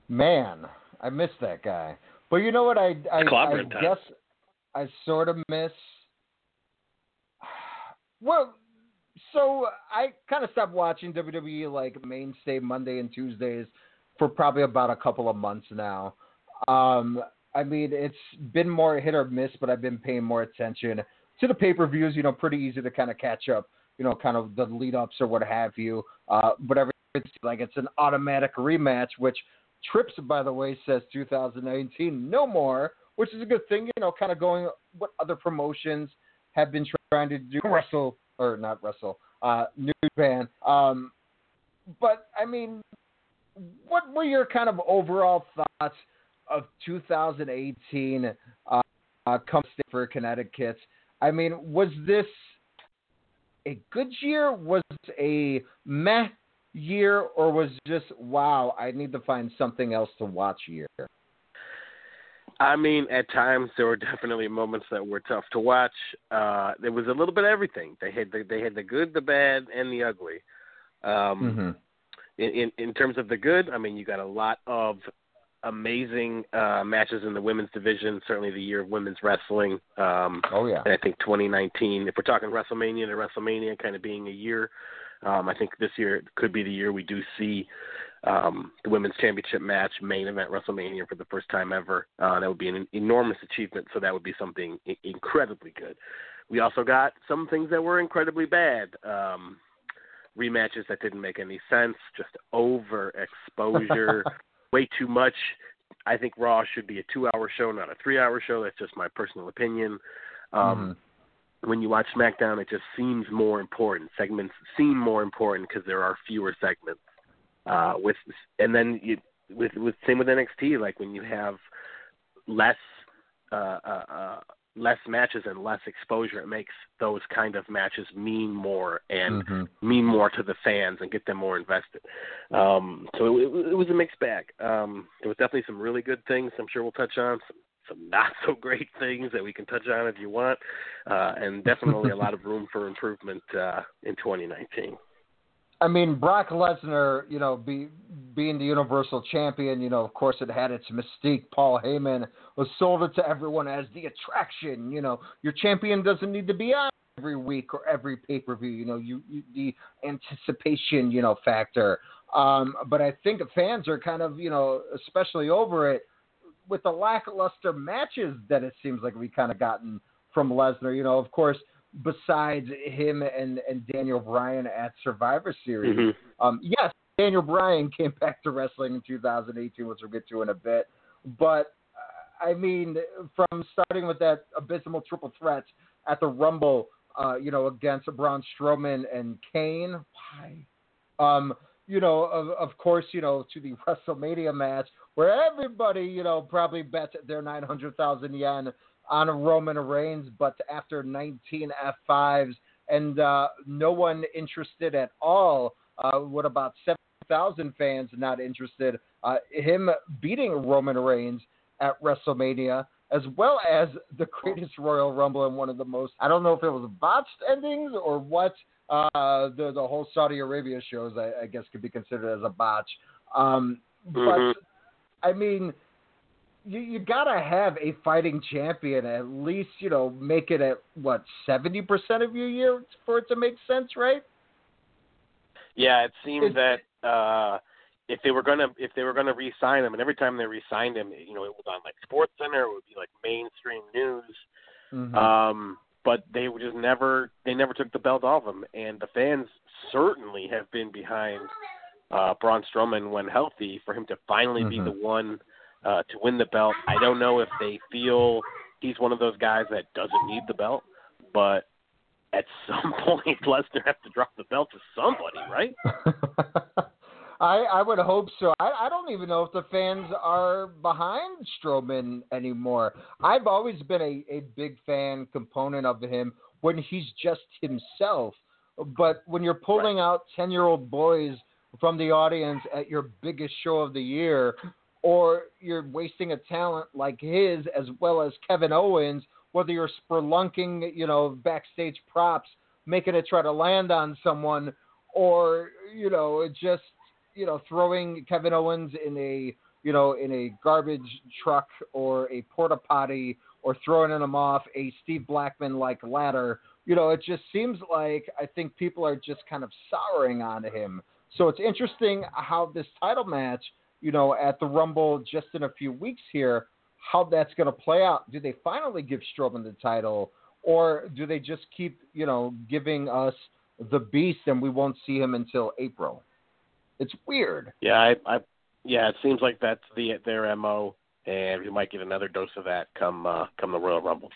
[0.10, 0.66] Man,
[1.02, 1.98] I miss that guy.
[2.30, 2.78] But you know what?
[2.78, 3.82] I I, I Clobbering time.
[3.82, 3.98] guess
[4.76, 5.72] I sort of miss.
[8.22, 8.56] Well,
[9.34, 13.66] so I kind of stopped watching WWE like mainstay Monday and Tuesdays
[14.18, 16.14] for probably about a couple of months now.
[16.70, 17.22] Um,
[17.54, 18.16] I mean, it's
[18.54, 21.02] been more hit or miss, but I've been paying more attention
[21.42, 22.16] to the pay per views.
[22.16, 23.68] You know, pretty easy to kind of catch up.
[23.98, 26.02] You know, kind of the lead ups or what have you.
[26.30, 29.38] Uh, but everything's like it's an automatic rematch, which
[29.92, 33.86] Trips, by the way, says 2019 no more, which is a good thing.
[33.88, 36.10] You know, kind of going what other promotions
[36.54, 40.48] have been trying to do wrestle or not wrestle, uh, New Japan.
[40.66, 41.12] Um,
[42.00, 42.82] but I mean,
[43.88, 45.96] what were your kind of overall thoughts
[46.48, 48.26] of 2018
[48.72, 48.82] uh,
[49.26, 50.78] uh, come for Connecticut?
[51.22, 52.26] I mean, was this
[53.68, 54.52] a good year?
[54.52, 56.28] Was it a meh
[56.74, 58.76] year, or was just wow?
[58.80, 60.88] I need to find something else to watch year.
[62.60, 65.92] I mean, at times there were definitely moments that were tough to watch.
[66.32, 67.98] Uh, there was a little bit of everything.
[68.02, 70.42] They had the, they had the good, the bad, and the ugly.
[71.04, 71.76] Um,
[72.38, 74.98] in, in in terms of the good, I mean, you got a lot of
[75.64, 78.22] amazing uh, matches in the women's division.
[78.28, 79.80] Certainly, the year of women's wrestling.
[79.98, 80.82] Um, oh yeah.
[80.86, 84.70] And I think 2019, if we're talking WrestleMania to WrestleMania, kind of being a year,
[85.24, 87.68] um, I think this year could be the year we do see
[88.26, 92.08] um, the women's championship match main event WrestleMania for the first time ever.
[92.20, 93.88] Uh, that would be an enormous achievement.
[93.94, 95.96] So that would be something I- incredibly good.
[96.50, 98.90] We also got some things that were incredibly bad.
[99.04, 99.58] Um,
[100.38, 104.24] rematches that didn't make any sense, just overexposure,
[104.74, 105.36] way too much.
[106.06, 108.64] I think Raw should be a two-hour show, not a three-hour show.
[108.64, 110.00] That's just my personal opinion.
[110.52, 110.98] Um,
[111.66, 114.12] When you watch SmackDown, it just seems more important.
[114.18, 117.00] Segments seem more important because there are fewer segments.
[117.66, 118.16] Uh, with
[118.60, 119.18] and then you,
[119.50, 121.56] with with same with NXT, like when you have
[122.48, 122.76] less
[123.52, 124.40] uh, uh, uh,
[124.76, 129.70] less matches and less exposure, it makes those kind of matches mean more and Mhm.
[129.82, 132.02] mean more to the fans and get them more invested.
[132.52, 134.52] Um, so it, it was a mixed bag.
[134.60, 136.52] Um, there was definitely some really good things.
[136.58, 137.58] I'm sure we'll touch on some
[137.88, 140.60] some not so great things that we can touch on if you want,
[141.10, 144.98] uh, and definitely a lot of room for improvement uh, in 2019.
[145.84, 147.90] I mean, Brock Lesnar, you know, be,
[148.34, 151.44] being the Universal Champion, you know, of course, it had its mystique.
[151.54, 154.94] Paul Heyman was sold it to everyone as the attraction.
[154.94, 158.56] You know, your champion doesn't need to be on every week or every pay per
[158.56, 158.70] view.
[158.70, 159.76] You know, you, you the
[160.08, 162.00] anticipation, you know, factor.
[162.34, 166.04] Um, but I think fans are kind of, you know, especially over it
[166.70, 170.00] with the lackluster matches that it seems like we kind of gotten
[170.34, 170.96] from Lesnar.
[170.96, 171.58] You know, of course,
[172.02, 175.98] besides him and and Daniel Bryan at Survivor Series.
[175.98, 176.16] Mhm.
[176.40, 180.50] Um, yes, Daniel Bryan came back to wrestling in 2018, which we'll get to in
[180.50, 180.90] a bit.
[181.38, 182.98] But uh, I mean,
[183.36, 185.66] from starting with that abysmal triple threat
[186.08, 190.04] at the Rumble, uh, you know, against Braun Strowman and Kane.
[190.14, 190.66] Why?
[191.20, 191.54] Um,
[191.88, 196.42] you know, of, of course, you know, to the WrestleMania match where everybody, you know,
[196.42, 198.74] probably bet their 900,000 yen
[199.10, 201.72] on Roman Reigns, but after 19
[202.10, 202.54] F5s
[202.90, 209.38] and uh, no one interested at all, uh, what about 7,000 fans not interested, uh,
[209.52, 209.90] him
[210.22, 211.42] beating Roman Reigns
[211.80, 216.28] at WrestleMania, as well as the greatest Royal Rumble and one of the most, I
[216.28, 218.56] don't know if it was botched endings or what,
[218.90, 222.50] uh, the, the whole Saudi Arabia shows, I, I guess, could be considered as a
[222.50, 222.90] botch.
[223.36, 224.54] Um, Mhm.
[224.54, 225.74] But, I mean,
[226.66, 231.24] you you gotta have a fighting champion at least you know make it at what
[231.46, 234.24] seventy percent of your year for it to make sense, right?
[235.76, 237.60] Yeah, it seemed It's- that uh
[238.10, 240.98] if they were gonna if they were gonna re-sign him, and every time they re-signed
[240.98, 244.24] him, you know, it was on like Sports Center, it would be like mainstream news.
[244.94, 245.16] Mm-hmm.
[245.16, 249.08] Um, but they were just never they never took the belt off him, and the
[249.14, 249.48] fans
[249.92, 251.42] certainly have been behind
[252.12, 254.84] uh, Braun Strowman when healthy for him to finally be Mhm.
[254.86, 255.40] the one
[255.86, 256.76] uh, to win the belt.
[256.88, 258.42] I don't know if they feel
[258.80, 260.84] he's one of those guys that doesn't need the belt,
[261.34, 261.68] but
[262.34, 265.76] at some point Lesnar has to drop the belt to somebody, right?
[267.40, 268.54] I I would hope so.
[268.60, 272.94] I I don't even know if the fans are behind Strowman anymore.
[273.22, 278.34] I've always been a a big fan component of him when he's just himself.
[278.98, 281.38] But when you're pulling out 10 year old boys
[281.80, 284.56] from the audience at your biggest show of the year,
[285.04, 290.96] or you're wasting a talent like his as well as Kevin Owens, whether you're spelunking,
[290.96, 292.50] you know, backstage props,
[292.86, 294.74] making it try to land on someone,
[295.14, 296.82] or, you know, just,
[297.36, 302.42] you know, throwing Kevin Owens in a, you know, in a garbage truck or a
[302.44, 306.62] porta potty or throwing him off a Steve Blackman like ladder.
[306.86, 310.64] You know, it just seems like I think people are just kind of souring on
[310.64, 311.02] him.
[311.38, 313.64] So it's interesting how this title match,
[314.04, 316.68] you know, at the Rumble just in a few weeks here,
[316.98, 318.30] how that's going to play out.
[318.32, 320.32] Do they finally give Strowman the title,
[320.62, 323.34] or do they just keep, you know, giving us
[323.92, 326.22] the Beast and we won't see him until April?
[327.00, 327.72] It's weird.
[327.82, 328.40] Yeah, I, I
[328.84, 332.66] yeah, it seems like that's the their mo, and we might get another dose of
[332.66, 334.30] that come uh, come the Royal Rumble.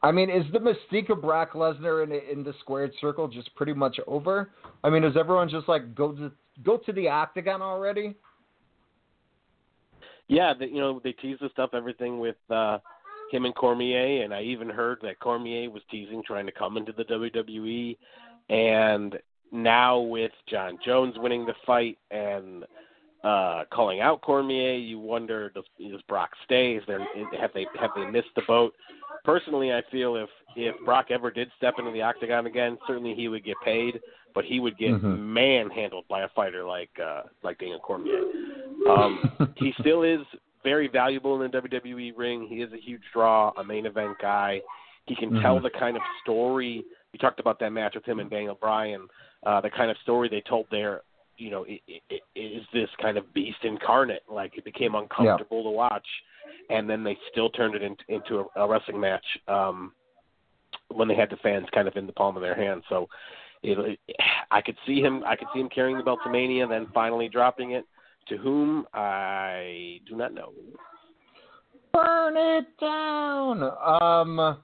[0.00, 3.72] I mean, is the mystique of Brock Lesnar in in the squared circle just pretty
[3.72, 4.50] much over?
[4.84, 6.30] I mean, is everyone just like go to
[6.64, 8.14] go to the octagon already?
[10.32, 12.78] Yeah, the, you know they tease the stuff, everything with uh,
[13.30, 16.92] him and Cormier, and I even heard that Cormier was teasing trying to come into
[16.92, 17.98] the WWE,
[18.48, 19.18] and
[19.52, 22.64] now with Jon Jones winning the fight and
[23.24, 24.74] uh, calling out Cormier.
[24.74, 26.72] You wonder does, does Brock stay?
[26.74, 27.00] Is there
[27.40, 28.74] have they have they missed the boat?
[29.24, 33.28] Personally, I feel if if Brock ever did step into the octagon again, certainly he
[33.28, 34.00] would get paid,
[34.34, 35.18] but he would get Mhm.
[35.18, 38.22] manhandled by a fighter like uh, like Daniel Cormier.
[38.88, 39.20] Um,
[39.56, 40.20] he still is
[40.64, 42.46] very valuable in the WWE ring.
[42.48, 44.60] He is a huge draw, a main event guy.
[45.06, 45.62] He can tell Mhm.
[45.64, 46.84] the kind of story.
[47.12, 49.08] You talked about that match with him and Daniel Bryan.
[49.44, 51.02] Uh, the kind of story they told there,
[51.42, 54.22] you know, it, it, it is this kind of beast incarnate.
[54.30, 56.06] Like it became uncomfortable to watch,
[56.70, 59.92] and then they still turned it into, into a, a wrestling match um,
[60.88, 62.84] when they had the fans kind of in the palm of their hands.
[62.88, 63.08] So,
[63.64, 63.98] it,
[64.50, 65.24] I could see him.
[65.26, 67.84] I could see him carrying the belt to Mania, then finally dropping it.
[68.28, 70.52] To whom I do not know.
[71.92, 73.64] Burn it down.
[73.84, 74.58] Um,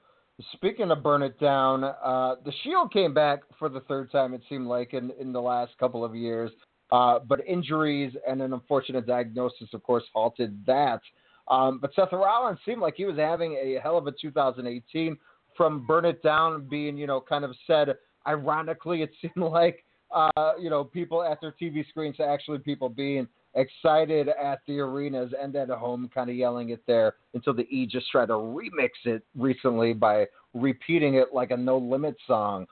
[0.53, 4.33] speaking of burn it down, uh, the Shield came back for the third time.
[4.33, 6.51] It seemed like in in the last couple of years,
[6.91, 11.01] uh, but injuries and an unfortunate diagnosis, of course, halted that.
[11.49, 15.17] Um, but Seth Rollins seemed like he was having a hell of a 2018.
[15.57, 17.97] From burn it down being, you know, kind of said
[18.27, 19.85] ironically, it seemed like,
[20.15, 24.79] uh, you know, people at their TV screens to actually people being excited at the
[24.79, 28.35] arenas and at home, kind of yelling it there until the E just tried to
[28.35, 32.67] remix it recently by repeating it like a No Limit song.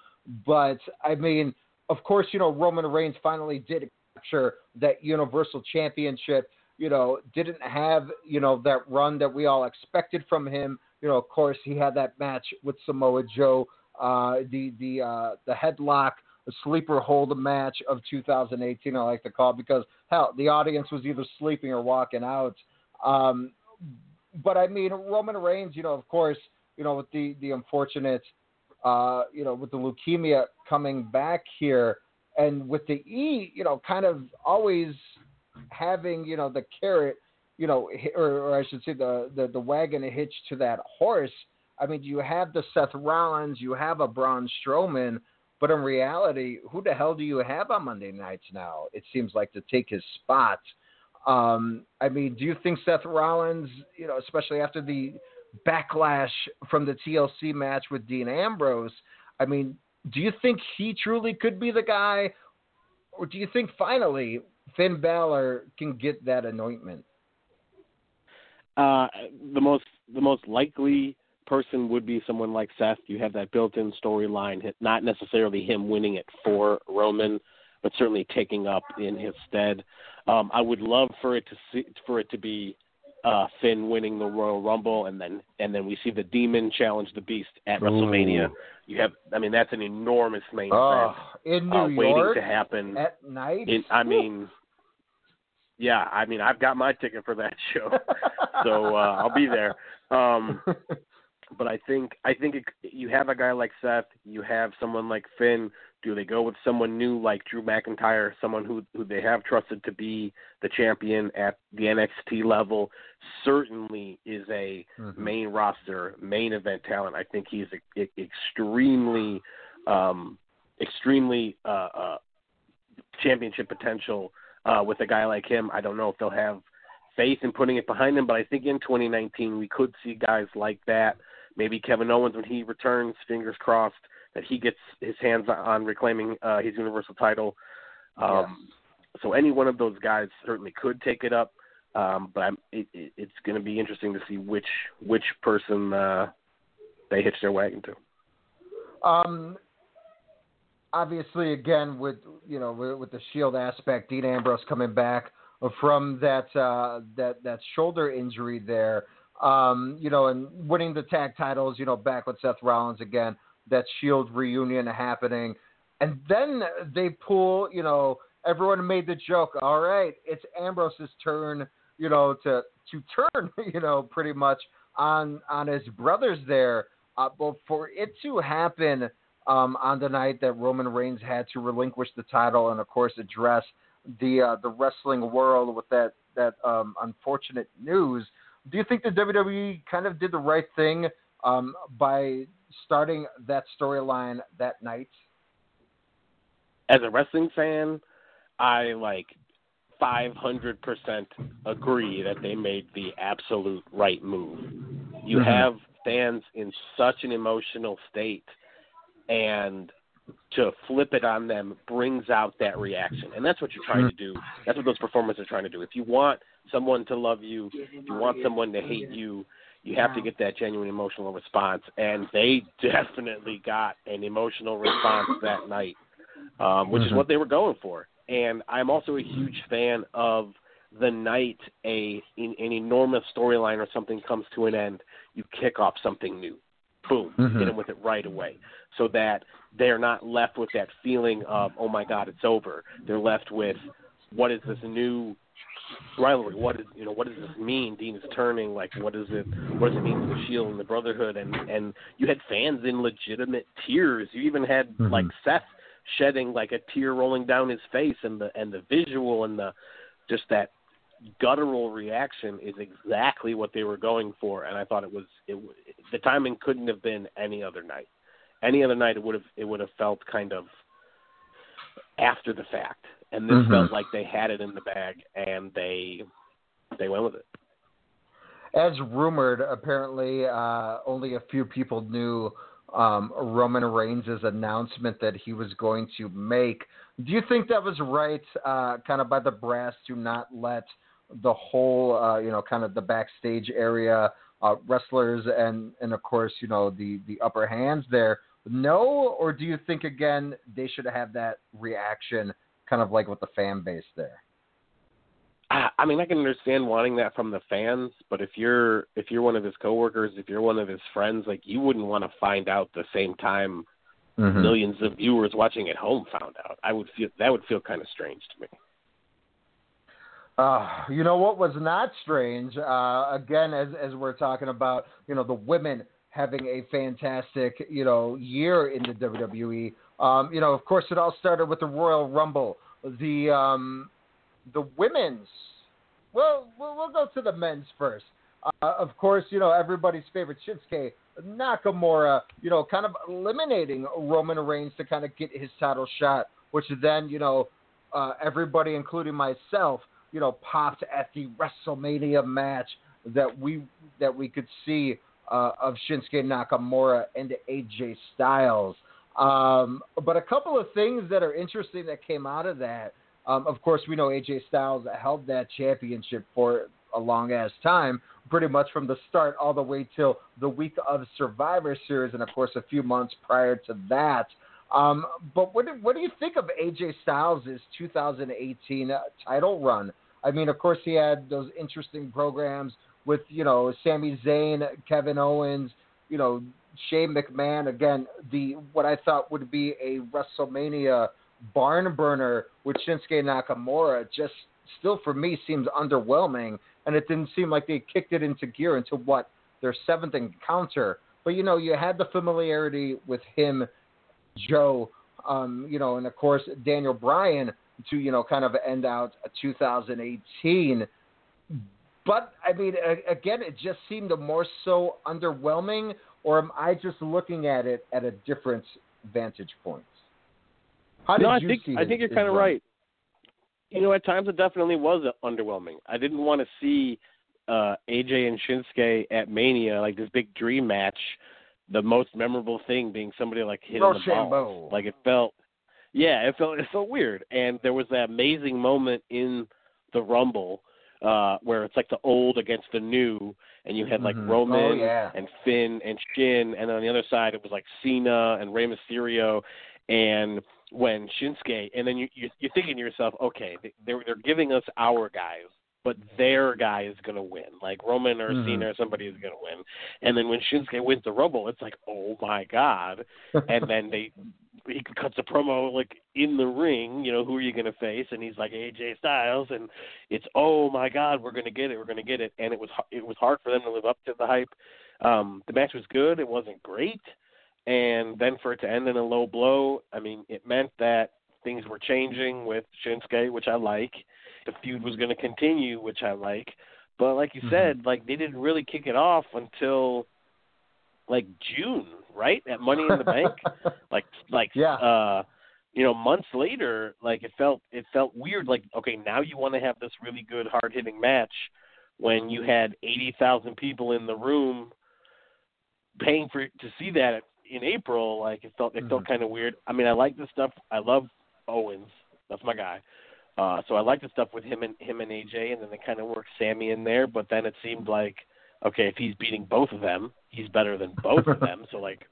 [0.46, 1.54] But I mean,
[1.88, 6.50] of course, you know, Roman Reigns finally did capture that Universal Championship.
[6.78, 10.78] You know, didn't have you know that run that we all expected from him.
[11.00, 13.66] You know, of course, he had that match with Samoa Joe,
[14.00, 16.12] uh, the the uh, the headlock
[16.62, 18.94] sleeper hold match of 2018.
[18.96, 22.54] I like to call because hell, the audience was either sleeping or walking out.
[23.04, 23.52] Um,
[24.44, 26.38] but I mean, Roman Reigns, you know, of course,
[26.76, 28.22] you know, with the the unfortunate,
[28.84, 31.98] uh, you know, with the leukemia coming back here,
[32.36, 34.94] and with the E, you know, kind of always
[35.70, 37.16] having, you know, the carrot,
[37.58, 41.32] you know, or, or I should say the, the the wagon hitched to that horse.
[41.78, 45.20] I mean, you have the Seth Rollins, you have a Braun Strowman,
[45.60, 48.84] but in reality, who the hell do you have on Monday nights now?
[48.92, 50.60] It seems like to take his spot.
[51.26, 55.14] Um, I mean, do you think Seth Rollins, you know, especially after the
[55.66, 56.30] backlash
[56.70, 58.92] from the TLC match with Dean Ambrose,
[59.40, 59.76] I mean,
[60.12, 62.32] do you think he truly could be the guy,
[63.12, 64.40] or do you think finally
[64.76, 67.04] Finn Balor can get that anointment?
[68.76, 69.08] Uh,
[69.54, 69.84] the most
[70.14, 71.16] the most likely
[71.46, 72.98] person would be someone like Seth.
[73.06, 77.40] You have that built-in storyline, not necessarily him winning it for Roman,
[77.82, 79.84] but certainly taking up in his stead.
[80.26, 82.76] Um, I would love for it to see, for it to be
[83.26, 87.08] uh, Finn winning the Royal Rumble, and then and then we see the Demon challenge
[87.14, 88.48] the Beast at WrestleMania.
[88.86, 91.12] You have, I mean, that's an enormous main Oh,
[91.44, 92.96] event in uh, New waiting York to happen.
[92.96, 93.68] at night.
[93.68, 94.48] In, I mean,
[95.76, 97.90] yeah, I mean, I've got my ticket for that show,
[98.62, 99.74] so uh, I'll be there.
[100.10, 100.62] Um,
[101.56, 105.08] but I think I think it, you have a guy like Seth, you have someone
[105.08, 105.70] like Finn.
[106.02, 109.82] Do they go with someone new like Drew McIntyre, someone who who they have trusted
[109.84, 110.32] to be
[110.62, 112.90] the champion at the NXT level?
[113.44, 115.16] Certainly is a Mhm.
[115.18, 117.16] main roster, main event talent.
[117.16, 119.42] I think he's a, a, extremely,
[119.86, 120.38] um,
[120.80, 122.18] extremely uh, uh,
[123.22, 124.32] championship potential
[124.64, 125.70] uh, with a guy like him.
[125.72, 126.60] I don't know if they'll have
[127.16, 130.46] faith in putting it behind him, but I think in 2019 we could see guys
[130.54, 131.16] like that.
[131.56, 133.94] Maybe Kevin Owens when he returns, fingers crossed
[134.34, 137.56] that he gets his hands on reclaiming uh, his Universal title.
[138.16, 138.68] Um,
[139.22, 141.54] So any one of those guys certainly could take it up,
[141.94, 144.66] um, but I'm, it, it, it's going to be interesting to see which
[145.00, 146.26] which person uh,
[147.10, 149.08] they hitch their wagon to.
[149.08, 149.56] Um,
[150.92, 152.16] obviously, again with
[152.46, 155.32] you know with, with the Shield aspect, Dean Ambrose coming back
[155.80, 159.04] from that uh, that that shoulder injury there,
[159.42, 163.36] um, you know, and winning the tag titles, you know, back with Seth Rollins again.
[163.68, 165.54] That Shield reunion happening,
[166.00, 166.62] and then
[166.94, 169.56] they pull, you know, everyone made the joke.
[169.60, 171.66] All right, it's Ambrose's turn,
[171.98, 174.62] you know, to to turn, you know, pretty much
[174.96, 176.86] on on his brothers there.
[177.18, 179.10] Uh, but for it to happen
[179.46, 183.12] um, on the night that Roman Reigns had to relinquish the title and, of course,
[183.18, 183.64] address
[184.20, 188.26] the uh, the wrestling world with that that um, unfortunate news,
[188.70, 191.08] do you think the WWE kind of did the right thing
[191.44, 192.46] um, by
[192.84, 195.08] starting that storyline that night?
[196.88, 198.00] As a wrestling fan,
[198.58, 199.26] I like
[200.00, 201.26] 500%
[201.64, 204.58] agree that they made the absolute right move.
[205.24, 205.44] You Mhm.
[205.44, 208.48] have fans in such an emotional state,
[209.28, 209.92] and
[210.52, 214.14] to flip it on them brings out that reaction, and that's what you're trying to
[214.14, 214.40] do.
[214.64, 215.82] That's what those performers are trying to do.
[215.82, 216.40] If you want
[216.72, 219.44] someone to love you, if you want someone to hate you,
[219.82, 225.28] you have to get that genuine emotional response, and they definitely got an emotional response
[225.42, 225.96] that night,
[226.58, 227.16] um, which is Mhm.
[227.16, 228.08] what they were going for.
[228.28, 230.54] And I'm also a huge fan of
[230.98, 235.02] the night a an, an enormous storyline or something comes to an end,
[235.34, 236.56] you kick off something new.
[237.08, 237.58] Boom, Mhm.
[237.58, 238.58] hit them with it right away,
[238.98, 239.44] so that
[239.78, 242.84] they're not left with that feeling of oh my god it's over.
[243.06, 243.76] They're left with
[244.34, 245.36] what is this new
[246.18, 246.54] rivalry?
[246.54, 247.96] What is you know what does this mean?
[247.96, 248.74] Dean is turning.
[248.74, 249.46] Like what is it?
[249.78, 251.36] What does it mean to the Shield and the Brotherhood?
[251.36, 254.28] And and you had fans in legitimate tears.
[254.32, 255.10] You even had Mhm.
[255.10, 255.62] like Seth
[256.18, 259.72] shedding like a tear rolling down his face, and the and the visual and the
[260.28, 260.70] just that
[261.40, 264.64] guttural reaction is exactly what they were going for.
[264.64, 265.72] And I thought it was it w-
[266.12, 268.08] the timing couldn't have been any other night.
[268.62, 270.66] Any other night it would have it would have felt kind of
[272.18, 273.70] after the fact, and this Mhm.
[273.70, 276.24] felt like they had it in the bag and they
[276.98, 277.46] they went with it.
[278.74, 282.52] As rumored, apparently uh, only a few people knew
[282.94, 286.86] um, Roman Reigns' announcement that he was going to make.
[287.24, 290.84] Do you think that was right, uh, kind of by the brass, to not let
[291.42, 296.22] the whole, uh, you know, kind of the backstage area, uh, wrestlers, and and of
[296.22, 300.88] course, you know, the the upper hands there know, or do you think again they
[300.88, 302.52] should have that reaction,
[302.88, 304.42] kind of like with the fan base there?
[305.68, 309.42] I mean, I can understand wanting that from the fans, but if you're if you're
[309.42, 312.30] one of his coworkers, if you're one of his friends, like you wouldn't want to
[312.38, 313.84] find out the same time
[314.38, 314.62] Mhm.
[314.62, 316.78] millions of viewers watching at home found out.
[316.84, 318.68] I would feel that would feel kind of strange to me.
[320.58, 322.76] Uh, you know what was not strange?
[322.76, 326.06] Uh, again, as as we're talking about, you know, the women
[326.36, 329.94] having a fantastic, you know, year in the WWE.
[330.20, 332.76] Um, you know, of course, it all started with the Royal Rumble.
[333.18, 334.10] The um,
[334.74, 335.48] the women's.
[336.32, 338.26] Well, we'll, we'll go to the men's first.
[338.82, 341.12] Uh, of course, you know everybody's favorite Shinsuke
[341.46, 342.42] Nakamura.
[342.60, 346.84] You know, kind of eliminating Roman Reigns to kind of get his title shot, which
[347.00, 347.68] then you know
[348.12, 350.00] uh, everybody, including myself,
[350.32, 352.88] you know, popped at the WrestleMania match
[353.34, 353.82] that we
[354.20, 355.18] that we could see
[355.50, 358.96] uh, of Shinsuke Nakamura and AJ Styles.
[359.36, 363.14] Um, but a couple of things that are interesting that came out of that.
[363.46, 368.20] Um, of course, we know AJ Styles held that championship for a long ass time,
[368.50, 372.42] pretty much from the start all the way till the week of Survivor Series, and
[372.42, 374.46] of course a few months prior to that.
[374.92, 377.64] Um, but what do, what do you think of AJ Styles'
[377.98, 380.12] 2018 uh, title run?
[380.44, 382.92] I mean, of course, he had those interesting programs
[383.26, 385.90] with you know Sami Zayn, Kevin Owens,
[386.28, 386.62] you know
[387.10, 387.88] Shane McMahon.
[387.88, 391.28] Again, the what I thought would be a WrestleMania
[391.74, 394.52] barn burner with Shinsuke Nakamura just
[394.98, 398.96] still for me seems underwhelming, and it didn't seem like they kicked it into gear
[398.96, 399.50] until what
[399.80, 401.18] their seventh encounter.
[401.44, 403.86] But you know, you had the familiarity with him,
[404.68, 405.10] Joe,
[405.48, 407.72] um, you know, and of course Daniel Bryan
[408.10, 411.06] to you know kind of end out 2018.
[412.26, 412.94] But I mean,
[413.28, 418.24] again, it just seemed more so underwhelming, or am I just looking at it at
[418.24, 418.84] a different
[419.32, 420.04] vantage point?
[421.26, 422.82] How did no, I you think see I think you're kind of right.
[423.90, 425.96] You know, at times it definitely was underwhelming.
[426.06, 427.18] I didn't want to see
[427.68, 431.18] uh, AJ and Shinsuke at Mania like this big dream match.
[431.92, 434.64] The most memorable thing being somebody like hitting the Rochambeau.
[434.64, 434.88] ball.
[434.90, 435.54] Like it felt,
[436.12, 437.44] yeah, it felt it felt weird.
[437.52, 439.68] And there was that amazing moment in
[440.12, 440.80] the Rumble
[441.22, 444.48] uh, where it's like the old against the new, and you had like Mhm.
[444.48, 445.30] Roman Oh, yeah.
[445.34, 448.86] and Finn and Shin, and on the other side it was like Cena and Rey
[448.86, 449.62] Mysterio,
[450.08, 450.60] and
[450.92, 454.72] when Shinsuke, and then you, you you're thinking to yourself, okay, they- they're they're giving
[454.72, 455.66] us our guys,
[456.04, 458.64] but their guy is gonna win, like Roman or Mhm.
[458.64, 459.82] Cena or somebody is gonna win,
[460.22, 463.24] and then when Shinsuke wins the Rumble, it's like, oh my god,
[463.68, 464.32] and then they
[464.86, 467.92] he cuts a promo like in the ring, you know, who are you going to
[467.92, 468.26] face?
[468.30, 469.88] And he's like AJ Styles, and
[470.30, 472.72] it's oh my God, we're going to get it, we're going to get it, and
[472.72, 474.70] it was it was hard for them to live up to the hype.
[475.22, 477.20] Um, the match was good, it wasn't great,
[477.86, 481.30] and then for it to end in a low blow, I mean, it meant that
[481.64, 484.12] things were changing with Shinsuke, which I like.
[484.66, 486.68] The feud was going to continue, which I like.
[487.18, 487.70] But like you Mhm.
[487.70, 490.26] said, like they didn't really kick it off until
[491.28, 492.06] like June,
[492.36, 492.62] right?
[492.68, 493.54] At Money in the Bank,
[494.10, 494.94] like like Yeah.
[494.94, 495.42] uh
[495.92, 499.74] you know months later like it felt it felt weird like okay now you want
[499.74, 501.52] to have this really good hard hitting match
[502.18, 504.92] when you had 80,000 people in the room
[506.20, 509.08] paying for to see that in April, like it felt it Mm-hmm.
[509.08, 509.74] felt kind of weird.
[509.86, 510.70] I mean, I like the stuff.
[510.90, 511.26] I love
[511.68, 512.08] Owens.
[512.48, 513.00] That's my guy.
[513.58, 515.98] Uh, so I like the stuff with him and him and AJ, and then they
[516.04, 517.26] kind of worked Sami in there.
[517.26, 518.36] But then it seemed like,
[518.84, 521.84] okay, if he's beating both of them, he's better than both of them.
[521.90, 522.26] So like,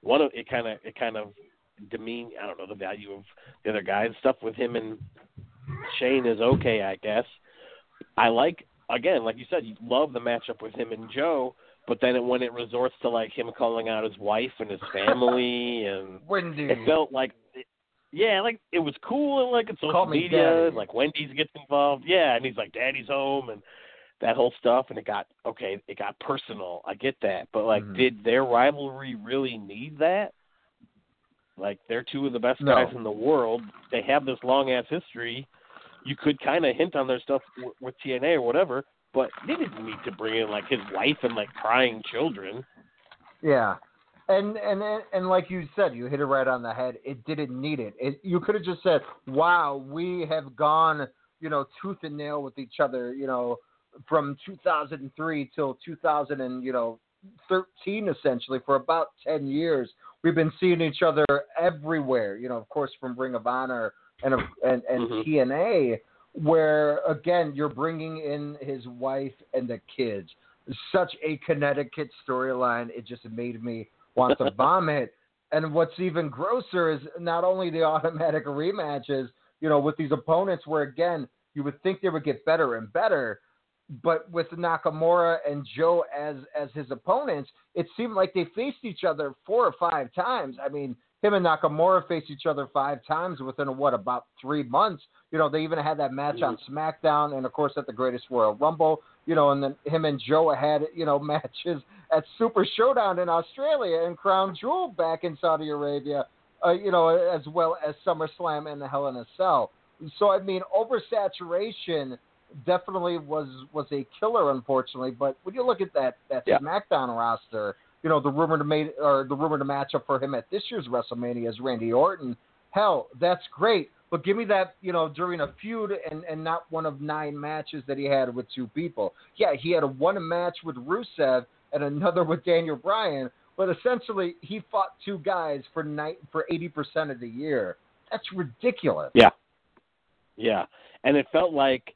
[0.00, 1.32] one of it kind of it kind of
[1.90, 2.30] demean.
[2.42, 3.24] I don't know the value of
[3.64, 4.10] the other guys.
[4.20, 4.98] Stuff with him and
[5.98, 7.24] Shane is okay, I guess.
[8.16, 11.54] I like again, like you said, you love the matchup with him and Joe.
[11.88, 14.80] But then it, when it resorts to like him calling out his wife and his
[14.92, 16.64] family, and Wendy.
[16.64, 17.32] it felt like,
[18.12, 22.04] yeah, like it was cool and like it's social media, and like Wendy's gets involved,
[22.06, 23.62] yeah, and he's like, "Daddy's home," and
[24.22, 26.80] that whole stuff, and it got okay, it got personal.
[26.86, 27.96] I get that, but like, Mhm.
[27.96, 30.32] did their rivalry really need that?
[31.58, 32.74] Like, they're two of the best No.
[32.74, 33.62] guys in the world.
[33.90, 35.46] They have this long ass history.
[36.04, 39.54] You could kind of hint on their stuff w- with TNA or whatever, but they
[39.56, 42.64] didn't need to bring in like his wife and like crying children.
[43.42, 43.76] Yeah.
[44.28, 44.82] And and
[45.12, 46.98] and like you said, you hit it right on the head.
[47.04, 47.94] It didn't need it.
[48.00, 51.08] it you could have just said, "Wow, we have gone,
[51.40, 53.58] you know, tooth and nail with each other, you know,
[54.08, 56.98] from 2003 till 2000 and you know
[57.48, 59.90] 13 essentially for about 10 years.
[60.22, 61.24] We've been seeing each other
[61.60, 63.92] everywhere, you know, of course from Ring of Honor
[64.22, 65.24] and and and Mhm.
[65.24, 66.00] TNA
[66.34, 70.30] where again you're bringing in his wife and the kids.
[70.90, 72.88] Such a Connecticut storyline.
[72.90, 75.14] It just made me want to vomit.
[75.50, 79.28] And what's even grosser is not only the automatic rematches,
[79.60, 82.90] you know, with these opponents where again you would think they would get better and
[82.92, 83.40] better,
[84.02, 89.04] but with Nakamura and Joe as as his opponents, it seemed like they faced each
[89.04, 90.56] other four or five times.
[90.64, 95.02] I mean, him and Nakamura faced each other five times within what about three months.
[95.30, 98.24] You know, they even had that match on SmackDown, and of course at the Greatest
[98.30, 99.02] Royal Rumble.
[99.26, 101.82] You know, and then him and Joe had you know matches
[102.14, 106.26] at Super Showdown in Australia and Crown Jewel back in Saudi Arabia.
[106.64, 109.72] Uh, you know, as well as SummerSlam and the Hell in a Cell.
[110.18, 112.18] So I mean, oversaturation
[112.66, 115.10] definitely was was a killer, unfortunately.
[115.10, 116.58] But when you look at that that Yeah.
[116.58, 120.62] SmackDown roster, you know the rumored made or the rumored matchup for him at this
[120.70, 122.36] year's WrestleMania is Randy Orton.
[122.70, 123.90] Hell, that's great.
[124.10, 127.38] But give me that, you know, during a feud and, and not one of nine
[127.38, 129.14] matches that he had with two people.
[129.36, 134.36] Yeah, he had a one match with Rusev and another with Daniel Bryan, but essentially
[134.42, 137.76] he fought two guys for night for eighty percent of the year.
[138.10, 139.10] That's ridiculous.
[139.14, 139.30] Yeah.
[140.36, 140.66] Yeah.
[141.04, 141.94] And it felt like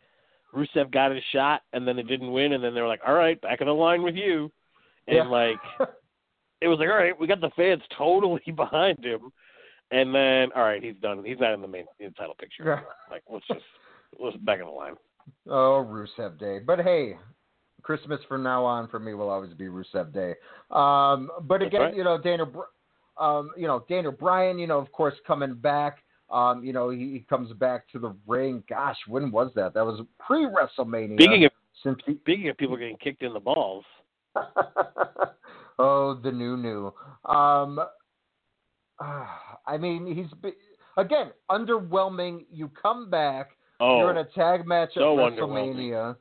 [0.57, 3.15] Rusev got his shot and then it didn't win and then they were like, All
[3.15, 4.51] right, back in the line with you
[5.07, 5.24] and Yeah.
[5.24, 5.59] like
[6.61, 9.33] it was like, All right, we got the fans totally behind him
[9.91, 11.24] and then all right, he's done.
[11.24, 12.65] He's not in the main in the title picture.
[12.65, 12.81] Yeah.
[13.11, 13.61] Like let's just
[14.19, 14.95] let's back in the line.
[15.49, 16.59] Oh, Rusev Day.
[16.59, 17.16] But hey,
[17.83, 20.35] Christmas from now on for me will always be Rusev Day.
[20.70, 21.97] Um, but again, right.
[21.97, 25.99] you know, Br- um, you know, Daniel Bryan, you know, of course, coming back.
[26.31, 28.65] Um, you know, he, he comes back to the ring.
[28.69, 29.74] Gosh, when was that?
[29.74, 31.16] That was pre WrestleMania.
[31.16, 33.85] Speaking of since he, speaking of people getting kicked in the balls,
[35.78, 36.93] oh, the new new.
[37.24, 37.81] Um,
[39.01, 40.53] I mean, he's
[40.97, 42.47] again underwhelming.
[42.51, 45.39] You come back, Oh, you're in a tag match at underwhelming.
[45.39, 46.16] WrestleMania,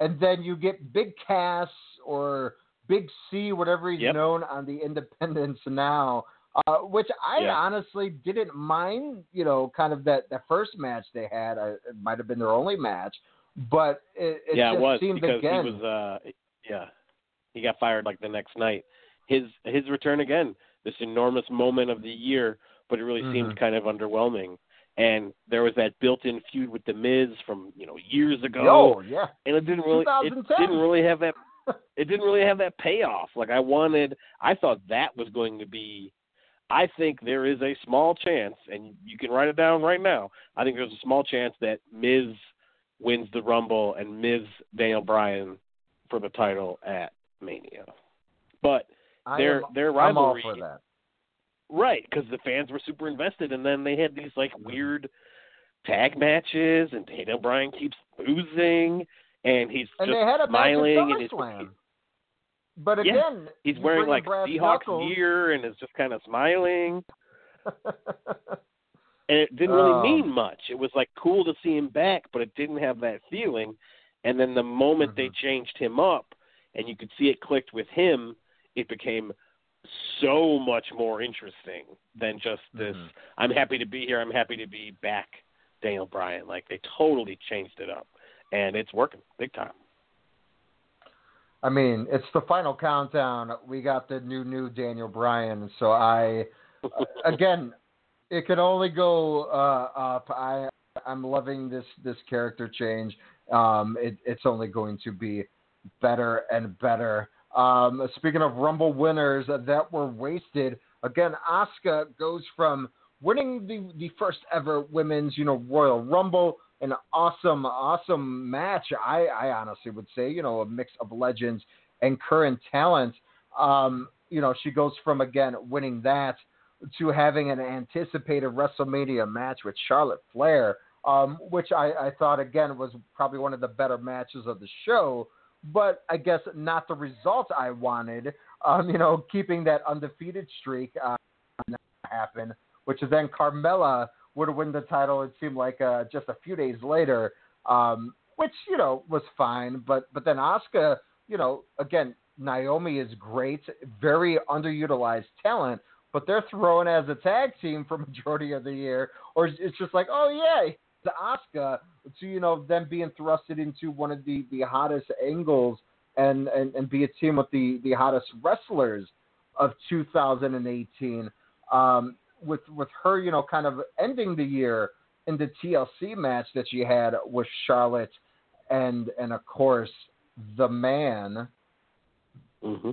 [0.00, 1.68] and then you get Big Cass
[2.04, 2.54] or
[2.88, 4.14] Big C, whatever he's Yep.
[4.14, 6.24] known on the Independents now.
[6.66, 7.54] Uh, which I Yeah.
[7.56, 11.58] honestly didn't mind, you know, kind of that, that first match they had.
[11.58, 13.16] Uh, it might have been their only match,
[13.70, 15.64] but it, it yeah, just it was seemed because again.
[15.64, 16.18] he was uh
[16.68, 16.86] yeah.
[17.54, 18.84] He got fired like the next night.
[19.28, 22.58] His his return again, this enormous moment of the year,
[22.88, 23.58] but it really seemed Mhm.
[23.58, 24.58] kind of underwhelming.
[24.96, 29.00] And there was that built-in feud with the Miz from you know years ago, Oh,
[29.02, 29.28] yeah.
[29.46, 31.34] and it didn't really it didn't really have that
[31.96, 33.30] it didn't really have that payoff.
[33.36, 36.12] Like I wanted, I thought that was going to be.
[36.70, 40.30] I think there is a small chance, and you can write it down right now.
[40.56, 42.34] I think there's a small chance that Miz
[43.00, 44.42] wins the Rumble and Miz
[44.76, 45.56] Daniel Bryan
[46.08, 47.84] for the title at Mania.
[48.62, 48.86] But
[49.38, 50.80] their am- their I'm all rivalry, for that.
[51.68, 52.06] right?
[52.08, 55.08] Because the fans were super invested, and then they had these like weird
[55.86, 59.06] tag matches, and Daniel Bryan keeps losing,
[59.44, 61.70] and he's And just they had a smiling, and he's SummerSlam.
[62.82, 65.14] But Yeah, again, he's wearing like Seahawks knuckles.
[65.14, 67.04] gear and is just kind of smiling.
[69.28, 70.02] and it didn't really Oh.
[70.02, 70.60] mean much.
[70.70, 73.76] It was like cool to see him back, but it didn't have that feeling.
[74.24, 75.46] And then the moment they Mm-hmm.
[75.46, 76.34] changed him up,
[76.74, 78.34] and you could see it clicked with him,
[78.76, 79.32] it became
[80.20, 81.84] so much more interesting
[82.14, 82.94] than just this.
[82.96, 83.06] Mm-hmm.
[83.38, 84.20] I'm happy to be here.
[84.20, 85.28] I'm happy to be back,
[85.82, 86.46] Daniel Bryan.
[86.46, 88.06] Like they totally changed it up,
[88.52, 89.72] and it's working big time.
[91.62, 93.52] I mean, it's the final countdown.
[93.66, 96.46] We got the new new Daniel Bryan, so I
[97.24, 97.72] again,
[98.30, 100.30] it can only go uh, up.
[100.30, 100.68] I
[101.06, 103.16] I'm loving this this character change.
[103.52, 105.44] Um, it, it's only going to be
[106.00, 107.28] better and better.
[107.54, 112.88] Um, speaking of Rumble winners that were wasted, again, Asuka goes from
[113.20, 118.86] winning the, the first ever women's, you know, Royal Rumble, an awesome, awesome match.
[119.04, 121.62] I, I honestly would say, you know, a mix of legends
[122.02, 123.14] and current talent.
[123.58, 126.36] Um, you know, she goes from again winning that
[126.98, 132.78] to having an anticipated WrestleMania match with Charlotte Flair, um, which I, I thought again
[132.78, 135.28] was probably one of the better matches of the show.
[135.62, 138.32] But I guess not the result I wanted.
[138.64, 141.16] Um, you know, keeping that undefeated streak uh,
[142.04, 142.54] happen,
[142.86, 145.22] which is then Carmella would win the title.
[145.22, 147.32] It seemed like uh, just a few days later,
[147.66, 149.82] um, which you know was fine.
[149.86, 150.96] But but then Asuka,
[151.28, 153.60] you know, again Naomi is great,
[154.00, 155.80] very underutilized talent,
[156.12, 159.94] but they're thrown as a tag team for majority of the year, or it's just
[159.94, 160.72] like, oh yeah,
[161.04, 161.78] to Asuka,
[162.18, 165.78] to you know them being thrusted into one of the the hottest angles
[166.16, 169.06] and and, and be a team with the the hottest wrestlers
[169.56, 171.30] of 2018.
[171.72, 174.90] Um, with with her, you know, kind of ending the year
[175.26, 178.12] in the TLC match that she had with Charlotte,
[178.70, 179.90] and and of course
[180.56, 181.48] the man.
[182.62, 182.90] Mm-hmm.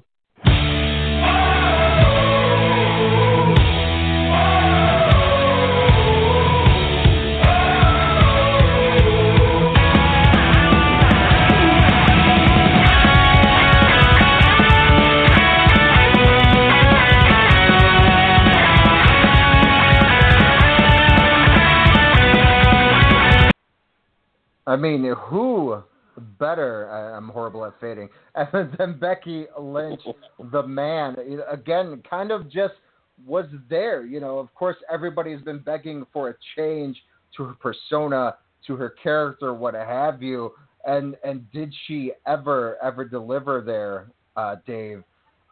[24.67, 25.81] I mean, who
[26.39, 26.89] better?
[26.91, 28.09] I- I'm horrible at fading.
[28.77, 30.01] Than Becky Lynch,
[30.51, 31.15] the man.
[31.49, 32.75] Again, kind of just
[33.25, 34.05] was there.
[34.05, 37.01] You know, of course, everybody's been begging for a change
[37.35, 38.35] to her persona,
[38.67, 40.51] to her character, what have you.
[40.85, 45.03] And and did she ever ever deliver there, uh, Dave?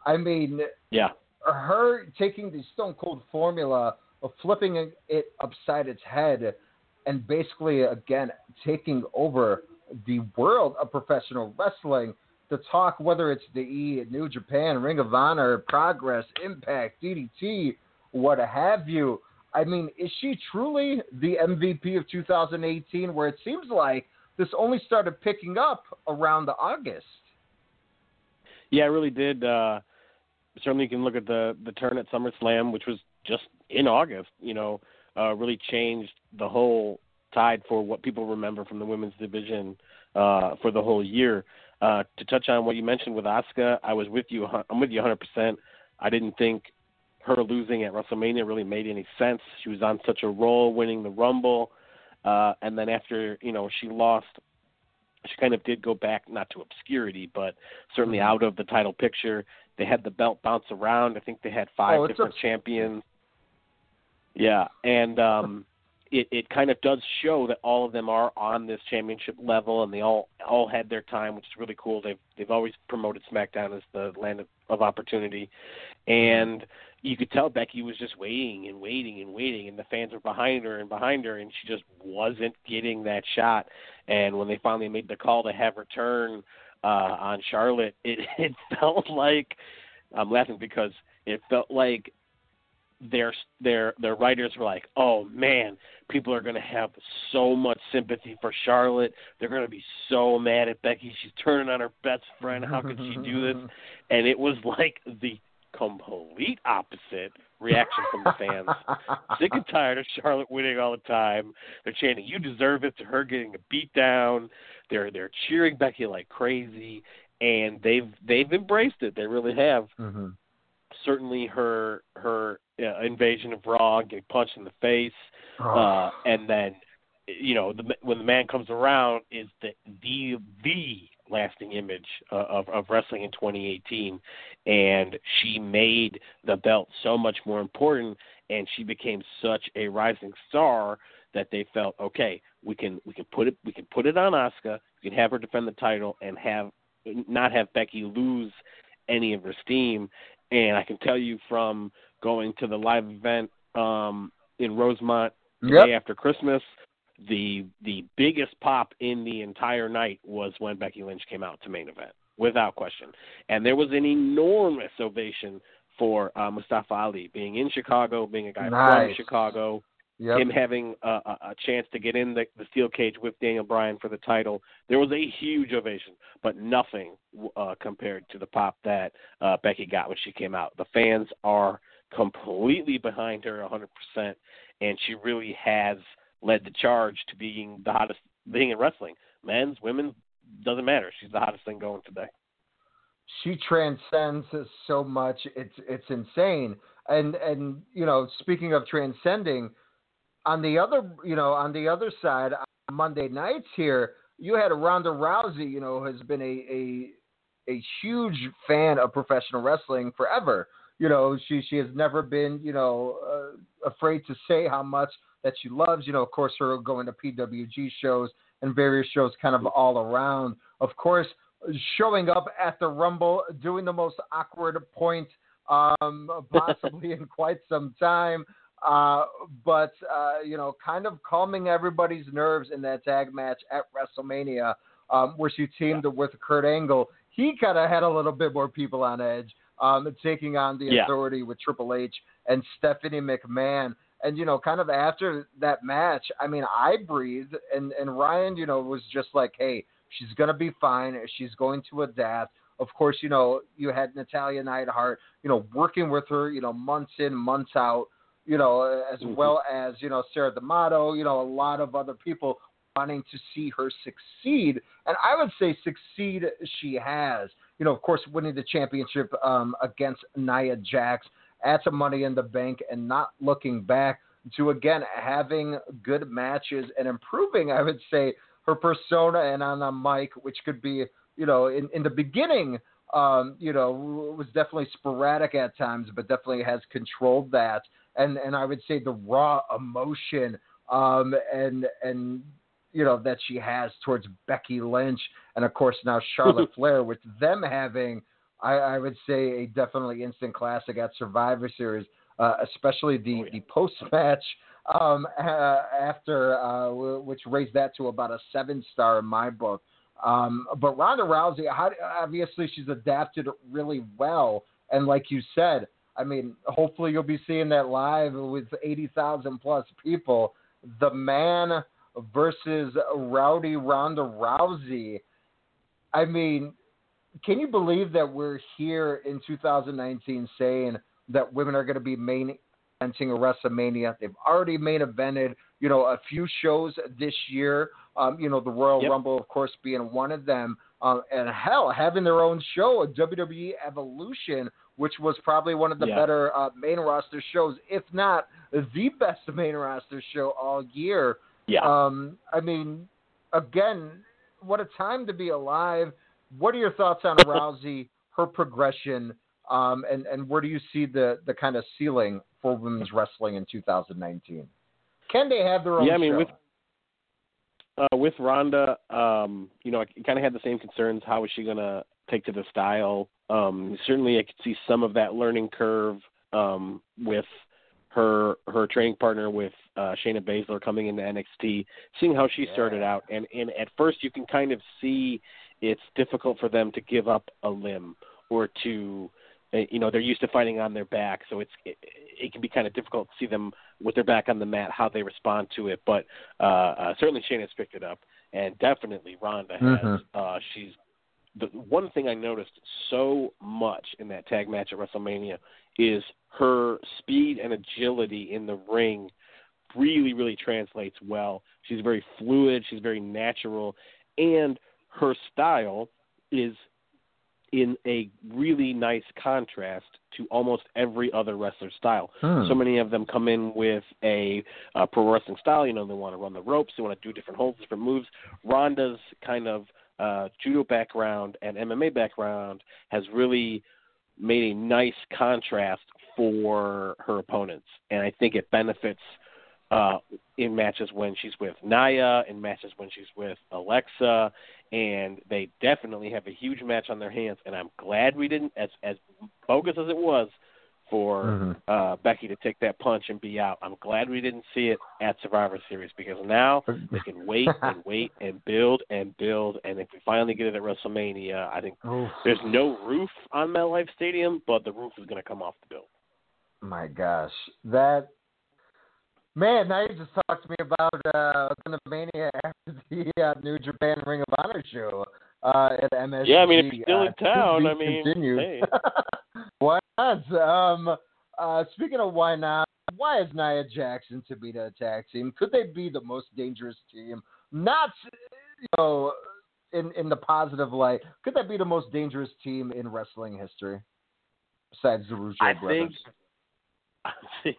[0.06, 0.60] I mean,
[0.90, 1.08] Yeah.
[1.44, 6.54] her taking the Stone Cold formula of flipping it upside its head
[7.06, 8.30] and basically again
[8.64, 9.64] taking over
[10.06, 12.14] the world of professional wrestling
[12.50, 17.76] to talk whether it's the E, New Japan, Ring of Honor, Progress, Impact, DDT,
[18.12, 19.20] what have you.
[19.54, 24.06] I mean, is she truly the MVP of 2018 where it seems like
[24.36, 27.06] this only started picking up around the August?
[28.70, 29.44] Yeah, it really did.
[29.44, 29.80] Uh,
[30.62, 34.28] certainly, you can look at the the turn at SummerSlam, which was just in August.
[34.40, 34.80] You know,
[35.16, 37.00] uh, really changed the whole
[37.34, 39.76] tide for what people remember from the women's division
[40.14, 41.44] uh, for the whole year.
[41.82, 44.46] Uh, to touch on what you mentioned with Asuka, I was with you.
[44.70, 45.56] I'm with you 100%.
[46.00, 46.64] I didn't think
[47.20, 49.40] her losing at WrestleMania really made any sense.
[49.62, 51.72] She was on such a roll, winning the Rumble,
[52.24, 54.26] uh, and then after you know she lost,
[55.26, 57.54] she kind of did go back not to obscurity, but
[57.94, 59.44] certainly out of the title picture.
[59.76, 61.16] They had the belt bounce around.
[61.16, 63.02] I think they had five Oh, different a- champions.
[64.36, 65.64] Yeah, and um,
[66.12, 69.82] it it kind of does show that all of them are on this championship level,
[69.82, 72.02] and they all all had their time, which is really cool.
[72.02, 75.48] They've they've always promoted SmackDown as the land of, of opportunity,
[76.06, 76.66] and
[77.00, 80.20] you could tell Becky was just waiting and waiting and waiting, and the fans were
[80.20, 83.66] behind her and behind her, and she just wasn't getting that shot.
[84.06, 86.42] And when they finally made the call to have her turn
[86.84, 86.86] uh,
[87.18, 89.56] on Charlotte, it it felt like
[90.14, 90.92] I'm laughing because
[91.24, 92.12] it felt like
[93.00, 95.76] their their their writers were like, "Oh man,
[96.08, 96.90] people are going to have
[97.32, 99.12] so much sympathy for Charlotte.
[99.38, 101.14] They're going to be so mad at Becky.
[101.22, 102.64] She's turning on her best friend.
[102.64, 103.70] How could she do this?"
[104.10, 105.38] And it was like the
[105.76, 108.68] complete opposite reaction from the fans.
[109.40, 111.52] Sick and tired of Charlotte winning all the time.
[111.84, 114.48] They're chanting, "You deserve it!" to her getting a beat down.
[114.90, 117.02] They're they're cheering Becky like crazy,
[117.40, 119.14] and they've they've embraced it.
[119.16, 120.28] They really have Mm-hmm.
[121.04, 125.12] certainly her her uh, invasion of Raw, getting punched in the face,
[125.58, 125.70] Oh.
[125.70, 126.76] uh, and then
[127.26, 129.70] you know the, when the man comes around is the
[130.02, 134.20] the the lasting image uh, of of wrestling in 2018,
[134.66, 138.16] and she made the belt so much more important,
[138.50, 140.98] and she became such a rising star
[141.34, 144.32] that they felt okay we can we can put it we can put it on
[144.32, 146.70] Asuka, we can have her defend the title and have
[147.28, 148.52] not have Becky lose
[149.08, 150.10] any of her steam.
[150.50, 151.90] And I can tell you from
[152.22, 155.32] going to the live event um, in Rosemont
[155.62, 155.84] the Yep.
[155.86, 156.62] day after Christmas,
[157.28, 161.68] the the biggest pop in the entire night was when Becky Lynch came out to
[161.70, 162.12] main event.
[162.38, 163.08] without question.
[163.48, 165.58] And there was an enormous ovation
[165.98, 169.82] for uh, Mustafa Ali being in Chicago, being a guy from Chicago,
[170.18, 170.38] Yep.
[170.40, 173.64] him having a, a, a chance to get in the, the steel cage with Daniel
[173.64, 174.62] Bryan for the title.
[174.88, 176.12] There was a huge ovation,
[176.42, 177.16] but nothing
[177.56, 179.12] uh, compared to the pop that
[179.42, 180.74] uh, Becky got when she came out.
[180.76, 181.80] The fans are
[182.14, 183.66] completely behind her
[184.16, 184.34] 100%,
[184.80, 185.98] and she really has
[186.42, 188.20] led the charge to being the hottest
[188.52, 189.14] thing in wrestling.
[189.44, 190.14] Men's, women's,
[190.64, 191.12] doesn't matter.
[191.20, 192.28] She's the hottest thing going today.
[193.42, 194.46] she transcends
[194.86, 196.76] so much it's it's insane
[197.08, 199.70] and and you know speaking of transcending
[200.44, 204.68] on the other you know on the other side on monday nights here you had
[204.68, 207.10] ronda rousey you know has been a a
[207.68, 212.72] a huge fan of professional wrestling forever you know she she has never been you
[212.72, 215.10] know uh, afraid to say how much
[215.44, 218.30] that she loves you know of course her going to pwg shows
[218.62, 221.26] and various shows kind of all around of course
[221.96, 225.28] showing up at the Rumble, doing the most awkward point
[225.68, 228.44] um, possibly in quite some time.
[228.86, 229.24] Uh,
[229.64, 234.74] but uh, you know, kind of calming everybody's nerves in that tag match at WrestleMania,
[235.10, 237.08] um, where she teamed with Kurt Angle.
[237.30, 239.50] He kind of had a little bit more people on edge,
[239.80, 241.04] um, taking on the Yeah.
[241.04, 242.14] authority with Triple H
[242.46, 243.94] and Stephanie McMahon.
[244.22, 248.56] And you know, kind of after that match, I mean, I breathed, and and Ryan,
[248.56, 251.18] you know, was just like, hey, she's gonna be fine.
[251.36, 252.54] She's going to adapt.
[252.78, 256.72] Of course, you know, you had Natalya Neidhart, you know, working with her, you know,
[256.72, 258.08] months in, months out,
[258.44, 262.12] you know, as well as, you know, Sarah D'Amato, you know, a lot of other
[262.12, 262.58] people
[262.94, 264.80] wanting to see her succeed.
[265.06, 266.44] And I would say succeed
[266.80, 267.48] she has.
[267.78, 271.26] You know, of course, winning the championship um, against Nia Jax
[271.64, 274.20] at some money in the bank and not looking back
[274.56, 278.34] to, again, having good matches and improving, I would say,
[278.66, 281.04] her persona and on the mic, which could be,
[281.36, 282.78] you know, in, in the beginning,
[283.14, 283.90] um, you know,
[284.36, 287.82] was definitely sporadic at times, but definitely has controlled that.
[288.16, 290.58] And and I would say the raw emotion
[290.90, 292.42] um, and and
[292.96, 295.20] you know that she has towards Becky Lynch,
[295.54, 298.22] and of course now Charlotte Flair, with them having,
[298.62, 302.06] I, I would say, a definitely instant classic at Survivor Series,
[302.38, 304.42] uh, especially the the post match
[304.98, 309.50] um, uh, after uh, w- which raised that to about a seven star in my
[309.50, 309.82] book.
[310.24, 315.86] Um, but Ronda Rousey, how, obviously, she's adapted really well, and like you said,
[316.16, 320.54] I mean, hopefully you'll be seeing that live with eighty thousand plus people.
[320.98, 321.82] The man
[322.32, 325.20] versus Rowdy Ronda Rousey.
[326.14, 326.72] I mean,
[327.44, 330.96] can you believe that we're here in 2019 saying
[331.28, 332.56] that women are going to be main
[333.02, 333.38] eventing a
[333.68, 334.16] WrestleMania?
[334.18, 337.90] They've already main evented, you know, a few shows this year.
[338.16, 339.10] Um, you know, the Royal Yep.
[339.10, 340.78] Rumble, of course, being one of them.
[341.02, 345.98] Um, and hell, having their own show, a WWE Evolution, which was probably one of
[345.98, 346.16] the Yeah.
[346.16, 351.36] better uh, main roster shows, if not the best main roster show all year.
[351.66, 351.80] Yeah.
[351.82, 353.08] Um, I mean,
[353.52, 354.10] again,
[354.60, 356.12] what a time to be alive.
[356.58, 359.34] What are your thoughts on Rousey, her progression,
[359.70, 363.56] um, and and where do you see the the kind of ceiling for women's wrestling
[363.56, 364.66] in 2019?
[365.30, 366.38] Can they have their own yeah, I mean show?
[366.38, 366.48] with
[367.98, 371.22] uh, with Ronda, um, you know, I kind of had the same concerns.
[371.24, 373.28] How is she going to take to the style?
[373.48, 376.18] Um, certainly, I could see some of that learning curve
[376.52, 377.46] um, with
[378.16, 381.84] her her training partner with uh, Shayna Baszler coming into NXT,
[382.18, 385.40] seeing how she started out, and and at first you can kind of see
[385.82, 388.16] it's difficult for them to give up a limb
[388.48, 389.30] or to
[389.74, 391.42] uh, you know they're used to fighting on their back.
[391.50, 393.70] So it's it, it can be kind of difficult to see them
[394.02, 396.00] with their back on the mat how they respond to it.
[396.06, 396.24] But
[396.58, 398.18] uh, uh certainly Shayna's picked it up.
[398.54, 400.22] And definitely Ronda has Mhm.
[400.32, 400.92] uh she's
[401.58, 402.80] the one thing I noticed
[403.10, 405.58] so much in that tag match at WrestleMania
[405.98, 406.22] is
[406.58, 409.30] her speed and agility in the ring
[409.94, 413.94] really really translates well she's very fluid she's very natural
[414.38, 414.78] and
[415.08, 416.08] her style
[416.52, 416.74] is
[417.72, 420.06] in a really nice contrast
[420.36, 422.30] to almost every other wrestler style.
[422.40, 422.64] Hmm.
[422.68, 424.62] So many of them come in with a
[424.94, 425.86] uh, pro wrestling style.
[425.86, 428.02] You know, they want to run the ropes, they want to do different holds, different
[428.02, 428.26] moves.
[428.64, 429.86] Ronda's kind of
[430.18, 433.82] uh, judo background and MMA background has really
[434.38, 436.02] made a nice contrast
[436.36, 439.20] for her opponents, and I think it benefits
[439.90, 440.18] uh,
[440.58, 444.52] in matches when she's with Nia, in matches when she's with Alexa,
[444.92, 447.58] and they definitely have a huge match on their hands.
[447.66, 449.16] And I'm glad we didn't, as as
[449.66, 450.48] bogus as it was,
[451.08, 451.76] for Mhm.
[451.88, 453.78] uh, Becky to take that punch and be out.
[453.82, 458.04] I'm glad we didn't see it at Survivor Series because now they can wait and
[458.04, 459.78] wait and build and build.
[459.84, 462.30] And if we finally get it at WrestleMania, I think Oof.
[462.44, 465.88] there's no roof on MetLife Stadium, but the roof is going to come off the
[465.88, 466.08] building.
[466.82, 467.52] My gosh,
[467.84, 468.28] that
[469.54, 469.88] man!
[469.88, 474.22] Now you just talked to me about uh, the Mania after the uh, New Japan
[474.26, 475.24] Ring of Honor show
[475.66, 476.46] uh, at MSG.
[476.46, 478.58] Yeah, I mean, if you're still uh, in town, to I mean, continued.
[478.60, 478.82] hey.
[479.78, 480.52] why not?
[480.52, 481.16] Um,
[481.58, 485.52] uh, speaking of why not, why is Nia Jackson to be the tag team?
[485.58, 487.42] Could they be the most dangerous team?
[487.72, 488.10] Not,
[488.80, 489.32] you know,
[489.92, 491.20] in in the positive light.
[491.42, 494.00] Could that be the most dangerous team in wrestling history?
[494.90, 496.14] Besides the Rougeau I brothers.
[497.64, 497.76] think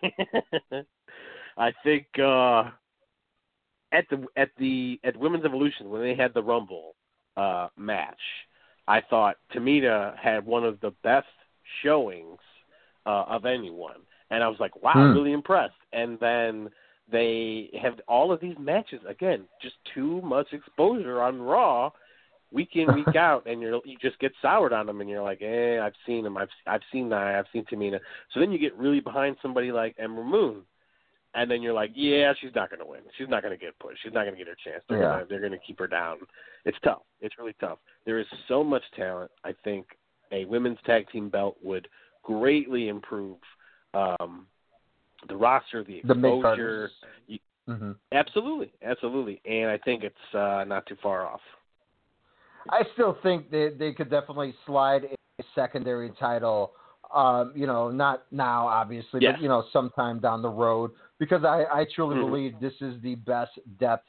[1.57, 2.71] I think uh
[3.93, 6.95] at the at the at Women's Evolution when they had the Rumble
[7.37, 8.19] uh match,
[8.87, 11.27] I thought Tamina had one of the best
[11.83, 12.39] showings
[13.05, 14.01] uh of anyone.
[14.29, 15.13] And I was like, wow, Hmm.
[15.13, 15.81] really impressed.
[15.93, 16.69] And then
[17.09, 21.91] they have all of these matches again, just too much exposure on Raw
[22.51, 25.41] week in week out and you're you just get soured on them and you're like
[25.41, 27.99] eh I've seen them I've I've seen that I've seen Tamina
[28.33, 30.61] so then you get really behind somebody like Ember Moon
[31.33, 33.01] and then you're like yeah she's not going to win.
[33.17, 33.99] She's not going to get pushed.
[34.03, 34.83] She's not going to get her chance.
[34.87, 35.11] They're Yeah.
[35.11, 36.17] gonna, they're going to keep her down.
[36.65, 37.01] It's tough.
[37.21, 37.79] It's really tough.
[38.05, 39.31] There is so much talent.
[39.43, 39.85] I think
[40.31, 41.87] a women's tag team belt would
[42.23, 43.37] greatly improve
[43.93, 44.47] um
[45.29, 46.91] the roster the The exposure.
[47.27, 48.71] You, hmm absolutely.
[48.83, 49.41] Absolutely.
[49.45, 51.41] And I think it's uh not too far off.
[52.69, 56.73] I still think they they could definitely slide a secondary title.
[57.13, 59.35] Um, you know, not now, obviously, Yes.
[59.35, 62.19] but you know, sometime down the road, because I I truly Mhm.
[62.19, 64.07] believe this is the best depth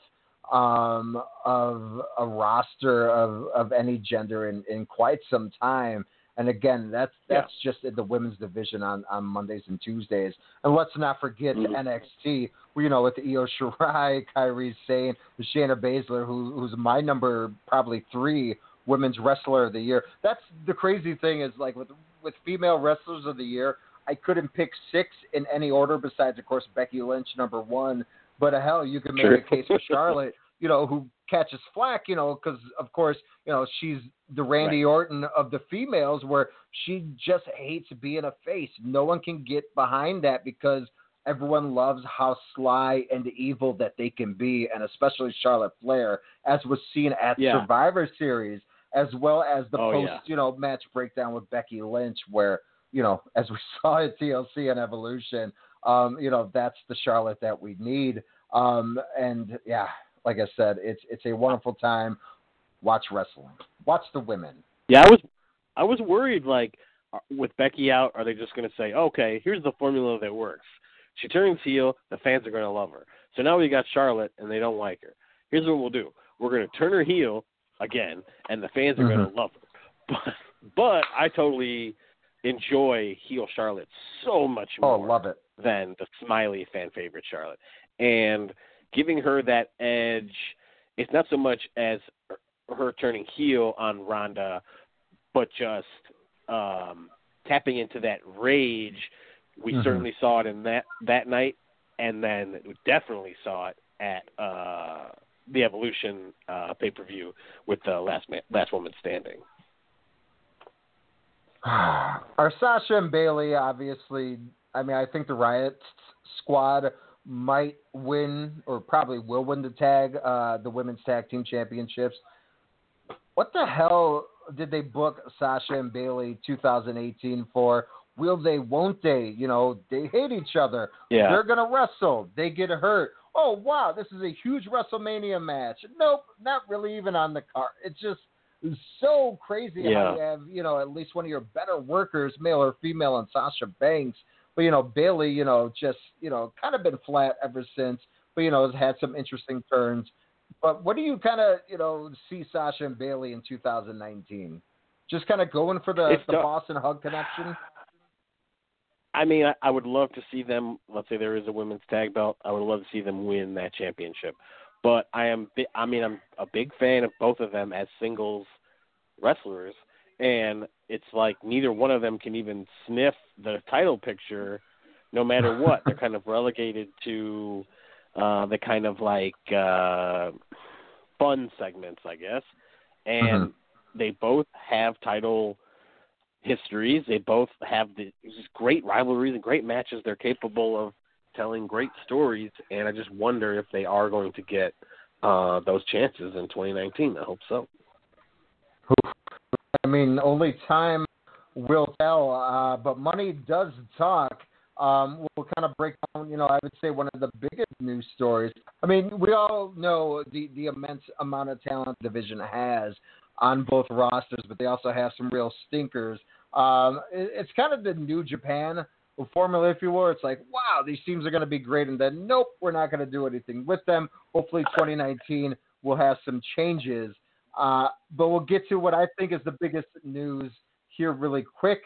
[0.50, 6.04] um, of a roster of of any gender in in quite some time.
[6.38, 7.40] And again, that's Yeah.
[7.42, 10.34] that's just in the women's division on, on Mondays and Tuesdays.
[10.62, 11.74] And let's not forget Mhm.
[11.74, 18.00] NXT, you know, with Io Shirai, Kairi Sane, Shayna Baszler, who, who's my number probably
[18.12, 18.56] three
[18.86, 20.04] women's wrestler of the year.
[20.22, 21.88] That's the crazy thing is like with
[22.28, 26.44] with female wrestlers of the year, I couldn't pick six in any order besides, of
[26.44, 28.04] course, Becky Lynch, number one.
[28.38, 29.34] But uh, hell, you could make Sure.
[29.36, 33.52] a case for Charlotte, you know, who catches flack, you know, because of course, you
[33.52, 33.98] know, she's
[34.36, 36.50] the Randy Orton of the females, where
[36.84, 38.70] she just hates being a face.
[38.84, 40.86] No one can get behind that because
[41.26, 46.60] everyone loves how sly and evil that they can be, and especially Charlotte Flair, as
[46.66, 47.60] was seen at Yeah.
[47.60, 48.60] Survivor Series,
[48.94, 50.18] as well as the Oh, post, yeah.
[50.24, 52.60] you know, match breakdown with Becky Lynch, where
[52.92, 55.52] you know, as we saw at TLC and Evolution,
[55.84, 58.22] um, you know, that's the Charlotte that we need.
[58.52, 59.88] Um, and yeah,
[60.24, 62.18] like I said, it's it's a wonderful time.
[62.82, 63.52] Watch wrestling.
[63.86, 64.54] Watch the women.
[64.88, 65.20] Yeah, I was
[65.76, 66.74] I was worried like
[67.12, 70.34] uh, with Becky out, are they just going to say, okay, here's the formula that
[70.34, 70.66] works?
[71.16, 73.06] She turns heel, the fans are going to love her.
[73.34, 75.14] So now we got Charlotte, and they don't like her.
[75.50, 77.44] Here's what we'll do: we're going to turn her heel
[77.80, 79.32] again, and the fans are going Mhm.
[79.32, 79.60] to love her.
[80.08, 80.34] But
[80.76, 81.94] but I totally
[82.44, 83.88] enjoy heel Charlotte
[84.24, 85.36] so much more Oh, love it.
[85.62, 87.58] than the smiley fan favorite Charlotte.
[87.98, 88.52] And
[88.92, 90.34] giving her that edge,
[90.96, 92.00] it's not so much as
[92.76, 94.62] her turning heel on Ronda,
[95.34, 95.86] but just
[96.48, 97.10] um,
[97.46, 99.10] tapping into that rage.
[99.62, 99.84] We Mhm.
[99.84, 101.56] certainly saw it in that that night,
[101.98, 105.10] and then we definitely saw it at uh,
[105.52, 107.34] the Evolution uh, pay per view
[107.66, 109.38] with the last man, last woman standing.
[111.64, 114.38] Are Sasha and Bayley, obviously,
[114.74, 115.78] I mean, I think the Riot
[116.38, 116.92] Squad
[117.26, 122.16] might win, or probably will win the tag, uh, the women's tag team championships.
[123.34, 124.26] What the hell
[124.56, 127.86] did they book Sasha and Bayley 2018 for?
[128.16, 128.58] Will they?
[128.58, 129.34] Won't they?
[129.36, 130.90] You know, they hate each other.
[131.10, 131.28] Yeah.
[131.30, 132.28] They're gonna wrestle.
[132.36, 133.12] They get hurt.
[133.40, 135.78] Oh wow, this is a huge WrestleMania match.
[135.96, 137.70] Nope, not really even on the card.
[137.84, 138.18] It's just
[139.00, 142.60] so crazy how you have, you know, at least one of your better workers, male
[142.60, 144.18] or female, and Sasha Banks.
[144.56, 148.00] But you know, Bayley, you know, just you know, kind of been flat ever since.
[148.34, 150.10] But you know, has had some interesting turns.
[150.60, 154.60] But what do you kind of, you know, see Sasha and Bayley in 2019?
[155.08, 157.56] Just kind of going for the, It's the not- Boss 'n' Hug connection.
[159.18, 160.78] I mean, I, I would love to see them.
[160.88, 162.38] Let's say there is a women's tag belt.
[162.44, 164.36] I would love to see them win that championship.
[164.82, 168.46] But I am, I mean, I'm a big fan of both of them as singles
[169.20, 169.74] wrestlers,
[170.20, 174.62] and it's like neither one of them can even sniff the title picture,
[175.12, 175.82] no matter what.
[175.86, 177.64] They're kind of relegated to
[178.14, 180.30] uh, the kind of like uh,
[181.18, 182.42] fun segments, I guess,
[183.06, 183.54] and Mhm.
[183.94, 185.58] they both have title
[186.42, 187.04] histories.
[187.08, 190.02] They both have the just great rivalries and great matches.
[190.04, 190.94] They're capable of
[191.34, 194.74] telling great stories, and I just wonder if they are going to get
[195.22, 197.16] uh, those chances in 2019.
[197.18, 197.68] I hope so.
[199.84, 201.04] I mean, only time
[201.54, 202.32] will tell.
[202.32, 204.40] Uh, but money does talk.
[204.78, 207.72] Um, we'll kind of break down, you know, I would say one of the biggest
[207.80, 208.52] news stories.
[208.82, 212.94] I mean, we all know the, the immense amount of talent the division has
[213.40, 216.18] on both rosters, but they also have some real stinkers.
[216.54, 218.84] Um, it, it's kind of the new Japan
[219.32, 220.08] formula, if you will.
[220.08, 222.90] It's like, wow, these teams are going to be great, and then nope, we're not
[222.90, 224.08] going to do anything with them.
[224.34, 227.14] Hopefully, 2019 will have some changes.
[227.58, 230.52] Uh, but we'll get to what I think is the biggest news
[230.88, 231.82] here really quick.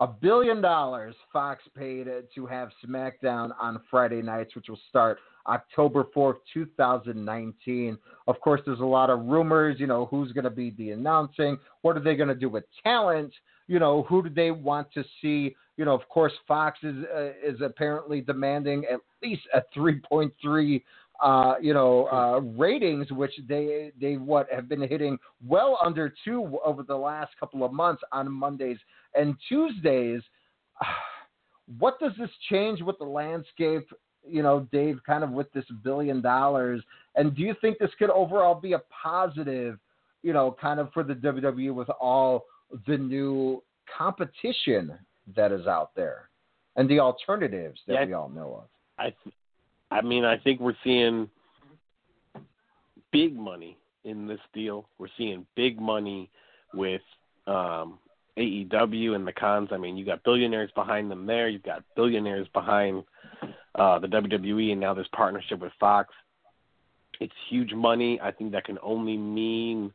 [0.00, 6.04] A billion dollars Fox paid to have SmackDown on Friday nights, which will start October
[6.16, 7.98] 4th, 2019.
[8.26, 11.58] Of course, there's a lot of rumors, you know, who's going to be the announcing?
[11.82, 13.30] What are they going to do with talent?
[13.66, 15.54] You know, who do they want to see?
[15.76, 20.82] You know, of course, Fox is uh, is apparently demanding at least a 3.3
[21.22, 26.58] uh, you know, uh, ratings, which they they what have been hitting well under two
[26.64, 28.78] over the last couple of months on Mondays
[29.14, 30.22] and Tuesdays.
[31.78, 33.86] What does this change with the landscape?
[34.26, 36.82] You know, Dave, kind of with this billion dollars,
[37.14, 39.78] and do you think this could overall be a positive?
[40.24, 42.44] You know, kind of for the WWE with all
[42.88, 43.62] the new
[43.96, 44.98] competition
[45.36, 46.28] that is out there
[46.74, 48.04] and the alternatives that Yeah.
[48.06, 48.68] we all know of.
[48.98, 49.34] I, th-
[49.92, 51.30] I mean, I think we're seeing
[53.12, 54.88] big money in this deal.
[54.98, 56.30] We're seeing big money
[56.74, 57.02] with
[57.46, 57.98] um,
[58.38, 59.68] AEW and the cons.
[59.72, 61.48] I mean, you got billionaires behind them there.
[61.48, 63.04] You've got billionaires behind
[63.74, 66.14] uh, the WWE, and now this partnership with Fox.
[67.20, 68.20] It's huge money.
[68.20, 69.92] I think that can only mean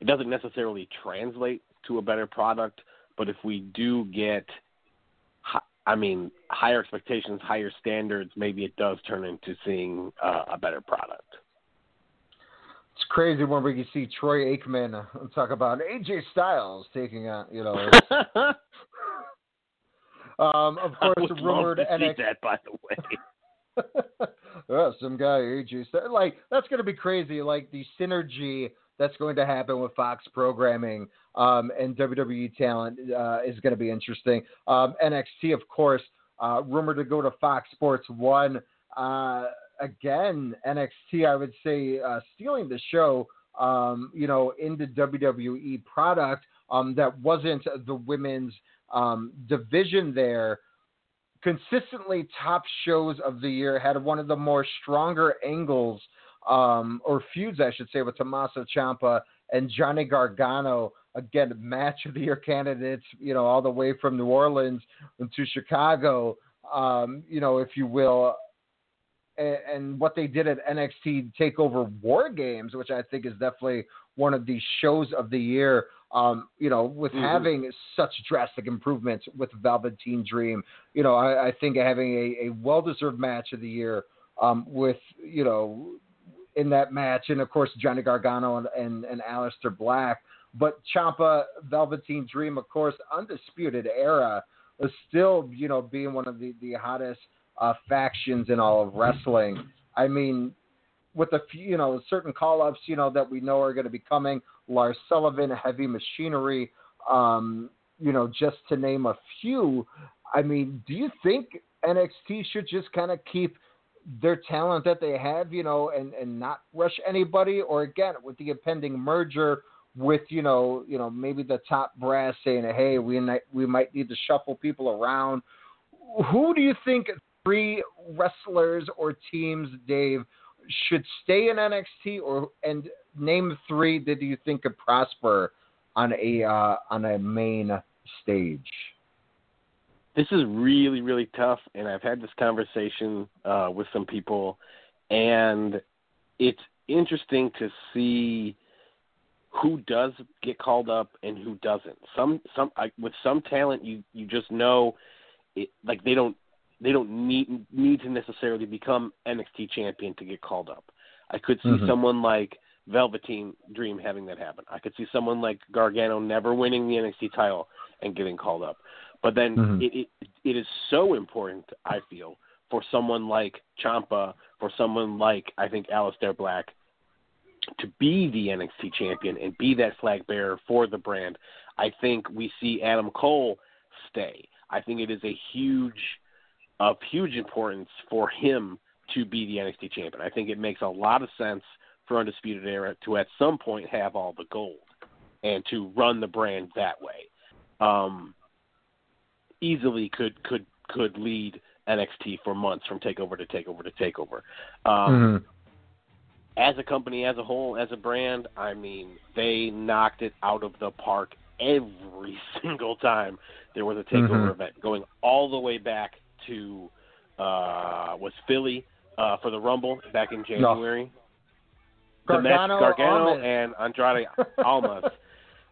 [0.00, 2.82] it doesn't necessarily translate to a better product,
[3.16, 4.44] but if we do get
[5.88, 10.82] I mean, higher expectations, higher standards, maybe it does turn into seeing uh, a better
[10.82, 11.36] product.
[12.98, 17.62] It's crazy when we can see Troy Aikman talk about AJ Styles taking on, you
[17.62, 17.76] know.
[20.40, 22.16] um, of course, would the love rumored NXT.
[22.16, 22.96] that, by the way.
[24.68, 26.10] oh, some guy AJ Styles.
[26.10, 27.40] Like that's going to be crazy.
[27.40, 31.06] Like the synergy that's going to happen with Fox programming
[31.36, 34.42] um, and WWE talent uh, is going to be interesting.
[34.66, 36.02] Um, NXT, of course,
[36.40, 38.60] uh, rumored to go to Fox Sports One.
[38.96, 39.44] Uh,
[39.80, 43.26] again, NXT, I would say, uh, stealing the show.
[43.58, 48.54] Um, you know, in the WWE product um, that wasn't the women's
[48.92, 50.60] um, division there
[51.42, 56.00] consistently top shows of the year, had one of the more stronger angles
[56.48, 59.20] um, or feuds, I should say, with Tommaso Ciampa
[59.52, 60.92] and Johnny Gargano.
[61.14, 64.82] Again, match of the year candidates, you know, all the way from New Orleans
[65.18, 66.36] to Chicago,
[66.72, 68.36] um, you know, if you will.
[69.38, 73.86] And, and what they did at NXT Takeover War Games, which I think is definitely
[74.16, 75.86] one of the shows of the year.
[76.10, 77.20] Um, you know, with Mhm.
[77.20, 82.50] having such drastic improvements with Velveteen Dream, you know, I, I think having a, a
[82.62, 84.04] well-deserved match of the year
[84.40, 85.96] um, with, you know,
[86.56, 90.22] in that match, and of course Johnny Gargano and and, and Aleister Black,
[90.54, 94.42] but Ciampa, Velveteen Dream, of course, undisputed era,
[94.80, 97.20] is still, you know, being one of the the hottest
[97.60, 99.68] uh, factions in all of wrestling.
[99.96, 100.52] I mean,
[101.14, 103.90] with a few, you know, certain call-ups, you know, that we know are going to
[103.90, 104.40] be coming.
[104.68, 106.70] Lars Sullivan, Heavy Machinery,
[107.10, 109.86] um, you know, just to name a few.
[110.32, 111.48] I mean, do you think
[111.84, 113.56] NXT should just kind of keep
[114.22, 118.36] their talent that they have, you know, and and not rush anybody, or again with
[118.38, 119.62] the impending merger
[119.96, 123.20] with you know, you know, maybe the top brass saying, hey, we
[123.52, 125.42] we might need to shuffle people around.
[126.30, 127.08] Who do you think
[127.48, 130.24] three wrestlers or teams, Dave,
[130.88, 132.88] should stay in NXT, or and
[133.18, 135.52] name three that you think could prosper
[135.96, 137.70] on a uh, on a main
[138.22, 138.70] stage?
[140.16, 144.58] this is really really tough and i've had this conversation uh with some people
[145.10, 145.80] and
[146.40, 148.56] it's interesting to see
[149.50, 150.10] who does
[150.42, 154.50] get called up and who doesn't some some I, with some talent you you just
[154.50, 154.96] know
[155.54, 156.36] it like they don't
[156.80, 160.84] they don't need need to necessarily become NXT champion to get called up.
[161.30, 161.86] I could see Mhm.
[161.86, 164.64] someone like Velveteen Dream having that happen.
[164.70, 167.68] I could see someone like Gargano never winning the NXT title
[168.00, 168.78] and getting called up.
[169.22, 169.82] But then Mhm.
[169.82, 172.38] it, it it is so important, I feel,
[172.70, 176.72] for someone like Ciampa, for someone like I think Aleister Black,
[177.78, 181.36] to be the NXT champion and be that flag bearer for the brand.
[181.76, 183.58] I think we see Adam Cole
[184.08, 184.48] stay.
[184.70, 186.20] I think it is a huge,
[186.80, 188.78] of huge importance for him
[189.14, 190.22] to be the NXT champion.
[190.22, 191.62] I think it makes a lot of sense
[192.06, 194.76] for Undisputed Era to at some point have all the gold
[195.42, 197.28] and to run the brand that way.
[197.80, 198.34] Um,
[199.60, 204.42] easily could could could lead NXT for months from takeover to takeover to takeover.
[204.84, 205.44] Um, Mhm.
[206.56, 210.64] As a company, as a whole, as a brand, I mean, they knocked it out
[210.64, 213.38] of the park every single time
[213.74, 214.50] there was a takeover Mhm.
[214.50, 216.90] event, going all the way back to
[217.38, 218.84] uh, was Philly
[219.16, 221.10] uh, for the Rumble back in January.
[222.26, 223.44] The match Gargano, Gargano Almas.
[223.44, 224.26] and Andrade
[224.64, 225.04] Almas.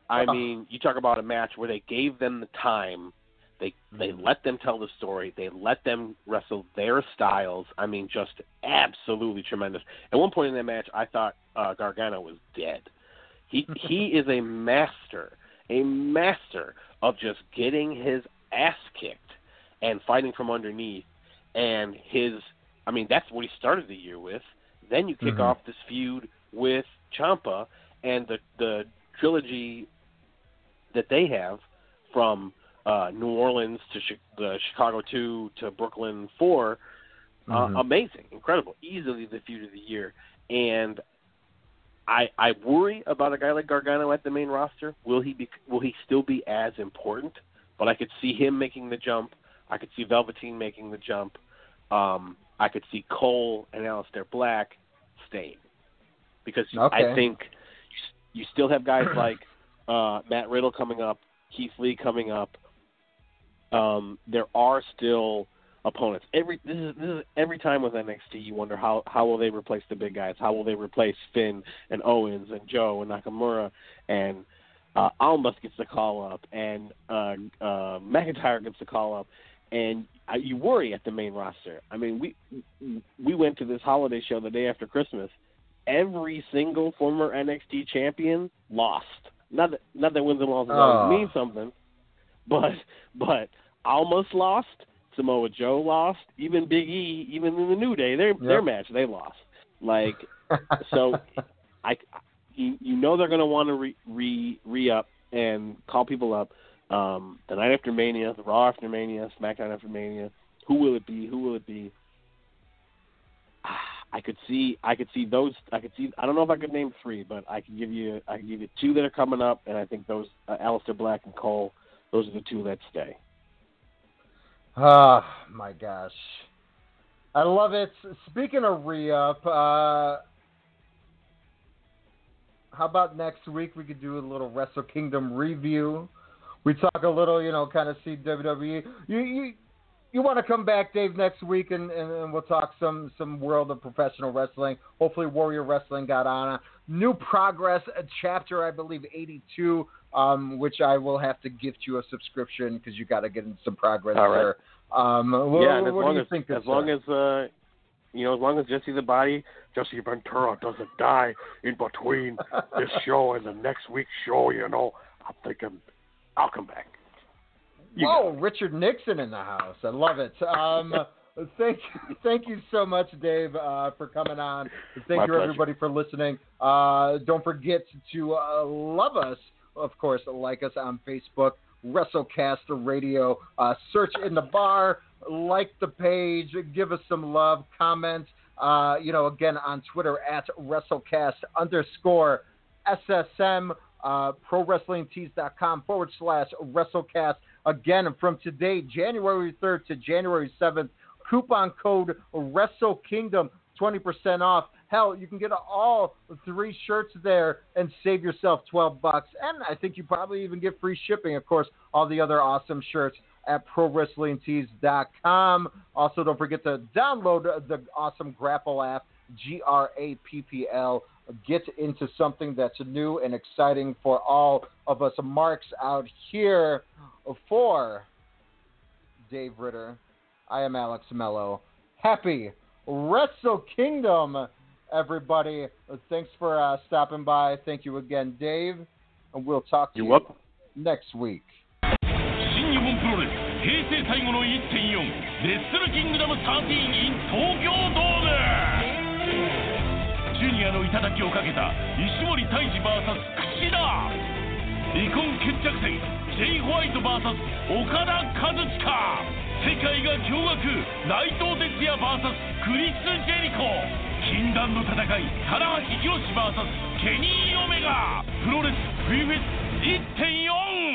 [0.08, 3.12] I mean, you talk about a match where they gave them the time.
[3.58, 5.32] They they let them tell the story.
[5.36, 7.66] They let them wrestle their styles.
[7.78, 8.32] I mean, just
[8.62, 9.82] absolutely tremendous.
[10.12, 12.82] At one point in that match, I thought uh, Gargano was dead.
[13.48, 15.36] He he is a master,
[15.70, 18.22] a master of just getting his
[18.52, 19.25] ass kicked
[19.82, 21.04] and fighting from underneath.
[21.54, 22.34] And his,
[22.86, 24.42] I mean, that's what he started the year with.
[24.90, 25.40] Then you kick Mhm.
[25.40, 27.66] off this feud with Ciampa
[28.02, 28.86] and the the
[29.20, 29.88] trilogy
[30.94, 31.60] that they have
[32.12, 32.52] from
[32.86, 34.00] uh, New Orleans to
[34.38, 36.78] the Chicago two to Brooklyn 4
[37.50, 37.80] uh, Mhm.
[37.80, 40.14] amazing, incredible, easily the feud of the year.
[40.50, 41.00] And
[42.08, 44.94] I I worry about a guy like Gargano at the main roster.
[45.04, 45.48] Will he be?
[45.68, 47.32] Will he still be as important?
[47.78, 49.34] But I could see him making the jump.
[49.70, 51.36] I could see Velveteen making the jump.
[51.90, 54.72] Um, I could see Cole and Aleister Black
[55.28, 55.56] staying
[56.44, 57.10] because Okay.
[57.10, 57.38] I think
[58.32, 59.38] you, you still have guys like
[59.88, 61.18] uh, Matt Riddle coming up,
[61.56, 62.56] Keith Lee coming up.
[63.72, 65.48] Um, there are still
[65.84, 66.26] opponents.
[66.34, 69.50] Every this is this is every time with NXT, you wonder how how will they
[69.50, 70.34] replace the big guys?
[70.38, 73.70] How will they replace Finn and Owens and Joe and Nakamura
[74.08, 74.44] and
[74.96, 79.26] uh, Almas gets the call up and uh, uh, McIntyre gets the call up,
[79.72, 81.80] and uh, you worry at the main roster.
[81.90, 82.34] I mean, we
[83.22, 85.30] we went to this holiday show the day after Christmas.
[85.86, 89.04] Every single former NXT champion lost.
[89.50, 91.08] Not that not that wins and losses Oh.
[91.08, 91.72] mean something,
[92.48, 92.72] but
[93.14, 93.48] but
[93.84, 94.66] almost lost.
[95.14, 96.18] Samoa Joe lost.
[96.36, 99.36] Even Big E, even in the New Day, their their match they lost.
[99.80, 100.16] Like
[100.90, 101.16] so,
[101.84, 101.96] I
[102.54, 106.34] you, you know they're going to want to re re re up and call people
[106.34, 106.50] up
[106.90, 110.30] um, the night after Mania, the Raw after Mania, SmackDown after Mania.
[110.66, 111.26] Who will it be?
[111.26, 111.92] Who will it be?
[114.12, 116.56] I could see I could see those I could see I don't know if I
[116.56, 119.10] could name three, but I could give you I could give you two that are
[119.10, 121.72] coming up, and I think those uh, Aleister Black and Cole.
[122.12, 123.16] Those are the two that stay.
[124.76, 126.12] Oh my gosh.
[127.34, 127.92] I love it.
[128.30, 130.18] Speaking of re up, uh,
[132.72, 136.08] how about next week we could do a little Wrestle Kingdom review?
[136.66, 138.82] We talk a little, you know, kind of see WWE.
[139.06, 139.52] You you
[140.10, 143.38] you want to come back, Dave, next week, and, and, and we'll talk some some
[143.38, 144.76] world of professional wrestling.
[144.98, 150.80] Hopefully, Warrior Wrestling got on a new progress a chapter, I believe, 82, um, which
[150.80, 153.76] I will have to gift you a subscription because you got to get in some
[153.76, 154.34] progress All right.
[154.34, 154.56] there.
[154.90, 156.50] Um, what, yeah, and as what long do you as think?
[156.50, 157.46] as long uh, as uh,
[158.12, 159.44] you know, as long as Jesse the Body,
[159.76, 161.32] Jesse Ventura doesn't die
[161.62, 162.36] in between
[162.76, 164.94] this show and the next week's show, you know,
[165.24, 165.78] I'm thinking
[166.36, 166.86] I'll come back.
[167.94, 169.76] You Whoa, Richard Nixon in the house.
[169.82, 170.34] I love it.
[170.42, 170.92] Um,
[171.58, 171.78] thank
[172.22, 174.70] thank you so much, Dave, uh, for coming on.
[174.94, 175.40] Thank My you, pleasure.
[175.40, 176.38] everybody, for listening.
[176.60, 177.82] Uh, don't forget
[178.12, 179.38] to uh, love us,
[179.76, 181.52] of course, like us on Facebook,
[181.86, 183.38] WrestleCast Radio.
[183.56, 184.98] Uh, search in the bar,
[185.30, 188.26] like the page, give us some love, comment.
[188.58, 192.42] Uh, you know, again on Twitter at WrestleCast underscore
[193.08, 193.74] SSM,
[194.04, 197.36] uh, ProWrestlingTees.com forward slash WrestleCast.
[197.66, 200.90] Again, from today, January 3rd to January 7th,
[201.28, 203.50] coupon code Wrestle Kingdom,
[203.80, 204.66] 20% off.
[204.88, 206.14] Hell, you can get all
[206.44, 209.28] three shirts there and save yourself 12 bucks.
[209.42, 212.80] And I think you probably even get free shipping, of course, all the other awesome
[212.92, 213.16] shirts
[213.48, 215.68] at ProWrestlingTees.com.
[215.94, 219.06] Also, don't forget to download the awesome Grapple app,
[219.36, 221.04] G R A P P L
[221.47, 226.83] Get into something that's new and exciting for all of us marks out here.
[227.47, 228.03] For
[229.29, 229.95] Dave Ritter,
[230.49, 231.61] I am Alex Mello.
[231.97, 232.51] Happy
[232.87, 234.47] Wrestle Kingdom,
[234.91, 235.67] everybody.
[236.09, 237.57] Thanks for uh, stopping by.
[237.63, 238.75] Thank you again, Dave.
[239.33, 240.35] And we'll talk to You're you welcome.
[240.75, 241.43] next week.
[241.83, 243.29] 新日本プロレス
[243.63, 244.47] 平成最後の1.4
[245.43, 248.74] レッスルキングダム13 in 東京ドーム
[250.36, 253.08] ジュニアの頂をかけた石森泰治 VS
[253.40, 253.80] 櫛田。
[254.92, 255.96] 離婚決着戦
[256.36, 257.24] ジェイ・ホワイト VS
[257.72, 258.68] 岡田和親。
[259.64, 260.60] 世界が驚愕
[261.08, 262.20] 内藤哲也 VS
[262.68, 263.64] クリス・ジェリコ。
[264.28, 266.52] 禁断の戦い棚橋宏 VS
[267.00, 268.22] ケニー・オメガ。
[268.44, 268.76] プロレス
[269.08, 269.40] 冬フェス
[270.20, 270.86] 1.4